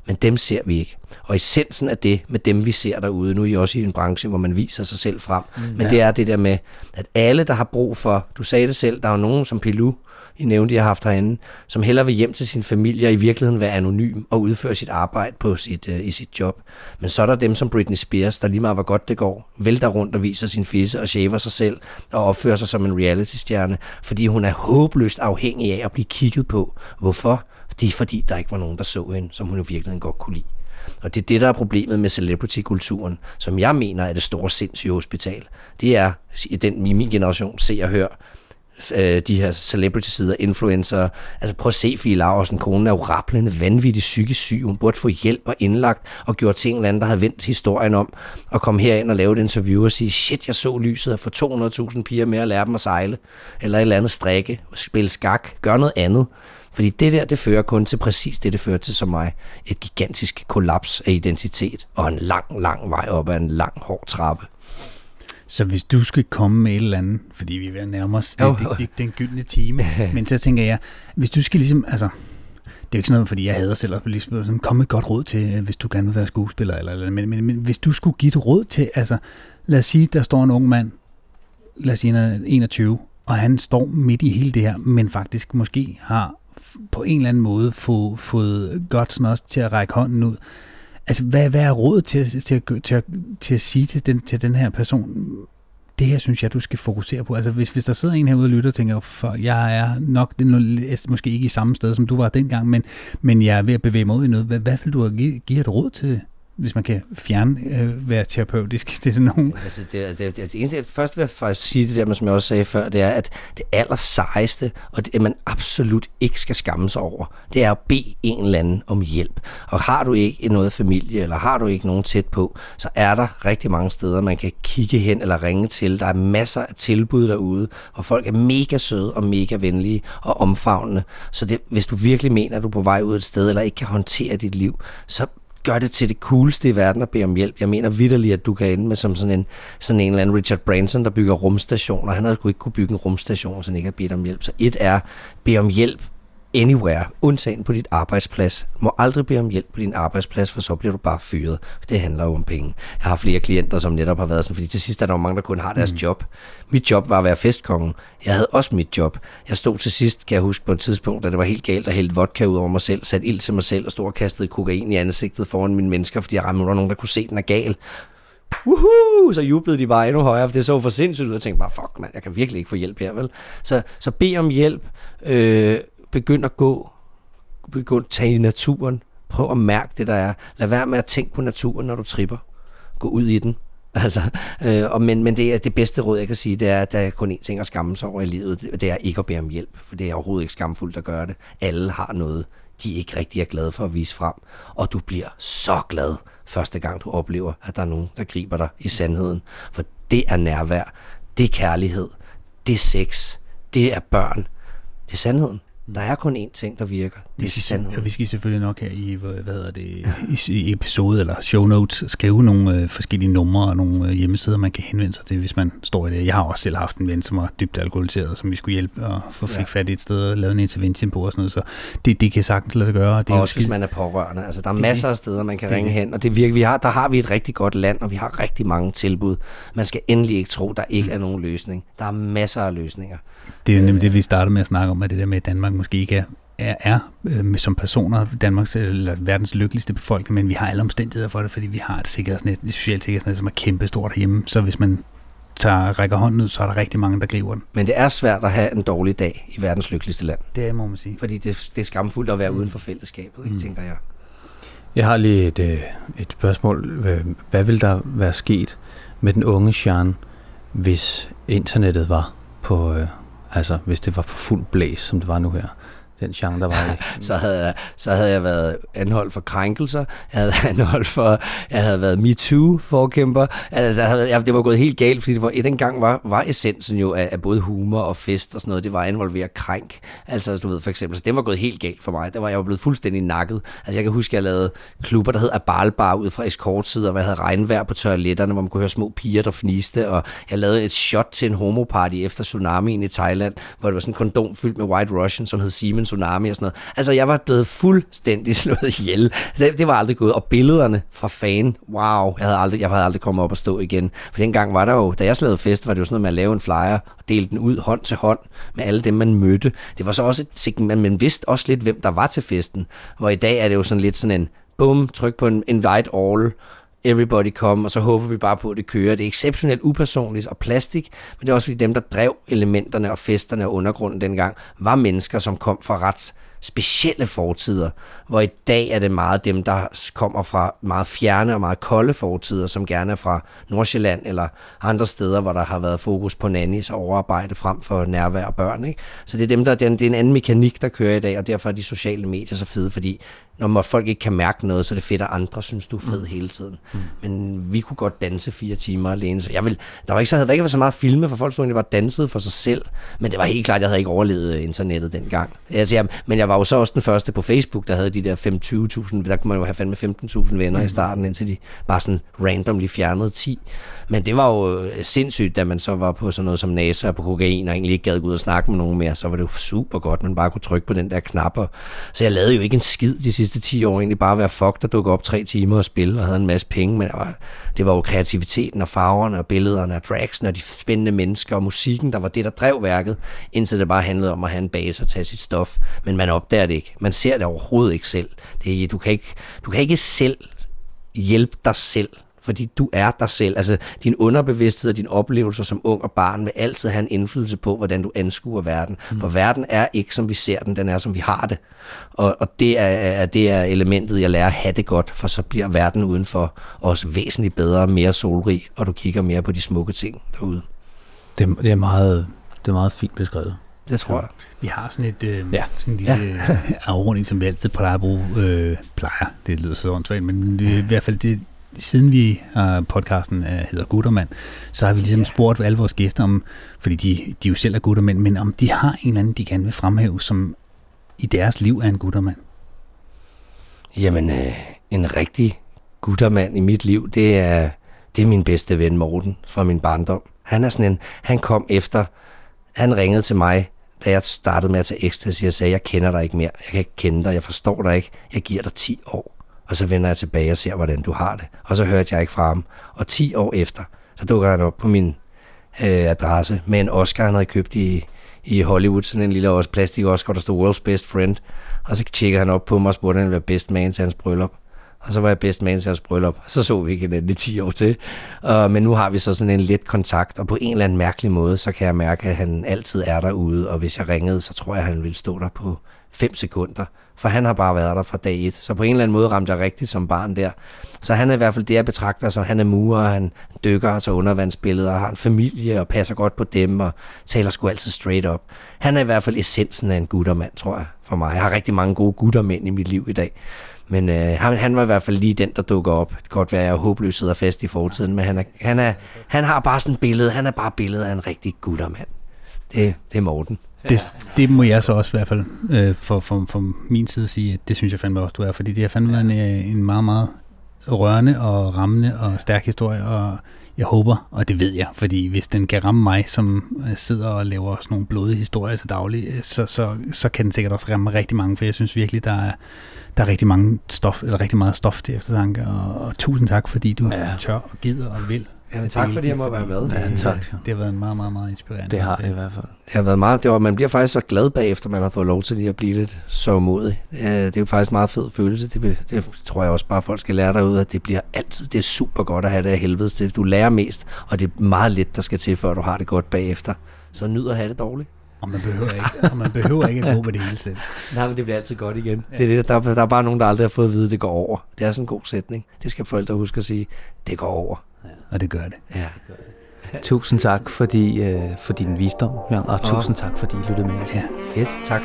[0.06, 0.96] men dem ser vi ikke.
[1.24, 3.92] Og essensen af det med dem, vi ser derude, nu er I også i en
[3.92, 5.88] branche, hvor man viser sig selv frem, mm, men ja.
[5.88, 6.58] det er det der med,
[6.94, 9.60] at alle, der har brug for, du sagde det selv, der er jo nogen som
[9.60, 9.94] Pilou,
[10.38, 11.36] I nævnte, jeg har haft herinde,
[11.66, 14.88] som hellere vil hjem til sin familie og i virkeligheden være anonym og udføre sit
[14.88, 16.60] arbejde på sit, uh, i sit job.
[17.00, 19.50] Men så er der dem som Britney Spears, der lige meget hvor godt det går,
[19.58, 21.76] vælter rundt og viser sin fisse og shaver sig selv
[22.12, 26.48] og opfører sig som en reality-stjerne, fordi hun er håbløst afhængig af at blive kigget
[26.48, 26.74] på.
[27.00, 27.44] Hvorfor?
[27.80, 30.18] Det er fordi, der ikke var nogen, der så hende, som hun i virkeligheden godt
[30.18, 30.46] kunne lide.
[31.02, 34.50] Og det er det, der er problemet med celebrity-kulturen, som jeg mener er det store
[34.50, 35.44] sindssyge hospital.
[35.80, 36.12] Det er
[36.62, 38.08] den i min generation, se og hør,
[38.94, 41.08] øh, de her celebrity-sider, influencer.
[41.40, 44.62] Altså prøv at se Fie Laversen, konen er jo rapplende, vanvittig psykisk syg.
[44.64, 47.44] Hun burde få hjælp og indlagt og gjort ting en eller anden, der havde vendt
[47.44, 48.12] historien om
[48.50, 51.30] og komme herind og lave et interview og sige, shit, jeg så lyset og få
[51.36, 53.18] 200.000 piger med at lære dem at sejle,
[53.60, 56.26] eller et eller andet strikke, spille skak, gøre noget andet.
[56.74, 59.34] Fordi det der, det fører kun til præcis det, det fører til som mig.
[59.66, 64.06] Et gigantisk kollaps af identitet og en lang, lang vej op ad en lang, hård
[64.06, 64.46] trappe.
[65.46, 68.18] Så hvis du skal komme med et eller andet, fordi vi er ved at nærme
[68.18, 70.78] os det, det, det, den gyldne time, men så tænker jeg,
[71.14, 72.08] hvis du skal ligesom, altså,
[72.64, 75.10] det er jo ikke sådan noget, fordi jeg hader selv blive sådan, kom et godt
[75.10, 77.92] råd til, hvis du gerne vil være skuespiller, eller, eller men, men, men, hvis du
[77.92, 79.16] skulle give et råd til, altså,
[79.66, 80.92] lad os sige, der står en ung mand,
[81.76, 85.10] lad os sige, han er 21, og han står midt i hele det her, men
[85.10, 86.34] faktisk måske har
[86.92, 90.36] på en eller anden måde få, fået Godsen også til at række hånden ud.
[91.06, 93.02] Altså, hvad, hvad er rådet til, til, til, til,
[93.40, 95.26] til at sige til den, til den her person,
[95.98, 97.34] det her synes jeg, du skal fokusere på.
[97.34, 100.38] Altså, hvis, hvis der sidder en herude og lytter og tænker, for jeg er nok
[100.38, 102.82] det er måske ikke i samme sted, som du var dengang, men,
[103.20, 104.46] men jeg er ved at bevæge mig ud i noget.
[104.46, 106.20] Hvad, hvad vil du give, give et råd til,
[106.56, 109.54] hvis man kan fjerne øh, være terapeutisk til sådan nogen.
[109.64, 112.34] Altså, det, det, det, det eneste, jeg først vil faktisk sige det der, som jeg
[112.34, 116.54] også sagde før, det er, at det aller sejeste, og det, man absolut ikke skal
[116.54, 119.40] skamme sig over, det er at bede en eller anden om hjælp.
[119.68, 123.14] Og har du ikke noget familie, eller har du ikke nogen tæt på, så er
[123.14, 126.00] der rigtig mange steder, man kan kigge hen eller ringe til.
[126.00, 130.40] Der er masser af tilbud derude, og folk er mega søde og mega venlige og
[130.40, 131.02] omfavnende.
[131.30, 133.62] Så det, hvis du virkelig mener, at du er på vej ud et sted, eller
[133.62, 135.26] ikke kan håndtere dit liv, så
[135.64, 137.60] gør det til det cooleste i verden at bede om hjælp.
[137.60, 139.46] Jeg mener vidderligt, at du kan ende med som sådan en,
[139.80, 142.12] sådan en eller anden Richard Branson, der bygger rumstationer.
[142.12, 144.42] Han havde ikke kunne bygge en rumstation, hvis han ikke har bedt om hjælp.
[144.42, 145.00] Så et er,
[145.44, 146.00] bede om hjælp
[146.54, 148.66] anywhere, undtagen på dit arbejdsplads.
[148.74, 151.58] Du må aldrig bede om hjælp på din arbejdsplads, for så bliver du bare fyret.
[151.88, 152.74] Det handler jo om penge.
[153.02, 155.18] Jeg har flere klienter, som netop har været sådan, fordi til sidst er der jo
[155.18, 155.96] mange, der kun har deres mm.
[155.96, 156.24] job.
[156.70, 157.94] Mit job var at være festkongen.
[158.24, 159.18] Jeg havde også mit job.
[159.48, 161.86] Jeg stod til sidst, kan jeg huske, på et tidspunkt, da det var helt galt,
[161.86, 164.14] og hælde vodka ud over mig selv, sat ild til mig selv og stod og
[164.14, 167.30] kastede kokain i ansigtet foran mine mennesker, fordi jeg ramte nogen, der kunne se, at
[167.30, 167.76] den er gal.
[168.66, 169.32] Woohoo!
[169.32, 171.32] Så jublede de bare endnu højere, for det så for sindssygt ud.
[171.32, 173.30] Jeg tænkte bare, fuck mand, jeg kan virkelig ikke få hjælp her, vel?
[173.62, 174.82] Så, så bed om hjælp.
[175.26, 175.78] Øh,
[176.14, 176.90] begynd at gå,
[177.72, 180.34] begynd at tage i naturen, prøv at mærke det, der er.
[180.56, 182.36] Lad være med at tænke på naturen, når du tripper.
[182.98, 183.56] Gå ud i den.
[183.96, 184.20] Altså,
[184.64, 186.92] øh, og men, men det er det bedste råd, jeg kan sige, det er, at
[186.92, 189.26] der er kun én ting at skamme sig over i livet, det er ikke at
[189.26, 191.36] bede om hjælp, for det er overhovedet ikke skamfuldt at gøre det.
[191.60, 192.46] Alle har noget,
[192.82, 194.32] de ikke rigtig er glade for at vise frem,
[194.74, 198.56] og du bliver så glad første gang, du oplever, at der er nogen, der griber
[198.56, 199.42] dig i sandheden.
[199.72, 200.92] For det er nærvær,
[201.38, 202.08] det er kærlighed,
[202.66, 203.38] det er sex,
[203.74, 204.46] det er børn,
[205.06, 205.60] det er sandheden.
[205.86, 207.20] Der er kun én ting, der virker.
[207.40, 207.96] Det er sandheden.
[207.98, 210.06] Ja, vi skal selvfølgelig nok her i, hvad hedder det,
[210.48, 214.70] i, episode eller show notes skrive nogle øh, forskellige numre og nogle øh, hjemmesider, man
[214.70, 216.26] kan henvende sig til, hvis man står i det.
[216.26, 219.06] Jeg har også selv haft en ven, som var dybt alkoholiseret, som vi skulle hjælpe
[219.06, 219.64] og få fik ja.
[219.64, 221.52] fat i et sted og lave en intervention på og sådan noget.
[221.52, 221.60] Så
[222.04, 223.18] det, det kan sagtens lade sig gøre.
[223.18, 224.44] Det og også hvis man er pårørende.
[224.46, 226.54] Altså, der er det, masser af steder, man kan det, ringe hen, og det virker,
[226.54, 229.36] vi har, der har vi et rigtig godt land, og vi har rigtig mange tilbud.
[229.74, 231.84] Man skal endelig ikke tro, der ikke er nogen løsning.
[231.98, 233.16] Der er masser af løsninger.
[233.66, 235.36] Det er jo nemlig det, vi startede med at snakke om, at det der med,
[235.36, 236.24] at Danmark måske ikke er
[236.58, 241.28] er, er øh, som personer Danmarks eller verdens lykkeligste befolkning, men vi har alle omstændigheder
[241.28, 244.42] for det, fordi vi har et sikkerhedsnet, et socialt sikkerhedsnet, som er kæmpe stort herhjemme.
[244.46, 245.04] Så hvis man
[245.56, 247.62] tager, rækker hånden ud, så er der rigtig mange, der griber den.
[247.72, 250.38] Men det er svært at have en dårlig dag i verdens lykkeligste land.
[250.54, 251.16] Det må man sige.
[251.18, 252.56] Fordi det, det er skamfuldt at være mm.
[252.56, 253.60] uden for fællesskabet, ikke, mm.
[253.60, 253.96] tænker jeg.
[254.96, 255.80] Jeg har lige et, øh,
[256.18, 257.04] et spørgsmål.
[257.50, 258.78] Hvad vil der være sket
[259.20, 260.14] med den unge Jean,
[260.72, 263.06] hvis internettet var på, øh,
[263.52, 265.66] altså hvis det var på fuld blæs, som det var nu her?
[266.20, 266.96] Den genre, der var i.
[267.24, 271.38] så, havde jeg, så havde jeg været anholdt for krænkelser, jeg havde anholdt for,
[271.70, 275.42] jeg havde været MeToo-forkæmper, altså, jeg havde, jeg, det var gået helt galt, fordi det
[275.42, 278.84] var, dengang var, var essensen jo af, af, både humor og fest og sådan noget,
[278.84, 281.80] det var at involvere krænk, altså du ved for eksempel, så det var gået helt
[281.80, 284.34] galt for mig, det var, jeg var blevet fuldstændig nakket, altså jeg kan huske, at
[284.34, 284.70] jeg lavede
[285.02, 288.70] klubber, der hed Abalbar ud fra eskortsider, hvor jeg havde regnvejr på toiletterne, hvor man
[288.70, 292.44] kunne høre små piger, der fniste, og jeg lavede et shot til en homoparty efter
[292.44, 295.70] tsunamien i Thailand, hvor det var sådan en kondom fyldt med White Russian, som hed
[295.70, 296.76] Siemens tsunami og sådan noget.
[296.96, 299.32] Altså, jeg var blevet fuldstændig slået ihjel.
[299.58, 300.32] Det, det var aldrig gået.
[300.32, 303.78] Og billederne fra fan, wow, jeg havde aldrig, jeg havde aldrig kommet op og stå
[303.78, 304.10] igen.
[304.32, 306.28] For dengang var der jo, da jeg slavede fest, var det jo sådan noget med
[306.28, 308.38] at lave en flyer og dele den ud hånd til hånd
[308.74, 309.72] med alle dem, man mødte.
[309.98, 312.86] Det var så også et segment, man vidste også lidt, hvem der var til festen.
[313.18, 314.48] Hvor i dag er det jo sådan lidt sådan en,
[314.78, 316.52] bum, tryk på en invite all,
[317.04, 319.14] everybody come, og så håber vi bare på, at det kører.
[319.14, 323.10] Det er exceptionelt upersonligt og plastik, men det er også fordi dem, der drev elementerne
[323.10, 326.34] og festerne og undergrunden dengang, var mennesker, som kom fra ret
[326.64, 327.90] specielle fortider,
[328.28, 332.14] hvor i dag er det meget dem, der kommer fra meget fjerne og meget kolde
[332.14, 334.48] fortider, som gerne er fra Nordsjælland eller
[334.82, 338.54] andre steder, hvor der har været fokus på nannies og overarbejde frem for nærvær og
[338.54, 338.84] børn.
[338.84, 339.00] Ikke?
[339.24, 341.46] Så det er, dem, der, det er en anden mekanik, der kører i dag, og
[341.46, 343.20] derfor er de sociale medier så fede, fordi
[343.58, 346.00] når folk ikke kan mærke noget, så er det fedt, at andre synes, du er
[346.00, 346.26] fed mm.
[346.26, 346.76] hele tiden.
[346.92, 347.00] Mm.
[347.22, 350.36] Men vi kunne godt danse fire timer alene, så jeg vil, der var ikke så,
[350.36, 352.82] havde ikke været så meget filme, for folk stod egentlig bare dansede for sig selv,
[353.18, 355.50] men det var helt klart, at jeg havde ikke overlevet internettet dengang.
[355.70, 358.22] Altså, jeg, men jeg var jo så også den første på Facebook, der havde de
[358.22, 360.86] der 25.000, der kunne man jo have fandme 15.000 venner mm.
[360.86, 363.58] i starten, indtil de bare sådan randomly fjernede 10.
[364.08, 367.08] Men det var jo øh, sindssygt, da man så var på sådan noget som NASA
[367.08, 369.28] og på kokain, og egentlig ikke gad gå ud og snakke med nogen mere, så
[369.28, 371.66] var det jo super godt, man bare kunne trykke på den der knapper.
[372.12, 374.82] Så jeg lavede jo ikke en skid de sidste 10 år, egentlig bare være fuck,
[374.82, 377.38] der dukkede op tre timer og spille og havde en masse penge, men det var,
[377.76, 381.62] det var jo kreativiteten og farverne og billederne og dragsene og de spændende mennesker og
[381.62, 383.16] musikken, der var det, der drev værket,
[383.52, 385.78] indtil det bare handlede om at have en base og tage sit stof.
[386.04, 386.94] Men man opdager det ikke.
[387.00, 388.28] Man ser det overhovedet ikke selv.
[388.64, 389.34] Det, du, kan ikke,
[389.64, 390.36] du kan ikke selv
[391.14, 392.08] hjælpe dig selv
[392.44, 393.56] fordi du er dig selv.
[393.56, 397.56] Altså, din underbevidsthed og dine oplevelser som ung og barn vil altid have en indflydelse
[397.56, 398.96] på, hvordan du anskuer verden.
[399.10, 399.20] Mm.
[399.20, 401.58] For verden er ikke, som vi ser den, den er, som vi har det.
[402.12, 405.42] Og, og det, er, det er elementet, jeg lærer at have det godt, for så
[405.42, 409.92] bliver verden udenfor også væsentligt bedre, mere solrig, og du kigger mere på de smukke
[409.92, 410.62] ting derude.
[411.38, 412.26] Det, det, er, meget,
[412.64, 413.56] det er meget fint beskrevet.
[413.88, 414.28] Det tror jeg.
[414.60, 415.64] Vi har sådan et øh, ja.
[415.78, 416.58] sådan en lille ja.
[416.84, 418.24] afrunding, som vi altid plejer at bruge.
[418.36, 421.40] Øh, plejer, det lyder så åndssvagt, men det, i hvert fald det,
[421.78, 424.28] siden vi har podcasten uh, hedder Guttermand,
[424.72, 426.44] så har vi ligesom spurgt alle vores gæster om,
[426.78, 429.44] fordi de, de jo selv er guttermænd, men om de har en eller anden, de
[429.44, 430.56] gerne vil fremhæve, som
[431.18, 432.36] i deres liv er en guttermand.
[433.96, 434.52] Jamen, øh,
[434.90, 435.60] en rigtig
[436.00, 437.70] guttermand i mit liv, det er,
[438.16, 440.22] det er min bedste ven Morten fra min barndom.
[440.42, 442.04] Han er sådan en, han kom efter,
[442.72, 443.70] han ringede til mig,
[444.04, 446.70] da jeg startede med at tage ecstasy og sagde, jeg kender dig ikke mere, jeg
[446.70, 449.33] kan ikke kende dig, jeg forstår dig ikke, jeg giver dig 10 år.
[449.68, 451.46] Og så vender jeg tilbage og ser, hvordan du har det.
[451.64, 452.64] Og så hørte jeg ikke fra ham.
[452.94, 453.82] Og 10 år efter,
[454.16, 455.16] så dukker han op på min
[455.80, 458.04] øh, adresse med en Oscar, han havde købt i,
[458.44, 461.36] i Hollywood, sådan en lille også plastik Oscar, der stod World's Best Friend.
[461.88, 464.02] Og så tjekker han op på mig og spurgte, han ville være best man til
[464.02, 464.52] hans bryllup.
[465.00, 466.36] Og så var jeg best man til hans bryllup.
[466.36, 467.96] Og så så vi ikke i 10 år til.
[468.48, 470.98] Uh, men nu har vi så sådan en let kontakt, og på en eller anden
[470.98, 473.70] mærkelig måde, så kan jeg mærke, at han altid er derude.
[473.70, 475.78] Og hvis jeg ringede, så tror jeg, at han ville stå der på
[476.12, 476.84] 5 sekunder
[477.16, 478.54] for han har bare været der fra dag et.
[478.54, 480.50] Så på en eller anden måde ramte jeg rigtigt som barn der.
[481.00, 483.32] Så han er i hvert fald det, jeg betragter som, han er murer, han
[483.64, 486.92] dykker altså undervandsbilleder, og har en familie og passer godt på dem, og
[487.26, 488.42] taler sgu altid straight up.
[488.78, 491.34] Han er i hvert fald essensen af en guttermand, tror jeg, for mig.
[491.34, 493.32] Jeg har rigtig mange gode guttermænd i mit liv i dag.
[493.88, 496.10] Men øh, han, han var i hvert fald lige den, der dukker op.
[496.10, 498.42] Det kan godt være, at jeg er håbløs sidder fast i fortiden, men han, er,
[498.60, 498.92] han, er,
[499.26, 500.30] han har bare sådan et billede.
[500.30, 502.06] Han er bare billedet af en rigtig guttermand.
[502.72, 503.58] Det, det er Morten.
[503.88, 507.28] Det, det må jeg så også i hvert fald øh, for, for, for min side
[507.28, 509.30] sige, at det synes jeg fandme også, du er, fordi det har fandme været en,
[509.30, 510.28] øh, en meget, meget
[510.88, 513.38] rørende og rammende og stærk historie, og
[513.78, 517.28] jeg håber, og det ved jeg, fordi hvis den kan ramme mig, som øh, sidder
[517.28, 520.72] og laver sådan nogle blodige historier til daglig, øh, så, så, så kan den sikkert
[520.72, 522.52] også ramme rigtig mange, for jeg synes virkelig, der er,
[523.16, 526.68] der er rigtig, mange stof, eller rigtig meget stof til eftertanke, og, og tusind tak,
[526.68, 527.28] fordi du ja.
[527.40, 529.88] tør og gider og vil Ja, tak fordi jeg må være med.
[529.88, 530.36] Ja, tak.
[530.50, 531.90] Det har været en meget, meget, meget inspirerende.
[531.90, 532.64] Det har det i hvert fald.
[532.84, 535.26] Det har været meget, det var, man bliver faktisk så glad bagefter, man har fået
[535.26, 537.02] lov til lige at blive lidt så modig.
[537.10, 538.68] Det er jo faktisk en meget fed følelse.
[538.68, 541.78] Det, det tror jeg også bare, folk skal lære derude, at det bliver altid, det
[541.78, 543.30] er super godt at have det af helvede til.
[543.30, 546.06] Du lærer mest, og det er meget lidt, der skal til, før du har det
[546.06, 546.74] godt bagefter.
[547.12, 548.08] Så nyd at have det dårligt.
[548.40, 550.76] Og man behøver ikke, og man behøver ikke at gå med det hele selv.
[551.16, 552.24] Nej, men det bliver altid godt igen.
[552.32, 552.36] Ja.
[552.36, 554.10] Det er det, der, der er bare nogen, der aldrig har fået at vide, at
[554.10, 554.58] det går over.
[554.78, 555.64] Det er sådan en god sætning.
[555.82, 556.86] Det skal forældre huske at sige.
[557.26, 557.76] Det går over.
[558.04, 558.10] Ja.
[558.30, 558.74] Og det gør det.
[558.94, 559.00] Ja.
[559.00, 560.02] Det gør det.
[560.02, 563.94] Tusind tak fordi, øh, for din visdom, Jan, og tusind tak fordi I lyttede med.
[564.14, 564.22] Ja,
[564.54, 564.68] fedt.
[564.84, 565.02] Tak.